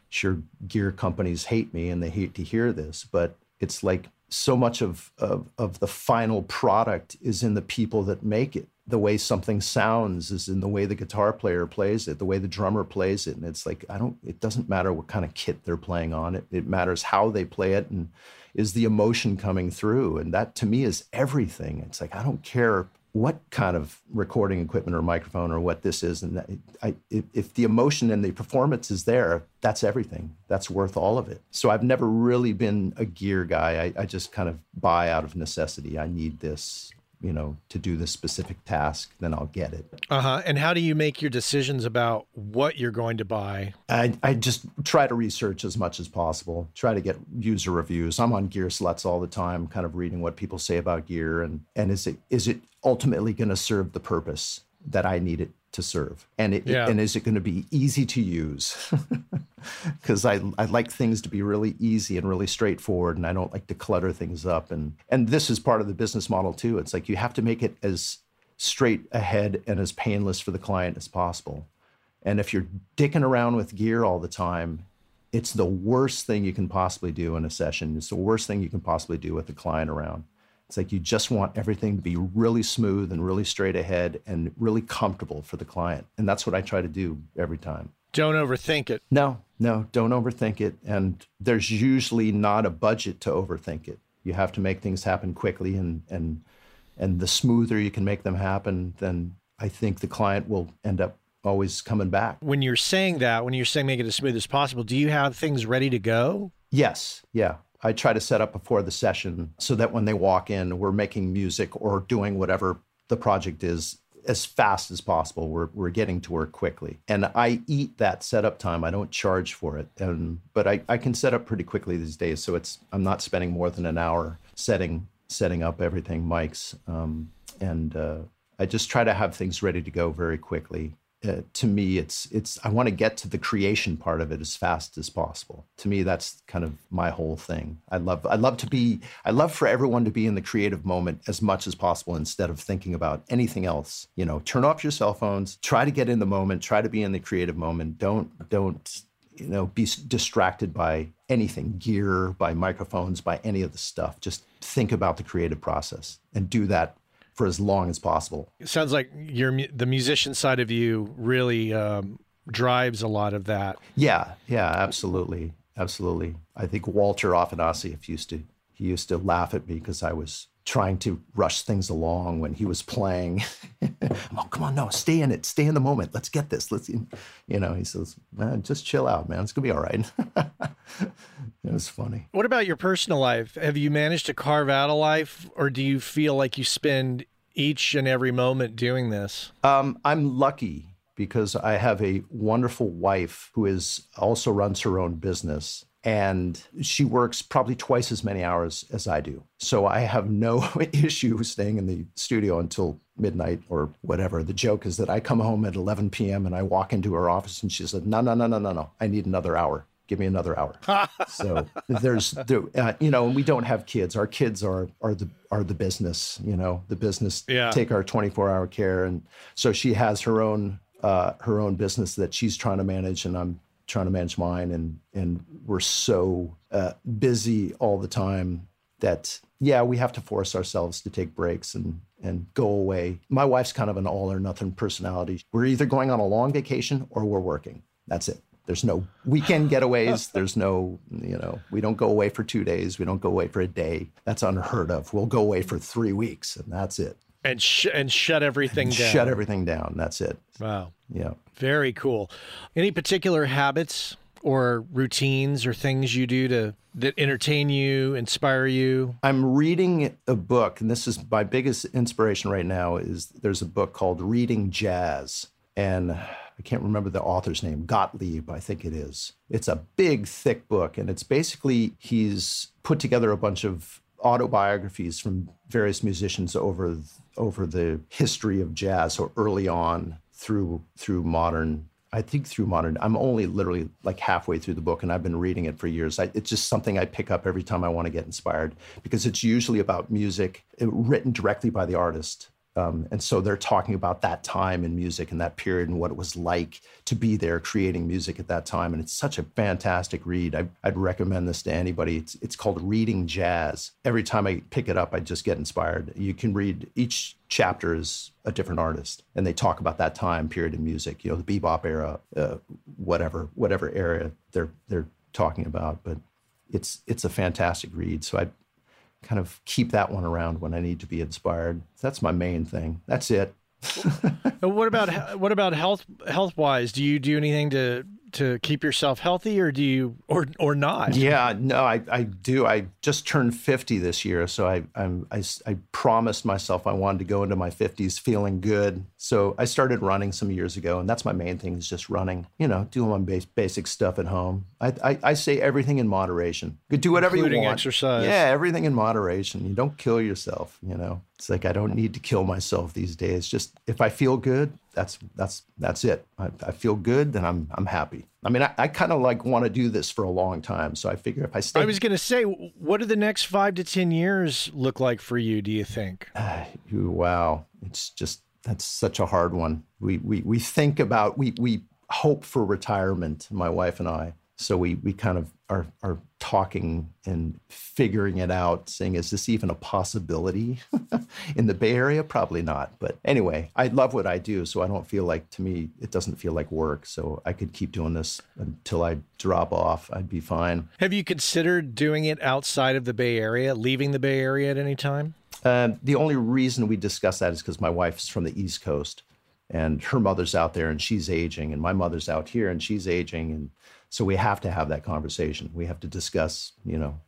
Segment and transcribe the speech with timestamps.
[0.08, 4.56] sure gear companies hate me and they hate to hear this, but it's like so
[4.56, 8.98] much of, of, of the final product is in the people that make it the
[8.98, 12.48] way something sounds is in the way the guitar player plays it, the way the
[12.48, 13.36] drummer plays it.
[13.36, 16.34] And it's like, I don't, it doesn't matter what kind of kit they're playing on
[16.34, 16.44] it.
[16.50, 18.08] It matters how they play it and
[18.54, 20.18] is the emotion coming through.
[20.18, 21.82] And that to me is everything.
[21.86, 26.02] It's like, I don't care what kind of recording equipment or microphone or what this
[26.02, 26.22] is.
[26.22, 26.50] And that,
[26.82, 30.34] I, if the emotion and the performance is there, that's everything.
[30.48, 31.40] That's worth all of it.
[31.50, 33.92] So I've never really been a gear guy.
[33.96, 35.98] I, I just kind of buy out of necessity.
[35.98, 36.90] I need this
[37.22, 39.86] you know, to do this specific task, then I'll get it.
[40.10, 40.42] Uh huh.
[40.44, 43.74] And how do you make your decisions about what you're going to buy?
[43.88, 48.18] I, I just try to research as much as possible, try to get user reviews.
[48.18, 51.42] I'm on gear Gearslutz all the time, kind of reading what people say about gear
[51.42, 55.40] and, and is it is it ultimately going to serve the purpose that I need
[55.40, 56.26] it to serve?
[56.38, 56.88] And it, Yeah.
[56.88, 58.76] and is it going to be easy to use?
[60.00, 63.52] Because I, I like things to be really easy and really straightforward, and I don't
[63.52, 64.72] like to clutter things up.
[64.72, 66.78] And and this is part of the business model too.
[66.78, 68.18] It's like you have to make it as
[68.56, 71.66] straight ahead and as painless for the client as possible.
[72.24, 72.66] And if you're
[72.96, 74.84] dicking around with gear all the time,
[75.32, 77.96] it's the worst thing you can possibly do in a session.
[77.96, 80.24] It's the worst thing you can possibly do with the client around.
[80.72, 84.54] It's like you just want everything to be really smooth and really straight ahead and
[84.56, 86.06] really comfortable for the client.
[86.16, 87.92] And that's what I try to do every time.
[88.14, 89.02] Don't overthink it.
[89.10, 90.76] No, no, don't overthink it.
[90.86, 93.98] And there's usually not a budget to overthink it.
[94.24, 96.40] You have to make things happen quickly and and
[96.96, 101.02] and the smoother you can make them happen, then I think the client will end
[101.02, 102.38] up always coming back.
[102.40, 105.10] When you're saying that, when you're saying make it as smooth as possible, do you
[105.10, 106.50] have things ready to go?
[106.70, 107.56] Yes, yeah.
[107.82, 110.92] I try to set up before the session so that when they walk in, we're
[110.92, 112.78] making music or doing whatever
[113.08, 115.48] the project is as fast as possible.
[115.48, 117.00] We're, we're getting to work quickly.
[117.08, 118.84] And I eat that setup time.
[118.84, 119.88] I don't charge for it.
[119.98, 122.42] And but I, I can set up pretty quickly these days.
[122.42, 126.76] So it's I'm not spending more than an hour setting setting up everything, mics.
[126.86, 127.30] Um,
[127.60, 128.18] and uh,
[128.58, 130.94] I just try to have things ready to go very quickly.
[131.26, 134.40] Uh, to me, it's it's I want to get to the creation part of it
[134.40, 135.64] as fast as possible.
[135.78, 137.78] To me, that's kind of my whole thing.
[137.90, 140.84] I love I love to be I love for everyone to be in the creative
[140.84, 144.08] moment as much as possible instead of thinking about anything else.
[144.16, 146.88] You know, turn off your cell phones, try to get in the moment, try to
[146.88, 147.98] be in the creative moment.
[147.98, 149.02] Don't don't
[149.36, 154.20] you know be distracted by anything, gear, by microphones, by any of the stuff.
[154.20, 156.96] Just think about the creative process and do that
[157.34, 158.52] for as long as possible.
[158.58, 162.18] It sounds like your the musician side of you really um,
[162.50, 163.76] drives a lot of that.
[163.96, 166.36] Yeah, yeah, absolutely, absolutely.
[166.56, 170.48] I think Walter Afanasieff used to he used to laugh at me because I was
[170.64, 173.42] trying to rush things along when he was playing.
[173.82, 176.14] oh, come on, no, stay in it, stay in the moment.
[176.14, 176.70] Let's get this.
[176.70, 177.06] Let's, you
[177.48, 179.40] know, he says, man, just chill out, man.
[179.40, 180.10] It's gonna be all right.
[181.00, 182.28] it was funny.
[182.32, 183.56] What about your personal life?
[183.56, 187.24] Have you managed to carve out a life, or do you feel like you spend
[187.54, 189.52] each and every moment doing this?
[189.64, 195.16] Um, I'm lucky because I have a wonderful wife who is also runs her own
[195.16, 195.84] business.
[196.04, 199.44] And she works probably twice as many hours as I do.
[199.58, 204.42] So I have no issue staying in the studio until midnight or whatever.
[204.42, 206.44] The joke is that I come home at 11 p.m.
[206.46, 208.90] and I walk into her office and she said, No, no, no, no, no, no.
[209.00, 209.86] I need another hour.
[210.08, 210.74] Give me another hour.
[211.28, 214.16] so there's, there, uh, you know, and we don't have kids.
[214.16, 216.40] Our kids are are the are the business.
[216.44, 217.70] You know, the business Yeah.
[217.70, 219.22] take our 24 hour care, and
[219.54, 223.38] so she has her own uh, her own business that she's trying to manage, and
[223.38, 223.60] I'm
[223.92, 228.66] trying to manage mine, and and we're so uh, busy all the time
[229.00, 233.18] that yeah, we have to force ourselves to take breaks and and go away.
[233.28, 235.42] My wife's kind of an all or nothing personality.
[235.52, 237.82] We're either going on a long vacation or we're working.
[238.06, 238.40] That's it.
[238.66, 240.30] There's no weekend getaways.
[240.32, 242.98] There's no, you know, we don't go away for two days.
[242.98, 244.10] We don't go away for a day.
[244.24, 245.12] That's unheard of.
[245.12, 247.16] We'll go away for three weeks and that's it.
[247.44, 249.12] And sh- and shut everything down.
[249.12, 249.94] Shut everything down.
[249.96, 250.38] That's it.
[250.60, 251.32] Wow, Yeah.
[251.56, 252.30] very cool.
[252.76, 259.16] Any particular habits or routines or things you do to that entertain you, inspire you?
[259.22, 262.96] I'm reading a book, and this is my biggest inspiration right now.
[262.96, 267.86] Is there's a book called Reading Jazz, and I can't remember the author's name.
[267.86, 269.32] Gottlieb, I think it is.
[269.48, 275.18] It's a big, thick book, and it's basically he's put together a bunch of autobiographies
[275.18, 276.96] from various musicians over
[277.36, 282.98] over the history of jazz, so early on through through modern I think through modern,
[283.00, 286.18] I'm only literally like halfway through the book and I've been reading it for years.
[286.18, 289.24] I, it's just something I pick up every time I want to get inspired because
[289.24, 292.50] it's usually about music written directly by the artist.
[292.74, 296.10] Um, and so they're talking about that time in music and that period and what
[296.10, 298.94] it was like to be there creating music at that time.
[298.94, 300.54] And it's such a fantastic read.
[300.54, 302.16] I, I'd recommend this to anybody.
[302.16, 303.92] It's, it's called Reading Jazz.
[304.04, 306.12] Every time I pick it up, I just get inspired.
[306.16, 310.48] You can read each chapter is a different artist and they talk about that time
[310.48, 312.56] period in music, you know, the bebop era, uh,
[312.96, 316.02] whatever, whatever era they're, they're talking about.
[316.02, 316.16] But
[316.70, 318.24] it's, it's a fantastic read.
[318.24, 318.48] So I
[319.22, 321.82] kind of keep that one around when I need to be inspired.
[322.00, 323.00] That's my main thing.
[323.06, 323.54] That's it.
[324.60, 326.92] What about what about health health wise?
[326.92, 328.04] Do you do anything to
[328.34, 331.14] to keep yourself healthy, or do you or or not?
[331.14, 332.66] Yeah, no, I, I do.
[332.66, 334.46] I just turned 50 this year.
[334.46, 338.60] So I, I'm, I, I promised myself I wanted to go into my 50s feeling
[338.60, 339.04] good.
[339.16, 341.00] So I started running some years ago.
[341.00, 344.18] And that's my main thing is just running, you know, doing my base, basic stuff
[344.18, 344.66] at home.
[344.80, 346.78] I, I, I say everything in moderation.
[346.90, 347.78] You do whatever Including you want.
[347.78, 348.24] exercise.
[348.24, 349.66] Yeah, everything in moderation.
[349.66, 351.22] You don't kill yourself, you know.
[351.36, 353.48] It's like I don't need to kill myself these days.
[353.48, 356.26] Just if I feel good, that's that's that's it.
[356.38, 358.26] I, I feel good, and I'm I'm happy.
[358.44, 360.94] I mean, I, I kind of like want to do this for a long time.
[360.94, 363.44] So I figure if I stay, I was going to say, what do the next
[363.44, 365.62] five to ten years look like for you?
[365.62, 366.28] Do you think?
[366.92, 369.84] wow, it's just that's such a hard one.
[370.00, 374.34] We we we think about we we hope for retirement, my wife and I.
[374.56, 379.48] So we we kind of are are talking and figuring it out, saying, is this
[379.48, 380.80] even a possibility
[381.56, 382.22] in the Bay Area?
[382.22, 382.92] Probably not.
[382.98, 386.10] But anyway, I love what I do, so I don't feel like to me it
[386.10, 387.06] doesn't feel like work.
[387.06, 390.10] So I could keep doing this until I drop off.
[390.12, 390.88] I'd be fine.
[391.00, 394.78] Have you considered doing it outside of the Bay Area, leaving the Bay Area at
[394.78, 395.34] any time?
[395.64, 399.22] Uh, the only reason we discuss that is because my wife's from the East Coast
[399.70, 403.08] and her mother's out there and she's aging and my mother's out here and she's
[403.08, 403.70] aging and
[404.12, 405.70] so we have to have that conversation.
[405.72, 407.18] We have to discuss, you know,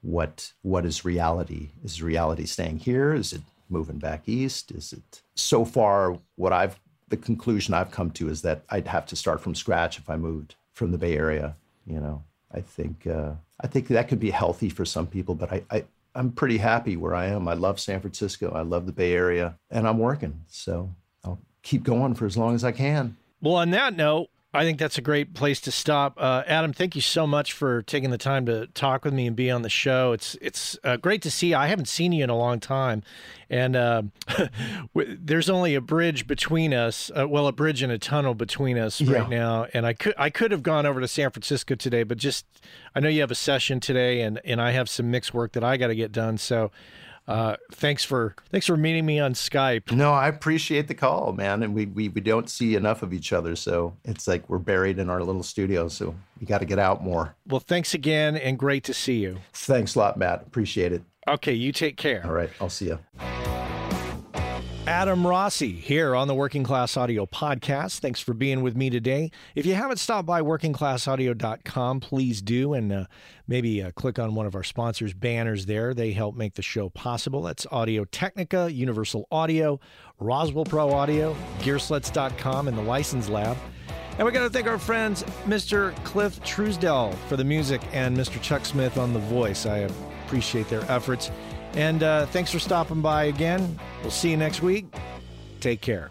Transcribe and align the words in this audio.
what 0.00 0.50
what 0.62 0.86
is 0.86 1.04
reality? 1.04 1.68
Is 1.84 2.02
reality 2.02 2.46
staying 2.46 2.78
here? 2.78 3.12
Is 3.12 3.34
it 3.34 3.42
moving 3.68 3.98
back 3.98 4.26
east? 4.26 4.72
Is 4.72 4.94
it 4.94 5.20
so 5.34 5.66
far 5.66 6.18
what 6.36 6.54
I've 6.54 6.80
the 7.10 7.18
conclusion 7.18 7.74
I've 7.74 7.90
come 7.90 8.10
to 8.12 8.30
is 8.30 8.40
that 8.42 8.62
I'd 8.70 8.88
have 8.88 9.04
to 9.06 9.16
start 9.16 9.42
from 9.42 9.54
scratch 9.54 9.98
if 9.98 10.08
I 10.08 10.16
moved 10.16 10.54
from 10.72 10.90
the 10.90 10.96
Bay 10.96 11.18
Area. 11.18 11.54
You 11.86 12.00
know, 12.00 12.24
I 12.50 12.62
think 12.62 13.06
uh, 13.06 13.32
I 13.60 13.66
think 13.66 13.88
that 13.88 14.08
could 14.08 14.20
be 14.20 14.30
healthy 14.30 14.70
for 14.70 14.86
some 14.86 15.06
people, 15.06 15.34
but 15.34 15.52
I, 15.52 15.62
I 15.70 15.84
I'm 16.14 16.32
pretty 16.32 16.56
happy 16.56 16.96
where 16.96 17.14
I 17.14 17.26
am. 17.26 17.46
I 17.46 17.54
love 17.54 17.78
San 17.78 18.00
Francisco. 18.00 18.52
I 18.52 18.62
love 18.62 18.86
the 18.86 18.92
Bay 18.92 19.12
Area, 19.12 19.58
and 19.70 19.86
I'm 19.86 19.98
working. 19.98 20.44
So 20.48 20.94
I'll 21.26 21.40
keep 21.62 21.82
going 21.82 22.14
for 22.14 22.24
as 22.24 22.38
long 22.38 22.54
as 22.54 22.64
I 22.64 22.72
can. 22.72 23.18
Well, 23.42 23.56
on 23.56 23.70
that 23.72 23.94
note, 23.94 24.30
I 24.54 24.64
think 24.64 24.78
that's 24.78 24.98
a 24.98 25.02
great 25.02 25.32
place 25.32 25.62
to 25.62 25.72
stop. 25.72 26.14
Uh, 26.18 26.42
Adam, 26.46 26.74
thank 26.74 26.94
you 26.94 27.00
so 27.00 27.26
much 27.26 27.54
for 27.54 27.80
taking 27.80 28.10
the 28.10 28.18
time 28.18 28.44
to 28.46 28.66
talk 28.68 29.02
with 29.02 29.14
me 29.14 29.26
and 29.26 29.34
be 29.34 29.50
on 29.50 29.62
the 29.62 29.70
show. 29.70 30.12
It's 30.12 30.36
it's 30.42 30.78
uh, 30.84 30.98
great 30.98 31.22
to 31.22 31.30
see. 31.30 31.54
I 31.54 31.68
haven't 31.68 31.88
seen 31.88 32.12
you 32.12 32.22
in 32.22 32.28
a 32.28 32.36
long 32.36 32.60
time, 32.60 33.02
and 33.48 33.74
uh, 33.74 34.02
there's 34.94 35.48
only 35.48 35.74
a 35.74 35.80
bridge 35.80 36.26
between 36.26 36.74
us. 36.74 37.10
Uh, 37.18 37.26
well, 37.26 37.46
a 37.46 37.52
bridge 37.52 37.80
and 37.80 37.90
a 37.90 37.98
tunnel 37.98 38.34
between 38.34 38.76
us 38.76 39.00
yeah. 39.00 39.20
right 39.20 39.30
now. 39.30 39.68
And 39.72 39.86
I 39.86 39.94
could 39.94 40.14
I 40.18 40.28
could 40.28 40.50
have 40.50 40.62
gone 40.62 40.84
over 40.84 41.00
to 41.00 41.08
San 41.08 41.30
Francisco 41.30 41.74
today, 41.74 42.02
but 42.02 42.18
just 42.18 42.44
I 42.94 43.00
know 43.00 43.08
you 43.08 43.20
have 43.22 43.30
a 43.30 43.36
session 43.36 43.80
today, 43.80 44.20
and 44.20 44.38
and 44.44 44.60
I 44.60 44.72
have 44.72 44.90
some 44.90 45.10
mix 45.10 45.32
work 45.32 45.52
that 45.52 45.64
I 45.64 45.78
got 45.78 45.86
to 45.86 45.94
get 45.94 46.12
done. 46.12 46.36
So 46.36 46.70
uh, 47.28 47.56
thanks 47.72 48.04
for 48.04 48.34
thanks 48.50 48.66
for 48.66 48.76
meeting 48.76 49.06
me 49.06 49.20
on 49.20 49.34
Skype. 49.34 49.92
No, 49.92 50.12
I 50.12 50.28
appreciate 50.28 50.88
the 50.88 50.94
call, 50.94 51.32
man. 51.32 51.62
And 51.62 51.74
we, 51.74 51.86
we 51.86 52.08
we 52.08 52.20
don't 52.20 52.50
see 52.50 52.74
enough 52.74 53.02
of 53.02 53.12
each 53.12 53.32
other, 53.32 53.56
so 53.56 53.96
it's 54.04 54.26
like 54.26 54.48
we're 54.48 54.58
buried 54.58 54.98
in 54.98 55.08
our 55.08 55.22
little 55.22 55.42
studio. 55.42 55.88
So 55.88 56.14
we 56.40 56.46
got 56.46 56.58
to 56.58 56.66
get 56.66 56.78
out 56.78 57.02
more. 57.02 57.34
Well, 57.46 57.60
thanks 57.60 57.94
again, 57.94 58.36
and 58.36 58.58
great 58.58 58.84
to 58.84 58.94
see 58.94 59.18
you. 59.18 59.38
Thanks 59.52 59.94
a 59.94 59.98
lot, 59.98 60.16
Matt. 60.16 60.42
Appreciate 60.46 60.92
it. 60.92 61.02
Okay, 61.28 61.52
you 61.52 61.72
take 61.72 61.96
care. 61.96 62.22
All 62.24 62.32
right, 62.32 62.50
I'll 62.60 62.70
see 62.70 62.86
you. 62.86 62.98
Adam 64.86 65.24
Rossi 65.24 65.70
here 65.70 66.16
on 66.16 66.26
the 66.26 66.34
Working 66.34 66.64
Class 66.64 66.96
Audio 66.96 67.24
podcast. 67.24 68.00
Thanks 68.00 68.18
for 68.18 68.34
being 68.34 68.62
with 68.62 68.76
me 68.76 68.90
today. 68.90 69.30
If 69.54 69.64
you 69.64 69.74
haven't 69.74 69.98
stopped 69.98 70.26
by 70.26 70.40
workingclassaudio.com, 70.40 72.00
please 72.00 72.42
do 72.42 72.74
and 72.74 72.92
uh, 72.92 73.04
maybe 73.46 73.80
uh, 73.80 73.92
click 73.92 74.18
on 74.18 74.34
one 74.34 74.44
of 74.44 74.56
our 74.56 74.64
sponsors' 74.64 75.14
banners 75.14 75.66
there. 75.66 75.94
They 75.94 76.10
help 76.10 76.34
make 76.34 76.54
the 76.54 76.62
show 76.62 76.88
possible. 76.88 77.42
That's 77.42 77.64
Audio 77.70 78.04
Technica, 78.06 78.72
Universal 78.72 79.28
Audio, 79.30 79.78
Roswell 80.18 80.64
Pro 80.64 80.90
Audio, 80.90 81.36
Gearslutz.com, 81.60 82.66
and 82.66 82.76
the 82.76 82.82
License 82.82 83.28
Lab. 83.28 83.56
And 84.18 84.26
we 84.26 84.32
got 84.32 84.42
to 84.42 84.50
thank 84.50 84.66
our 84.66 84.80
friends, 84.80 85.22
Mr. 85.46 85.94
Cliff 86.04 86.40
Truesdell, 86.40 87.14
for 87.28 87.36
the 87.36 87.44
music 87.44 87.80
and 87.92 88.16
Mr. 88.16 88.42
Chuck 88.42 88.64
Smith 88.64 88.98
on 88.98 89.12
the 89.12 89.20
voice. 89.20 89.64
I 89.64 89.88
appreciate 90.26 90.68
their 90.68 90.82
efforts. 90.90 91.30
And 91.74 92.02
uh, 92.02 92.26
thanks 92.26 92.50
for 92.50 92.58
stopping 92.58 93.00
by 93.00 93.24
again. 93.24 93.78
We'll 94.02 94.10
see 94.10 94.30
you 94.30 94.36
next 94.36 94.62
week. 94.62 94.86
Take 95.60 95.80
care. 95.80 96.10